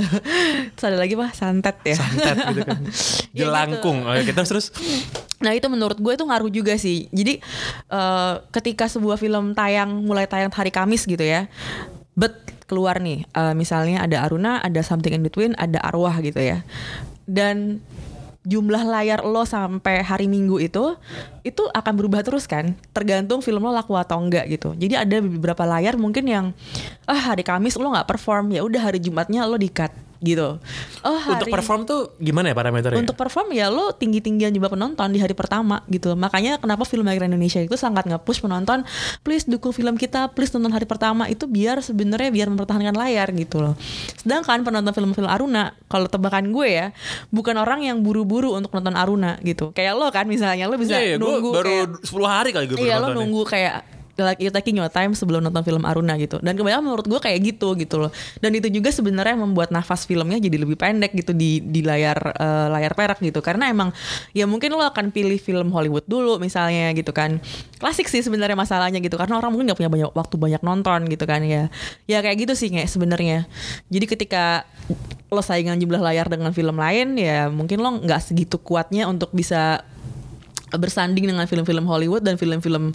terus 0.78 0.84
ada 0.86 0.96
lagi 0.96 1.18
mah 1.18 1.34
santet 1.34 1.76
ya. 1.82 1.98
santet 1.98 2.36
gitu 2.54 2.62
kan 2.62 2.80
Ya 3.36 3.44
jelangkung 3.44 4.06
oke 4.06 4.30
terus 4.30 4.48
terus 4.48 4.66
Nah 5.44 5.52
itu 5.52 5.68
menurut 5.68 6.00
gue 6.00 6.12
itu 6.16 6.24
ngaruh 6.24 6.48
juga 6.48 6.72
sih. 6.80 7.04
Jadi 7.12 7.36
eh, 7.92 8.34
ketika 8.48 8.88
sebuah 8.88 9.20
film 9.20 9.52
tayang 9.52 9.92
mulai 10.08 10.24
tayang 10.24 10.48
hari 10.48 10.72
Kamis 10.72 11.04
gitu 11.04 11.20
ya, 11.20 11.52
bet 12.16 12.32
keluar 12.64 12.96
nih, 12.96 13.28
eh, 13.28 13.52
misalnya 13.52 14.00
ada 14.08 14.24
Aruna, 14.24 14.64
ada 14.64 14.80
Something 14.80 15.12
in 15.12 15.20
Between, 15.20 15.52
ada 15.60 15.84
Arwah 15.84 16.16
gitu 16.24 16.40
ya, 16.40 16.64
dan 17.28 17.84
jumlah 18.44 18.84
layar 18.84 19.24
lo 19.24 19.48
sampai 19.48 20.04
hari 20.04 20.28
Minggu 20.28 20.60
itu 20.60 20.94
itu 21.42 21.64
akan 21.72 21.92
berubah 21.96 22.20
terus 22.20 22.44
kan? 22.44 22.76
Tergantung 22.92 23.40
film 23.40 23.64
lo 23.64 23.72
laku 23.72 23.96
atau 23.96 24.20
enggak 24.20 24.44
gitu. 24.52 24.76
Jadi 24.76 24.94
ada 24.94 25.16
beberapa 25.24 25.64
layar 25.64 25.96
mungkin 25.96 26.28
yang 26.28 26.46
ah 27.08 27.32
hari 27.32 27.40
Kamis 27.40 27.80
lo 27.80 27.88
nggak 27.88 28.08
perform. 28.08 28.52
Ya 28.52 28.60
udah 28.60 28.92
hari 28.92 29.00
Jumatnya 29.00 29.48
lo 29.48 29.56
di 29.56 29.72
cut 29.72 30.03
gitu 30.22 30.60
oh 31.02 31.20
untuk 31.30 31.48
hari 31.48 31.54
perform 31.54 31.80
tuh 31.88 32.14
gimana 32.20 32.52
ya 32.52 32.54
parameternya 32.56 33.00
untuk 33.00 33.16
perform 33.16 33.50
ya 33.54 33.72
lo 33.72 33.94
tinggi-tinggian 33.94 34.52
jumlah 34.54 34.70
penonton 34.70 35.08
di 35.14 35.18
hari 35.22 35.32
pertama 35.32 35.80
gitu. 35.88 36.12
Makanya 36.18 36.58
kenapa 36.58 36.84
filmmaker 36.84 37.24
Indonesia 37.24 37.62
itu 37.62 37.76
sangat 37.78 38.04
nge-push 38.08 38.44
penonton, 38.44 38.82
please 39.22 39.46
dukung 39.46 39.72
film 39.72 39.94
kita, 39.94 40.28
please 40.32 40.52
nonton 40.52 40.74
hari 40.74 40.84
pertama 40.84 41.30
itu 41.30 41.46
biar 41.46 41.80
sebenarnya 41.80 42.30
biar 42.34 42.48
mempertahankan 42.50 42.94
layar 42.94 43.30
gitu 43.32 43.62
loh. 43.62 43.74
Sedangkan 44.18 44.60
penonton 44.66 44.92
film-film 44.92 45.28
Aruna, 45.30 45.72
kalau 45.86 46.10
tebakan 46.10 46.50
gue 46.50 46.68
ya, 46.68 46.86
bukan 47.30 47.56
orang 47.56 47.86
yang 47.86 48.02
buru-buru 48.02 48.52
untuk 48.56 48.74
nonton 48.74 48.94
Aruna 48.98 49.38
gitu. 49.40 49.70
Kayak 49.72 49.94
lo 49.96 50.06
kan 50.10 50.26
misalnya 50.28 50.66
lo 50.66 50.76
bisa 50.76 50.98
iya, 50.98 51.16
gue 51.16 51.24
nunggu 51.24 51.50
baru 51.54 51.68
kayak 51.68 51.88
10 52.04 52.24
hari 52.28 52.50
kali 52.52 52.64
gue 52.68 52.76
Iya 52.84 53.00
lo 53.00 53.14
nunggu 53.16 53.42
kayak 53.46 53.74
like 54.22 54.38
you 54.38 54.50
taking 54.54 54.78
your 54.78 54.90
time 54.92 55.16
sebelum 55.16 55.42
nonton 55.42 55.64
film 55.66 55.82
Aruna 55.82 56.14
gitu. 56.20 56.38
Dan 56.38 56.54
kebanyakan 56.54 56.84
menurut 56.86 57.06
gue 57.10 57.20
kayak 57.20 57.38
gitu 57.42 57.74
gitu 57.74 57.98
loh. 57.98 58.10
Dan 58.38 58.54
itu 58.54 58.70
juga 58.70 58.94
sebenarnya 58.94 59.34
membuat 59.34 59.74
nafas 59.74 60.06
filmnya 60.06 60.38
jadi 60.38 60.56
lebih 60.60 60.78
pendek 60.78 61.16
gitu 61.18 61.34
di 61.34 61.58
di 61.64 61.82
layar 61.82 62.18
eh, 62.38 62.68
layar 62.70 62.94
perak 62.94 63.18
gitu. 63.18 63.42
Karena 63.42 63.66
emang 63.72 63.90
ya 64.30 64.46
mungkin 64.46 64.76
lo 64.76 64.86
akan 64.86 65.10
pilih 65.10 65.38
film 65.42 65.74
Hollywood 65.74 66.06
dulu 66.06 66.38
misalnya 66.38 66.94
gitu 66.94 67.10
kan. 67.10 67.42
Klasik 67.82 68.06
sih 68.06 68.22
sebenarnya 68.22 68.54
masalahnya 68.54 69.02
gitu 69.02 69.18
karena 69.18 69.40
orang 69.40 69.50
mungkin 69.50 69.72
nggak 69.72 69.78
punya 69.82 69.90
banyak 69.90 70.10
waktu 70.14 70.36
banyak 70.38 70.62
nonton 70.62 71.00
gitu 71.10 71.24
kan 71.26 71.42
ya. 71.42 71.72
Ya 72.06 72.22
kayak 72.22 72.46
gitu 72.46 72.54
sih 72.54 72.70
kayak 72.70 72.86
sebenarnya. 72.86 73.48
Jadi 73.90 74.06
ketika 74.06 74.68
lo 75.34 75.42
saingan 75.42 75.80
jumlah 75.82 75.98
layar 75.98 76.30
dengan 76.30 76.54
film 76.54 76.78
lain 76.78 77.18
ya 77.18 77.50
mungkin 77.50 77.82
lo 77.82 77.98
nggak 77.98 78.30
segitu 78.30 78.62
kuatnya 78.62 79.10
untuk 79.10 79.34
bisa 79.34 79.82
bersanding 80.76 81.26
dengan 81.26 81.44
film-film 81.44 81.84
Hollywood 81.84 82.20
dan 82.20 82.34
film-film 82.34 82.92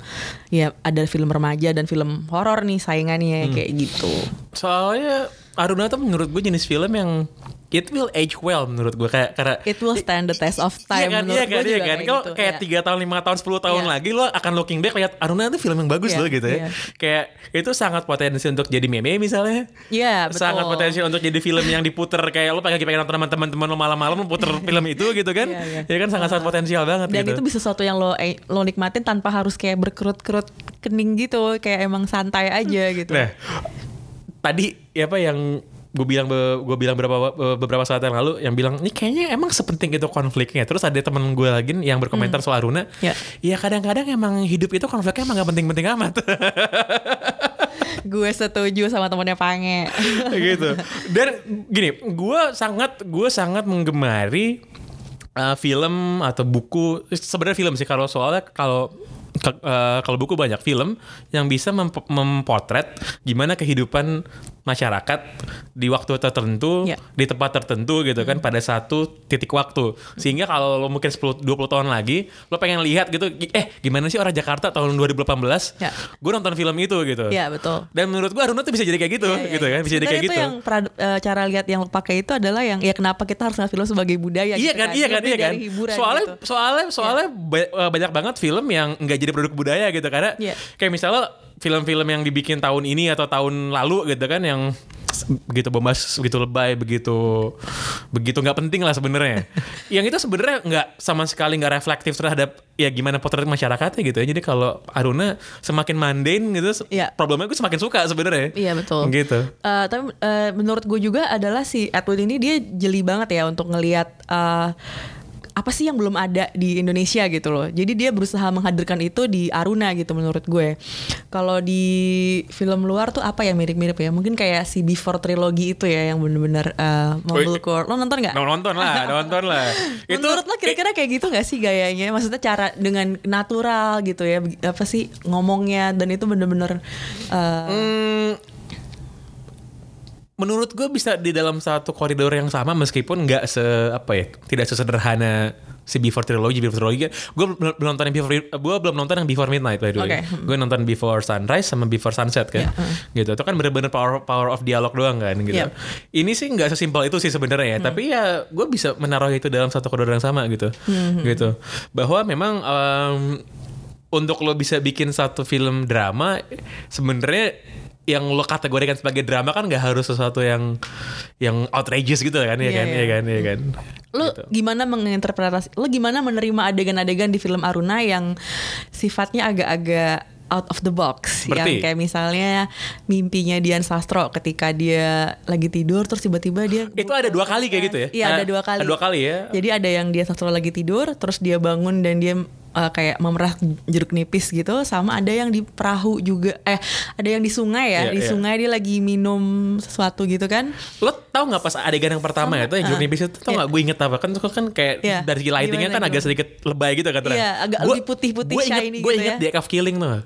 ya 0.47 0.71
ada 0.81 1.03
film 1.03 1.27
remaja 1.27 1.71
dan 1.71 1.85
film 1.85 2.27
horor 2.27 2.61
nih 2.61 2.77
saingannya 2.77 3.47
Hmm. 3.47 3.53
kayak 3.53 3.69
gitu. 3.75 4.11
Soalnya 4.51 5.27
Aruna 5.53 5.87
tuh 5.87 5.99
menurut 5.99 6.27
gue 6.27 6.41
jenis 6.41 6.63
film 6.63 6.91
yang 6.91 7.27
it 7.69 7.89
will 7.89 8.09
age 8.11 8.33
well 8.39 8.65
menurut 8.65 8.93
gue 8.93 9.05
kayak 9.05 9.33
karena 9.33 9.55
It 9.61 9.77
will 9.77 9.93
stand 9.93 10.25
the 10.25 10.33
test 10.33 10.57
of 10.57 10.73
time 10.85 11.05
Iya 11.05 11.13
kan, 11.13 11.21
menurut 11.23 11.37
iya 11.37 11.45
kan, 11.45 11.61
iya 11.61 11.77
kan. 11.77 11.85
kayak 11.85 11.97
Kalau 12.01 12.21
gitu, 12.21 12.31
kayak 12.33 12.53
ya. 12.53 12.59
tiga 12.59 12.79
tahun, 12.81 12.99
lima 12.99 13.17
tahun, 13.21 13.37
10 13.37 13.45
tahun 13.61 13.83
Iya. 13.83 13.89
lagi 13.89 14.09
lo 14.09 14.25
akan 14.25 14.51
looking 14.53 14.79
back 14.79 14.93
lihat 14.93 15.11
Aruna 15.17 15.47
itu 15.47 15.57
film 15.57 15.77
yang 15.77 15.87
bagus 15.87 16.11
Iya, 16.11 16.19
loh 16.19 16.27
gitu 16.27 16.47
ya. 16.47 16.57
iya. 16.57 16.67
Kayak 16.95 17.23
itu 17.51 17.69
sangat 17.71 18.03
potensi 18.03 18.45
untuk 18.45 18.65
jadi 18.65 18.85
meme 18.85 19.17
misalnya. 19.17 19.69
Iya, 19.87 20.27
betul. 20.27 20.41
Sangat 20.41 20.65
potensi 20.65 20.99
untuk 20.99 21.19
jadi 21.19 21.39
film 21.39 21.61
yang 21.63 21.81
diputer 21.81 22.21
kayak 22.25 22.51
lo 22.51 22.59
lagi 22.59 22.81
pengen 22.81 23.01
nonton 23.01 23.15
sama 23.15 23.27
teman-teman 23.27 23.67
lo 23.67 23.77
malam-malam 23.77 24.15
lo 24.15 24.25
puter 24.25 24.49
film 24.65 24.85
itu 24.85 25.05
gitu 25.13 25.29
kan. 25.29 25.47
Iya, 25.47 25.61
iya. 25.63 25.81
Ya 25.85 25.97
kan 25.97 26.09
sangat-sangat 26.09 26.41
potensial 26.41 26.83
banget 26.83 27.07
dan 27.09 27.21
gitu. 27.21 27.37
itu 27.37 27.41
bisa 27.43 27.57
sesuatu 27.57 27.81
yang 27.81 27.95
lo 27.95 28.13
eh, 28.15 28.41
lo 28.45 28.65
nikmatin 28.65 29.05
tanpa 29.05 29.29
harus 29.29 29.53
kayak 29.55 29.77
berkerut-kerut 29.79 30.49
kening 30.79 31.19
gitu 31.19 31.57
kayak 31.57 31.85
emang 31.85 32.09
santai 32.09 32.49
aja 32.49 32.83
gitu. 32.91 33.13
Nah, 33.13 33.29
tadi 34.39 34.73
ya 34.91 35.05
apa 35.05 35.17
yang 35.19 35.59
gue 35.89 36.05
bilang 36.05 36.29
gue 36.29 36.77
bilang 36.77 36.93
beberapa 36.93 37.33
beberapa 37.55 37.81
saat 37.81 37.97
yang 37.99 38.13
lalu 38.13 38.37
yang 38.39 38.53
bilang 38.53 38.77
ini 38.77 38.89
kayaknya 38.89 39.25
emang 39.29 39.49
sepenting 39.49 39.89
itu 39.91 40.05
konfliknya 40.05 40.61
terus 40.61 40.81
ada 40.81 40.95
temen 40.95 41.33
gue 41.33 41.49
lagi 41.49 41.73
yang 41.75 41.97
berkomentar 41.97 42.39
soal 42.39 42.59
Aruna 42.59 42.85
Ya. 42.99 43.17
ya 43.41 43.57
kadang-kadang 43.57 44.05
emang 44.05 44.45
hidup 44.45 44.69
itu 44.69 44.85
konfliknya 44.85 45.25
emang 45.25 45.35
gak 45.37 45.49
penting-penting 45.49 45.85
amat 45.89 46.13
gue 48.05 48.29
setuju 48.29 48.85
sama 48.87 49.07
temennya 49.07 49.33
Pange. 49.33 49.89
gitu 50.45 50.77
dan 51.09 51.27
gini 51.67 51.89
gue 52.05 52.41
sangat 52.53 53.01
gue 53.01 53.27
sangat 53.27 53.65
menggemari 53.65 54.61
uh, 55.33 55.55
film 55.55 56.21
atau 56.21 56.43
buku 56.43 57.01
sebenarnya 57.09 57.57
film 57.57 57.73
sih 57.73 57.83
kalau 57.83 58.05
soalnya 58.05 58.45
kalau 58.45 58.93
ke- 59.31 59.61
uh, 59.61 59.99
kalau 60.01 60.17
buku 60.17 60.33
banyak 60.33 60.59
film 60.59 60.95
yang 61.29 61.45
bisa 61.45 61.69
memp- 61.69 62.07
mempotret 62.07 62.93
gimana 63.21 63.53
kehidupan 63.53 64.25
masyarakat 64.69 65.19
di 65.71 65.87
waktu 65.87 66.11
tertentu 66.15 66.85
Ya. 66.85 66.95
di 67.11 67.25
tempat 67.25 67.49
tertentu 67.51 68.01
gitu 68.01 68.21
kan 68.21 68.37
pada 68.37 68.57
satu 68.59 68.97
titik 69.25 69.49
waktu 69.49 69.91
sehingga 70.15 70.45
kalau 70.45 70.77
lo 70.77 70.87
mungkin 70.87 71.07
10 71.07 71.41
20 71.41 71.45
tahun 71.67 71.87
lagi 71.87 72.17
lo 72.47 72.55
pengen 72.55 72.79
lihat 72.79 73.09
gitu 73.09 73.25
eh 73.49 73.73
gimana 73.79 74.05
sih 74.07 74.15
orang 74.15 74.31
Jakarta 74.31 74.69
tahun 74.69 74.93
2018 74.93 75.25
Ya. 75.77 75.89
gue 76.15 76.31
nonton 76.31 76.53
film 76.53 76.75
itu 76.77 76.97
gitu 77.03 77.25
Iya 77.27 77.49
betul. 77.49 77.89
dan 77.89 78.05
menurut 78.05 78.29
gue 78.29 78.39
Aruna 78.39 78.61
tuh 78.61 78.69
bisa 78.69 78.83
jadi 78.83 78.97
kayak 78.97 79.13
gitu 79.13 79.27
Iya, 79.27 79.39
iya, 79.39 79.49
gitu 79.51 79.65
iya. 79.65 79.71
kan 79.71 79.81
bisa 79.81 79.95
jadi 79.95 80.05
kayak 80.05 80.19
itu 80.19 80.27
gitu 80.27 80.37
yang 80.37 80.53
pra- 80.59 80.93
eh, 80.93 81.19
cara 81.19 81.41
lihat 81.45 81.65
yang 81.65 81.79
lo 81.79 81.89
pakai 81.89 82.15
itu 82.19 82.31
adalah 82.31 82.61
yang 82.61 82.79
ya 82.79 82.91
kenapa 82.91 83.23
kita 83.23 83.41
harus 83.43 83.57
ngeliat 83.57 83.71
film 83.71 83.85
sebagai 83.87 84.15
budaya 84.17 84.53
Iya 84.53 84.71
gitu 84.71 84.77
kan, 84.77 84.89
iya 84.91 85.07
kan, 85.07 85.21
iya 85.21 85.35
kan. 85.35 85.49
dari 85.49 85.59
hiburan 85.63 85.95
Soalnya, 85.95 86.23
gitu. 86.25 86.33
soalnya, 86.45 86.85
soalnya 86.89 87.27
ba- 87.31 87.71
eh, 87.71 87.89
banyak 87.89 88.11
banget 88.11 88.35
film 88.37 88.65
yang 88.67 88.93
nggak 88.95 89.17
jadi 89.17 89.31
produk 89.31 89.53
budaya 89.53 89.87
gitu 89.89 90.07
karena 90.07 90.35
Iya. 90.35 90.53
kayak 90.75 90.91
misalnya 90.91 91.23
film-film 91.59 92.07
yang 92.07 92.21
dibikin 92.23 92.57
tahun 92.57 92.87
ini 92.87 93.11
atau 93.11 93.27
tahun 93.27 93.69
lalu 93.75 94.15
gitu 94.15 94.25
kan 94.25 94.41
yang 94.41 94.71
begitu 95.49 95.67
bombas, 95.73 96.15
begitu 96.21 96.37
lebay, 96.39 96.77
begitu 96.77 97.51
begitu 98.13 98.39
nggak 98.39 98.57
penting 98.61 98.81
lah 98.85 98.93
sebenarnya. 98.95 99.43
yang 99.95 100.05
itu 100.05 100.15
sebenarnya 100.15 100.63
nggak 100.63 100.87
sama 101.01 101.25
sekali 101.27 101.59
nggak 101.59 101.81
reflektif 101.81 102.15
terhadap 102.15 102.61
ya 102.79 102.87
gimana 102.93 103.19
potret 103.19 103.43
masyarakatnya 103.43 104.01
gitu 104.05 104.17
ya. 104.23 104.25
Jadi 104.31 104.41
kalau 104.41 104.79
Aruna 104.93 105.35
semakin 105.59 105.97
mundane 105.99 106.45
gitu, 106.55 106.87
Iya. 106.87 107.11
problemnya 107.11 107.49
gue 107.51 107.57
semakin 107.57 107.79
suka 107.81 108.05
sebenarnya. 108.07 108.55
Iya 108.55 108.71
betul. 108.77 109.09
Gitu. 109.11 109.39
Eh, 109.49 109.85
tapi 109.89 110.13
eh, 110.15 110.49
menurut 110.55 110.85
gue 110.87 110.99
juga 111.01 111.27
adalah 111.27 111.65
si 111.67 111.89
Edwin 111.91 112.29
ini 112.29 112.35
dia 112.39 112.55
jeli 112.61 113.03
banget 113.03 113.33
ya 113.35 113.43
untuk 113.49 113.67
ngelihat 113.67 114.07
eh, 114.29 114.69
apa 115.59 115.75
sih 115.75 115.91
yang 115.91 115.99
belum 115.99 116.15
ada 116.15 116.47
di 116.55 116.79
Indonesia 116.79 117.27
gitu 117.27 117.51
loh. 117.51 117.67
Jadi 117.67 117.91
dia 117.99 118.15
berusaha 118.15 118.47
menghadirkan 118.47 118.95
itu 119.03 119.27
di 119.27 119.51
Aruna 119.51 119.91
gitu 119.91 120.15
menurut 120.15 120.47
gue. 120.47 120.79
Kalau 121.27 121.59
di 121.59 121.83
film 122.47 122.87
luar 122.87 123.11
tuh 123.11 123.19
apa 123.19 123.43
yang 123.43 123.59
mirip-mirip 123.59 123.99
ya? 123.99 124.09
Mungkin 124.15 124.39
kayak 124.39 124.63
si 124.63 124.79
Before 124.79 125.19
Trilogy 125.19 125.75
itu 125.75 125.83
ya 125.83 126.15
yang 126.15 126.23
bener-bener 126.23 126.71
eh, 126.79 127.19
Mumblecore. 127.27 127.91
Lo 127.91 127.99
nonton 127.99 128.23
nggak? 128.23 128.33
Nonton 128.39 128.75
lah, 128.79 129.03
nonton 129.19 129.43
lah. 129.43 129.67
itu 130.07 130.15
Menurut 130.15 130.47
lo 130.47 130.55
kira-kira 130.55 130.95
kayak 130.95 131.09
gitu 131.19 131.27
gak 131.27 131.43
sih 131.43 131.59
gayanya? 131.59 132.15
Maksudnya 132.15 132.39
cara 132.39 132.71
dengan 132.79 133.19
natural 133.27 133.99
gitu 134.07 134.23
ya, 134.23 134.39
apa 134.63 134.83
sih 134.87 135.11
ngomongnya 135.27 135.91
dan 135.91 136.07
itu 136.07 136.23
bener-bener 136.23 136.79
eh, 137.29 137.67
Hmm, 137.69 138.31
menurut 140.39 140.71
gue 140.71 140.87
bisa 140.87 141.19
di 141.19 141.35
dalam 141.35 141.59
satu 141.59 141.91
koridor 141.91 142.31
yang 142.31 142.47
sama 142.47 142.71
meskipun 142.71 143.27
nggak 143.27 143.43
se 143.43 143.61
apa 143.91 144.11
ya 144.15 144.25
tidak 144.47 144.65
sesederhana 144.71 145.51
si 145.89 145.97
Before 145.97 146.21
Trilogy 146.21 146.61
Before 146.61 146.85
Trilogy. 146.85 147.09
Gue 147.33 147.45
belum 147.57 147.75
nonton 147.81 148.07
yang 148.07 148.15
Before 148.15 148.31
gue 148.37 148.75
belum 148.79 148.95
nonton 148.95 149.15
yang 149.19 149.27
Before 149.27 149.49
Midnight 149.49 149.81
by 149.81 149.91
the 149.91 149.99
way. 149.99 150.21
Oke. 150.21 150.45
gue 150.45 150.55
nonton 150.55 150.85
Before 150.85 151.19
Sunrise 151.25 151.65
sama 151.65 151.89
Before 151.89 152.13
Sunset 152.13 152.47
kan? 152.53 152.69
Gitu. 153.17 153.33
Itu 153.33 153.43
kan 153.43 153.57
bener-bener 153.57 153.89
power 153.89 154.21
power 154.23 154.53
of 154.53 154.61
dialog 154.61 154.93
doang 154.93 155.17
kan? 155.17 155.33
Gitu. 155.41 155.59
Yep. 155.59 155.73
ini 156.13 156.31
sih 156.37 156.47
nggak 156.53 156.71
sesimpel 156.71 157.09
itu 157.09 157.17
sih 157.17 157.33
sebenarnya 157.33 157.75
ya. 157.75 157.77
Tapi 157.81 158.01
ya 158.13 158.45
gue 158.47 158.65
bisa 158.69 158.93
menaruh 158.95 159.33
itu 159.33 159.49
dalam 159.49 159.73
satu 159.73 159.89
koridor 159.89 160.13
yang 160.13 160.23
sama 160.23 160.45
gitu. 160.47 160.69
Gitu. 161.25 161.57
Bahwa 161.91 162.21
memang 162.21 162.53
em, 162.61 163.21
untuk 164.13 164.41
lo 164.45 164.53
bisa 164.53 164.77
bikin 164.77 165.09
satu 165.09 165.41
film 165.45 165.85
drama 165.85 166.41
sebenarnya 166.89 167.57
yang 168.05 168.25
lo 168.25 168.41
kategorikan 168.41 168.93
sebagai 168.93 169.21
drama 169.21 169.49
kan 169.49 169.65
nggak 169.65 169.83
harus 169.83 170.03
sesuatu 170.03 170.39
yang 170.39 170.79
yang 171.37 171.67
outrageous 171.69 172.19
gitu 172.19 172.37
kan 172.37 172.55
ya 172.55 172.67
Iya, 172.67 172.73
kan 172.73 172.87
ya 172.89 173.05
kan 173.05 173.23
ya 173.23 173.41
kan 173.43 173.59
Lo 174.11 174.25
Gitu. 174.27 174.41
gimana 174.51 174.83
menginterpretasi? 174.83 175.75
Lo 175.75 175.85
gimana 175.85 176.19
menerima 176.19 176.61
adegan-adegan 176.65 177.29
di 177.29 177.37
film 177.37 177.61
Aruna 177.61 177.99
yang 177.99 178.33
sifatnya 178.89 179.45
agak-agak 179.47 180.25
out 180.49 180.65
of 180.67 180.81
the 180.81 180.89
box 180.89 181.45
Seperti? 181.45 181.77
yang 181.77 181.85
kayak 181.85 181.97
misalnya 181.99 182.51
mimpinya 183.05 183.61
Dian 183.61 183.85
Sastro 183.85 184.33
ketika 184.33 184.73
dia 184.73 185.37
lagi 185.45 185.69
tidur 185.69 186.01
terus 186.03 186.19
tiba-tiba 186.19 186.65
dia 186.65 186.89
itu 186.97 187.13
ada 187.13 187.29
dua 187.29 187.45
kali 187.45 187.69
kayak 187.69 187.83
gitu 187.85 187.97
ya 187.99 188.07
Iya 188.09 188.25
ada 188.31 188.41
Eh, 188.41 188.47
dua 188.47 188.61
kali. 188.61 188.81
ada 188.81 188.87
dua 188.87 188.97
kali 188.97 189.19
ya 189.21 189.37
Jadi 189.51 189.67
ada 189.69 189.89
yang 189.91 190.09
dia 190.09 190.25
Sastro 190.25 190.49
lagi 190.49 190.71
tidur, 190.71 191.13
terus 191.13 191.37
dia 191.37 191.57
bangun 191.57 192.01
dan 192.01 192.17
dia 192.17 192.33
uh, 192.79 192.89
kayak 192.89 193.19
memerah 193.19 193.51
jeruk 193.85 194.09
nipis 194.09 194.47
gitu, 194.49 194.71
sama 194.83 195.19
ada 195.19 195.27
yang 195.27 195.51
di 195.51 195.59
perahu 195.61 196.17
juga. 196.19 196.55
Eh, 196.63 196.79
ada 197.13 197.29
yang 197.29 197.39
di 197.39 197.51
sungai 197.51 197.91
ya, 197.91 198.07
Iya, 198.07 198.11
di 198.11 198.21
iya. 198.23 198.29
sungai 198.29 198.53
dia 198.55 198.69
lagi 198.69 198.95
minum 198.99 199.41
sesuatu 199.77 200.23
gitu 200.23 200.47
kan? 200.47 200.71
lo 200.99 201.11
tau 201.29 201.43
nggak 201.45 201.59
pas 201.59 201.75
adegan 201.77 202.09
yang 202.09 202.23
pertama 202.23 202.55
Sama, 202.55 202.65
itu 202.65 202.73
yang 202.73 202.85
jeruk 202.87 202.97
uh, 202.97 203.03
nipis 203.03 203.19
itu 203.21 203.37
tau 203.37 203.51
nggak 203.53 203.67
gue 203.67 203.79
inget 203.81 203.97
apa 203.99 204.15
kan 204.17 204.29
kan 204.33 204.65
kayak 204.71 204.95
Iya. 205.01 205.19
dari 205.21 205.45
lightingnya 205.45 205.89
Gimana, 205.89 206.01
kan 206.01 206.09
agak 206.09 206.21
sedikit 206.23 206.47
lebay 206.63 206.91
gitu 206.95 207.09
kan. 207.09 207.21
Iya, 207.27 207.49
agak 207.61 207.79
Gua- 207.79 207.89
lebih 207.91 208.03
putih-putih, 208.05 208.55
gue 208.55 208.63
inget, 208.63 208.81
shiny 208.81 208.97
gue 208.97 209.03
gitu 209.03 209.19
inget 209.19 209.33
ya. 209.33 209.37
di 209.37 209.45
Act 209.45 209.59
of 209.59 209.67
Killing 209.67 209.95
tuh 209.97 210.19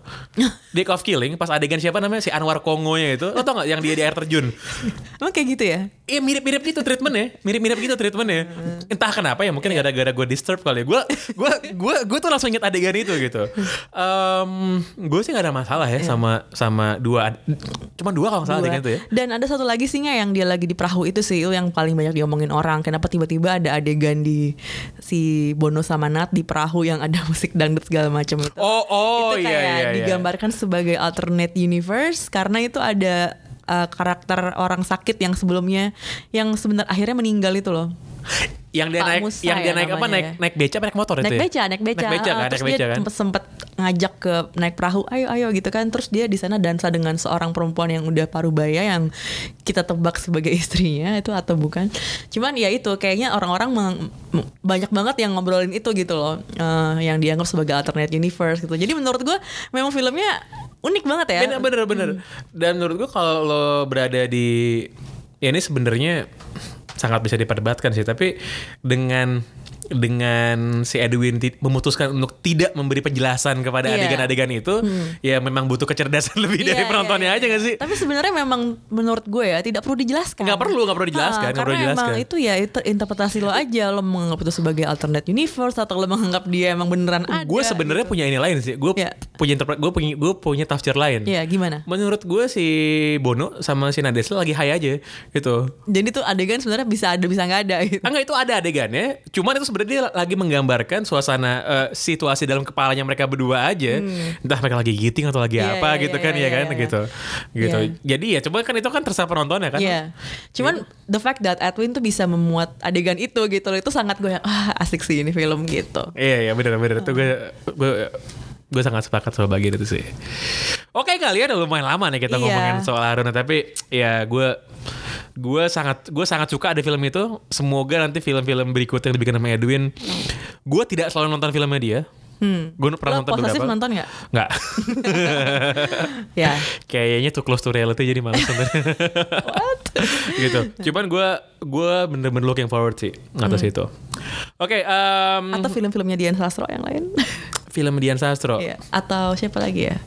di 0.69 0.79
Act 0.79 0.91
of 0.91 1.01
Killing 1.01 1.31
pas 1.35 1.49
adegan 1.49 1.77
siapa 1.77 1.97
namanya 1.97 2.21
si 2.21 2.29
Anwar 2.29 2.61
Kongonya 2.61 3.15
itu 3.15 3.27
lo 3.27 3.41
tau 3.41 3.57
nggak 3.57 3.67
yang 3.67 3.79
dia 3.79 3.93
di 3.93 4.01
air 4.01 4.13
terjun 4.13 4.53
Emang 5.17 5.31
kayak 5.31 5.47
gitu 5.49 5.63
ya? 5.65 5.79
Iya 6.03 6.19
mirip-mirip 6.19 6.59
gitu 6.67 6.83
treatmentnya, 6.83 7.39
mirip-mirip 7.47 7.79
gitu 7.79 7.95
treatmentnya. 7.95 8.51
Entah 8.91 9.07
kenapa 9.15 9.47
ya, 9.47 9.55
mungkin 9.55 9.71
gara-gara 9.71 10.11
gue 10.11 10.25
disturb 10.27 10.59
kali. 10.59 10.83
ya. 10.83 10.85
Gue 10.85 11.01
gue 11.31 11.53
gue 11.79 11.95
gue 12.03 12.19
tuh 12.19 12.27
langsung 12.27 12.51
inget 12.51 12.59
adegan 12.59 12.91
itu 12.91 13.15
gitu. 13.23 13.47
gue 14.99 15.19
sih 15.23 15.31
gak 15.31 15.47
ada 15.47 15.55
masalah 15.55 15.87
ya 15.87 16.03
sama 16.03 16.43
sama 16.51 16.99
dua, 16.99 17.39
cuma 17.95 18.11
dua 18.11 18.27
kalau 18.35 18.43
salah 18.43 18.59
Dua. 18.59 18.67
adegan 18.67 18.83
itu 18.83 18.91
ya. 18.95 18.99
Dan 19.15 19.31
ada 19.31 19.47
satu 19.47 19.63
lagi 19.63 19.87
sih 19.87 20.03
nggak 20.03 20.17
yang 20.19 20.29
dia 20.35 20.43
lagi 20.43 20.67
di 20.67 20.75
perahu 20.75 21.07
itu 21.07 21.23
sih 21.23 21.39
yang 21.39 21.71
paling 21.71 21.95
banyak 21.95 22.19
diomongin 22.19 22.51
orang. 22.51 22.83
Kenapa 22.83 23.07
tiba-tiba 23.07 23.63
ada 23.63 23.79
adegan 23.79 24.27
di 24.27 24.59
si 24.99 25.55
Bono 25.55 25.87
sama 25.87 26.11
Nat 26.11 26.35
di 26.35 26.43
perahu 26.43 26.83
yang 26.83 26.99
ada 26.99 27.23
musik 27.31 27.55
dangdut 27.55 27.87
segala 27.87 28.11
macam 28.11 28.43
itu. 28.43 28.51
Oh 28.59 28.83
oh 28.91 29.39
itu 29.39 29.47
iya 29.47 29.47
kayak 29.47 29.63
iya. 29.63 29.71
iya. 29.79 29.91
digambarkan 30.03 30.51
sebagai 30.51 30.99
alternate 30.99 31.55
universe 31.55 32.27
karena 32.27 32.59
itu 32.59 32.83
ada 32.83 33.39
uh, 33.67 33.87
karakter 33.87 34.55
orang 34.59 34.81
sakit 34.83 35.19
yang 35.19 35.33
sebelumnya 35.33 35.91
yang 36.35 36.53
sebentar 36.59 36.87
akhirnya 36.89 37.17
meninggal 37.17 37.53
itu 37.55 37.69
loh. 37.71 37.91
Yang 38.73 38.89
dia 38.89 39.01
Pak 39.03 39.09
naik, 39.11 39.21
Musa 39.21 39.41
yang 39.45 39.59
dia 39.61 39.69
ya 39.69 39.73
naik 39.77 39.89
apa? 39.93 40.05
Naik 40.09 40.23
ya. 40.25 40.31
naik 40.41 40.55
beca, 40.57 40.75
apa 40.79 40.85
naik 40.89 40.97
motor 40.97 41.15
naik 41.19 41.25
itu 41.27 41.35
ya? 41.35 41.41
beca, 41.45 41.61
naik 41.69 41.83
beca, 41.83 42.01
Naik 42.01 42.13
beca 42.17 42.29
Ah, 42.31 42.33
kan, 42.33 42.49
terus 42.49 42.61
naik 42.63 42.69
beca 42.71 42.79
dia 42.79 42.87
kan. 42.87 42.95
sempet, 42.97 43.13
sempet 43.13 43.43
ngajak 43.73 44.13
ke 44.17 44.33
naik 44.57 44.75
perahu, 44.79 45.01
ayo 45.13 45.27
ayo 45.29 45.47
gitu 45.53 45.69
kan, 45.69 45.85
terus 45.93 46.07
dia 46.09 46.25
di 46.25 46.37
sana 46.41 46.57
dansa 46.57 46.87
dengan 46.89 47.13
seorang 47.19 47.53
perempuan 47.53 47.93
yang 47.93 48.07
udah 48.09 48.25
parubaya 48.25 48.81
yang 48.81 49.13
kita 49.61 49.85
tebak 49.85 50.17
sebagai 50.17 50.49
istrinya 50.57 51.13
itu 51.19 51.29
atau 51.29 51.53
bukan? 51.53 51.91
Cuman 52.33 52.57
ya 52.57 52.71
itu 52.73 52.89
kayaknya 52.97 53.37
orang-orang 53.37 53.69
banyak 54.65 54.89
banget 54.89 55.15
yang 55.21 55.37
ngobrolin 55.37 55.69
itu 55.69 55.89
gitu 55.93 56.17
loh, 56.17 56.41
eh, 56.57 57.05
yang 57.05 57.21
dianggap 57.21 57.45
sebagai 57.45 57.77
alternate 57.77 58.15
universe 58.15 58.63
gitu. 58.63 58.73
Jadi 58.73 58.95
menurut 58.97 59.21
gue 59.21 59.37
memang 59.69 59.93
filmnya 59.93 60.41
unik 60.83 61.03
banget 61.07 61.27
ya. 61.31 61.41
Bener 61.47 61.59
bener 61.63 61.81
bener. 61.87 62.09
Dan 62.51 62.77
menurut 62.77 63.07
gue 63.07 63.09
kalau 63.09 63.35
lo 63.47 63.65
berada 63.87 64.27
di 64.27 64.83
ya 65.39 65.49
ini 65.49 65.59
sebenarnya 65.63 66.27
sangat 66.99 67.23
bisa 67.23 67.39
diperdebatkan 67.39 67.95
sih. 67.95 68.03
Tapi 68.03 68.37
dengan 68.83 69.39
dengan 69.85 70.81
si 70.83 70.97
Edwin 70.97 71.35
memutuskan 71.59 72.11
untuk 72.11 72.39
tidak 72.39 72.71
memberi 72.73 72.99
penjelasan 72.99 73.59
kepada 73.59 73.89
Iya. 73.89 73.99
adegan-adegan 73.99 74.49
itu, 74.49 74.75
ya 75.19 75.37
memang 75.37 75.65
butuh 75.65 75.83
kecerdasan 75.83 76.39
lebih 76.43 76.63
dari 76.63 76.81
Iya, 76.81 76.87
penontonnya 76.87 77.29
iya, 77.29 77.37
aja 77.37 77.45
iya. 77.45 77.53
gak 77.53 77.61
sih? 77.61 77.73
Tapi 77.75 77.93
sebenarnya 77.93 78.33
memang 78.33 78.61
menurut 78.87 79.23
gue 79.23 79.45
ya 79.45 79.59
tidak 79.59 79.81
perlu 79.81 79.97
dijelaskan. 79.97 80.43
Nggak 80.43 80.59
perlu, 80.59 80.79
nggak 80.83 80.95
perlu 80.95 81.09
dijelaskan, 81.09 81.39
Ah, 81.39 81.49
nggak 81.49 81.57
perlu 81.57 81.73
karena 81.73 81.91
emang 81.91 82.07
dijelaskan. 82.09 82.23
itu 82.23 82.35
ya 82.37 82.53
itu 82.55 82.79
interpretasi 82.79 83.37
lo 83.39 83.51
aja. 83.51 83.85
Lo 83.89 84.01
menganggap 84.01 84.39
itu 84.41 84.51
sebagai 84.53 84.83
alternate 84.83 85.27
universe 85.27 85.75
atau 85.75 85.95
lo 85.95 86.07
menganggap 86.07 86.43
dia 86.47 86.71
emang 86.71 86.87
beneran 86.87 87.23
ada. 87.25 87.43
Gue 87.43 87.61
sebenarnya 87.61 88.05
punya 88.05 88.23
ini 88.23 88.37
lain 88.37 88.59
sih. 88.59 88.75
Gue 88.75 88.93
Iya. 88.93 89.11
punya 89.33 89.53
interpret, 89.53 89.77
gue 89.77 89.91
punya 89.91 90.13
gue 90.13 90.31
punya 90.35 90.63
tafsir 90.63 90.93
lain. 90.93 91.23
Iya 91.23 91.43
gimana? 91.43 91.81
Menurut 91.83 92.21
gue 92.21 92.45
si 92.45 92.65
Bono 93.19 93.59
sama 93.59 93.89
si 93.89 93.99
Nadesla 93.99 94.39
lagi 94.39 94.53
high 94.53 94.73
aja 94.73 94.91
gitu. 95.29 95.55
Jadi 95.85 96.07
tuh 96.11 96.23
adegan 96.23 96.57
sebenarnya 96.57 96.85
bisa 96.85 97.07
ada 97.11 97.25
bisa 97.25 97.43
nggak 97.43 97.61
ada 97.65 97.77
gitu. 97.83 97.99
Ah, 97.99 98.09
Enggak 98.09 98.23
itu 98.23 98.35
ada 98.35 98.53
adegannya, 98.57 99.05
cuman 99.29 99.53
itu 99.55 99.65
sebenarnya 99.73 99.89
dia 99.89 100.01
lagi 100.13 100.37
menggambarkan 100.37 101.01
suasana 101.01 101.51
eh, 101.65 101.87
situasi 101.97 102.45
dalam 102.45 102.61
kepalanya 102.61 103.01
mereka 103.01 103.25
berdua 103.25 103.73
aja. 103.73 103.97
Entah 104.45 104.61
mereka 104.61 104.77
lagi 104.85 104.93
giting 104.93 105.33
atau 105.33 105.41
lagi 105.41 105.57
Hmm. 105.57 105.65
Iya, 105.65 105.73
apa 105.81 105.89
iya, 105.89 106.01
gitu 106.05 106.17
iya, 106.17 106.25
kan 106.25 106.33
iya, 106.37 106.43
ya 106.45 106.49
kan 106.53 106.65
iya. 106.69 106.77
gitu. 106.77 107.01
Gitu. 107.57 107.77
Iya. 107.81 107.89
Jadi 108.05 108.25
ya 108.37 108.39
coba 108.45 108.57
kan 108.61 108.75
itu 108.77 108.89
kan 108.93 109.01
terserah 109.01 109.29
penontonnya 109.29 109.69
kan. 109.73 109.81
Iya. 109.81 110.13
Cuman 110.53 110.85
the 111.09 111.17
fact 111.17 111.41
that 111.41 111.57
Edwin 111.57 111.97
tuh 111.97 112.03
bisa 112.05 112.29
memuat 112.29 112.77
adegan 112.85 113.17
itu 113.17 113.41
gitu 113.49 113.67
loh 113.73 113.79
itu 113.81 113.89
sangat 113.89 114.21
gue 114.21 114.37
yang 114.37 114.43
ah 114.45 114.77
asik 114.77 115.01
sih 115.01 115.25
ini 115.25 115.33
film 115.33 115.65
gitu. 115.65 116.13
Iya 116.13 116.49
iya 116.49 116.51
bener 116.53 116.77
bener 116.77 117.01
itu 117.01 117.09
gue 117.09 117.27
gue 117.73 117.89
gue 118.73 118.81
sangat 118.81 119.05
sepakat 119.05 119.33
soal 119.33 119.49
bagian 119.49 119.77
itu 119.77 119.97
sih. 119.97 120.03
Oke 120.93 121.17
kali 121.17 121.41
ya 121.41 121.49
udah 121.49 121.57
lumayan 121.57 121.89
lama 121.89 122.05
nih 122.13 122.21
kita 122.29 122.37
Iya. 122.37 122.41
ngomongin 122.41 122.77
soal 122.85 123.01
Aruna 123.01 123.33
tapi 123.33 123.73
ya 123.89 124.21
gue 124.25 124.47
gue 125.33 125.63
sangat 125.65 126.07
gue 126.07 126.25
sangat 126.25 126.49
suka 126.49 126.71
ada 126.71 126.81
film 126.81 127.01
itu. 127.01 127.23
Semoga 127.49 127.99
nanti 127.99 128.19
film-film 128.19 128.69
berikutnya 128.71 129.09
yang 129.09 129.15
dibikin 129.17 129.35
sama 129.35 129.49
Edwin. 129.49 129.83
Gue 130.63 130.83
tidak 130.85 131.09
selalu 131.09 131.33
nonton 131.33 131.49
filmnya 131.49 131.79
dia. 131.79 131.99
Hmm. 132.37 132.75
Gue 132.75 132.91
pernah 132.93 133.13
Lo 133.13 133.19
nonton 133.23 133.33
beberapa. 133.39 133.71
nonton 133.71 133.89
nggak? 133.95 134.07
Nggak. 134.29 134.49
Ya. 136.35 136.57
Kayaknya 136.85 137.29
too 137.29 137.45
close 137.45 137.61
to 137.61 137.69
reality 137.69 138.03
jadi 138.03 138.19
malas 138.19 138.41
nonton. 138.43 138.67
gitu. 140.43 140.59
Cuman 140.83 141.05
gue 141.07 141.27
gue 141.61 141.93
bener-bener 142.09 142.43
looking 142.43 142.67
forward 142.67 142.97
sih 142.97 143.13
atas 143.37 143.61
Hmm. 143.61 143.69
itu. 143.69 143.83
Oke, 144.57 144.81
em, 144.81 145.45
Atau 145.53 145.69
film-filmnya 145.69 146.17
Dian 146.17 146.35
Sastro 146.35 146.65
yang 146.67 146.83
lain. 146.83 147.03
film 147.73 147.97
Dian 147.97 148.15
Sastro. 148.15 148.61
Iya. 148.61 148.77
Atau 148.87 149.33
siapa 149.33 149.57
lagi 149.57 149.89
ya? 149.89 149.97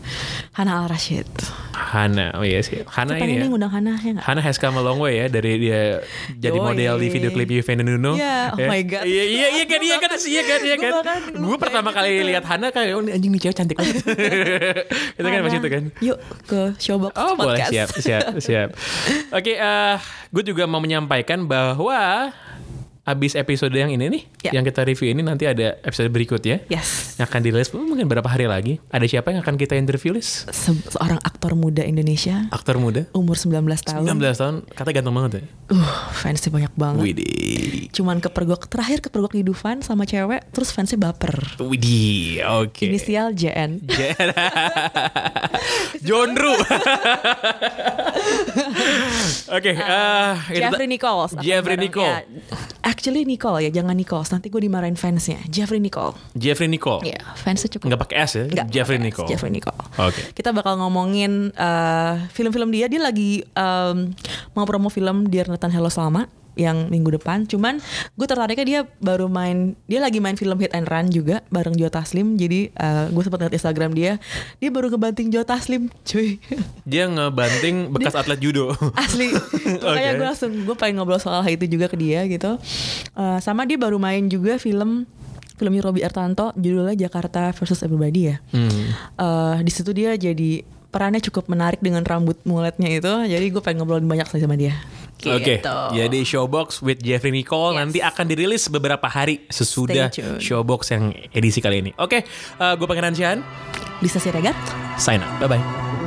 Hana 0.55 0.81
Al 0.81 0.87
Rashid. 0.87 1.27
Hana, 1.77 2.33
oh 2.33 2.43
iya 2.43 2.63
sih. 2.63 2.81
Hana 2.87 3.15
Pengen 3.15 3.37
ini 3.37 3.45
ya. 3.45 3.51
ngundang 3.51 3.69
Hana 3.69 3.99
ya 3.99 4.17
nggak? 4.17 4.25
Hana 4.25 4.41
has 4.41 4.57
come 4.57 4.79
a 4.79 4.83
long 4.83 4.97
way 4.97 5.19
ya 5.19 5.27
dari 5.27 5.59
dia 5.59 6.01
jadi 6.33 6.55
Yoi. 6.55 6.65
model 6.65 6.95
di 6.97 7.09
video 7.11 7.29
klip 7.29 7.51
Yuvena 7.51 7.83
Nuno. 7.83 8.15
Iya, 8.15 8.55
oh 8.55 8.59
Ya. 8.59 8.69
my 8.71 8.83
God. 8.83 9.05
Iya 9.05 9.25
iya 9.27 9.47
iya 9.53 9.65
kan 9.67 9.81
iya 9.83 9.97
kan 9.99 10.11
iya 10.17 10.43
kan 10.43 10.61
iya 10.63 10.77
kan. 10.79 10.93
Gue 11.35 11.57
pertama 11.59 11.91
kali 11.91 12.25
lihat 12.25 12.47
Hana 12.47 12.71
kayak 12.71 12.95
oh, 12.95 13.05
anjing 13.05 13.29
nih 13.29 13.41
cewek 13.43 13.57
cantik 13.57 13.77
banget. 13.77 13.97
itu 15.19 15.27
kan 15.27 15.41
Hana, 15.43 15.51
itu 15.53 15.69
kan. 15.69 15.83
Yuk 16.01 16.17
ke 16.47 16.61
Showbox 16.79 17.13
Oh 17.13 17.35
boleh 17.35 17.61
Podcast. 17.61 17.71
siap 17.75 17.89
siap 17.99 18.25
siap. 18.41 18.69
Oke, 19.37 19.53
eh 19.53 19.97
gue 20.31 20.43
juga 20.45 20.65
mau 20.65 20.79
menyampaikan 20.79 21.45
bahwa 21.45 22.31
abis 23.07 23.33
episode 23.33 23.71
yang 23.71 23.87
ini 23.89 24.11
nih, 24.11 24.23
Ya. 24.43 24.51
yang 24.53 24.67
kita 24.67 24.83
review 24.83 25.09
ini 25.09 25.23
nanti 25.23 25.47
ada 25.47 25.79
episode 25.81 26.11
berikutnya. 26.11 26.67
Yes. 26.67 27.15
Yang 27.17 27.27
akan 27.31 27.41
dirilis 27.41 27.71
mungkin 27.71 28.05
berapa 28.05 28.27
hari 28.27 28.45
lagi. 28.45 28.83
Ada 28.91 29.07
siapa 29.07 29.31
yang 29.31 29.41
akan 29.41 29.55
kita 29.55 29.75
interview 29.75 30.11
Lis? 30.11 30.43
Se- 30.51 30.75
seorang 30.91 31.23
aktor 31.23 31.55
muda 31.55 31.81
Indonesia 31.81 32.51
Aktor 32.51 32.77
muda. 32.77 33.07
umur 33.13 33.39
19 33.39 33.63
tahun. 33.81 34.03
19 34.05 34.35
tahun, 34.37 34.55
katanya 34.69 34.95
ganteng 34.99 35.15
banget 35.15 35.33
ya. 35.33 35.43
Uh, 35.69 35.91
fansnya 36.13 36.51
banyak 36.51 36.73
banget. 36.75 37.03
Widih. 37.05 37.87
Cuman 37.91 38.19
kepergok 38.19 38.67
terakhir 38.67 38.99
kepergok 39.01 39.33
di 39.33 39.43
Dufan 39.43 39.81
sama 39.81 40.03
cewek, 40.03 40.43
terus 40.51 40.71
fansnya 40.71 40.99
baper. 41.01 41.59
Widih, 41.59 42.43
oke. 42.59 42.83
Inisial 42.85 43.31
JN. 43.33 43.87
John 46.07 46.35
Ru. 46.35 46.55
Oke, 49.49 49.73
eh, 49.73 50.33
itu 50.51 50.59
Jeffrey 50.59 50.87
Nichols. 50.87 51.33
Jeffrey 51.39 51.77
Nicole. 51.77 52.07
ya. 52.07 52.21
Actually 52.87 53.27
Nicole 53.27 53.59
ya, 53.67 53.71
jangan 53.75 53.99
Nichols. 53.99 54.31
Nanti 54.31 54.47
gue 54.47 54.63
dimarahin 54.63 54.95
fansnya. 54.95 55.43
Jeffrey 55.51 55.83
Nicole. 55.83 56.15
Jeffrey 56.39 56.71
Nicole. 56.71 57.03
Iya, 57.03 57.19
fansnya 57.35 57.69
cukup. 57.75 57.91
Nggak 57.91 58.01
pakai 58.07 58.17
S 58.23 58.33
ya? 58.39 58.45
Nggak, 58.47 58.67
Jeffrey 58.71 58.99
Nicole. 59.03 59.29
Jeffrey 59.29 59.51
Nicole. 59.51 59.77
Oke. 59.99 60.23
Kita 60.31 60.55
bakal 60.55 60.79
ngomongin 60.79 61.51
eh, 61.51 62.15
film-film 62.31 62.71
dia. 62.71 62.87
Dia 62.87 63.03
lagi 63.03 63.43
em, 63.43 64.15
mau 64.55 64.63
promo 64.63 64.87
film 64.87 65.27
Dear 65.27 65.51
Nathan 65.51 65.75
Hello 65.75 65.91
Salma 65.91 66.31
yang 66.57 66.89
minggu 66.89 67.15
depan. 67.21 67.45
Cuman 67.45 67.79
gue 68.17 68.27
tertariknya 68.27 68.67
dia 68.67 68.81
baru 68.99 69.29
main, 69.29 69.77
dia 69.87 70.01
lagi 70.01 70.19
main 70.19 70.35
film 70.35 70.57
Hit 70.59 70.73
and 70.73 70.89
Run 70.89 71.13
juga 71.13 71.45
bareng 71.53 71.77
Joe 71.77 71.93
Taslim. 71.93 72.35
Jadi 72.41 72.73
eh, 72.73 73.07
gue 73.13 73.23
sempat 73.23 73.47
lihat 73.47 73.55
Instagram 73.55 73.93
dia, 73.93 74.19
dia 74.59 74.71
baru 74.73 74.91
ngebanting 74.91 75.29
Joe 75.31 75.45
Taslim, 75.45 75.93
cuy. 76.03 76.41
Dia 76.89 77.07
ngebanting 77.07 77.89
bekas 77.95 78.17
atlet 78.17 78.41
judo. 78.41 78.73
Asli. 78.97 79.31
Makanya 79.85 80.11
Oke. 80.11 80.19
gue 80.19 80.27
langsung 80.27 80.53
gue 80.65 80.77
pengen 80.77 80.99
ngobrol 80.99 81.21
soal 81.21 81.45
hal 81.45 81.53
itu 81.53 81.69
juga 81.69 81.87
ke 81.93 81.97
dia 82.01 82.25
gitu. 82.27 82.57
Eh, 83.15 83.39
sama 83.45 83.69
dia 83.69 83.77
baru 83.77 84.01
main 84.01 84.27
juga 84.27 84.57
film 84.57 85.05
filmnya 85.57 85.89
Robby 85.89 86.05
Ertanto 86.05 86.53
judulnya 86.53 87.09
Jakarta 87.09 87.53
versus 87.53 87.81
Everybody 87.85 88.33
ya. 88.33 88.37
Hmm. 88.53 88.93
Eh, 89.21 89.57
di 89.65 89.73
situ 89.73 89.93
dia 89.93 90.17
jadi 90.17 90.65
perannya 90.97 91.21
cukup 91.21 91.53
menarik 91.53 91.85
dengan 91.85 92.01
rambut 92.09 92.41
muletnya 92.49 92.89
itu. 92.89 93.13
Jadi 93.29 93.47
gue 93.53 93.61
pengen 93.61 93.85
ngobrolin 93.85 94.09
banyak 94.09 94.25
sama 94.33 94.57
dia. 94.57 94.73
Oke, 95.17 95.59
Gitu. 95.59 95.77
jadi 95.97 96.21
Showbox 96.23 96.81
with 96.81 97.01
Jeffrey 97.01 97.33
Nicole 97.33 97.75
nanti 97.75 97.99
akan 97.99 98.25
dirilis 98.29 98.69
beberapa 98.69 99.09
hari 99.09 99.49
sesudah. 99.49 100.13
Showbox 100.39 100.93
yang 100.93 101.05
edisi 101.33 101.59
kali 101.59 101.81
ini. 101.81 101.91
Oke, 101.97 102.23
eh, 102.23 102.75
gue 102.77 102.87
Pangeran 102.87 103.17
Shan, 103.17 103.41
Lisa 104.05 104.21
Siregar. 104.21 104.53
sign 104.97 105.25
up, 105.25 105.33
bye 105.41 105.49
bye. 105.49 106.06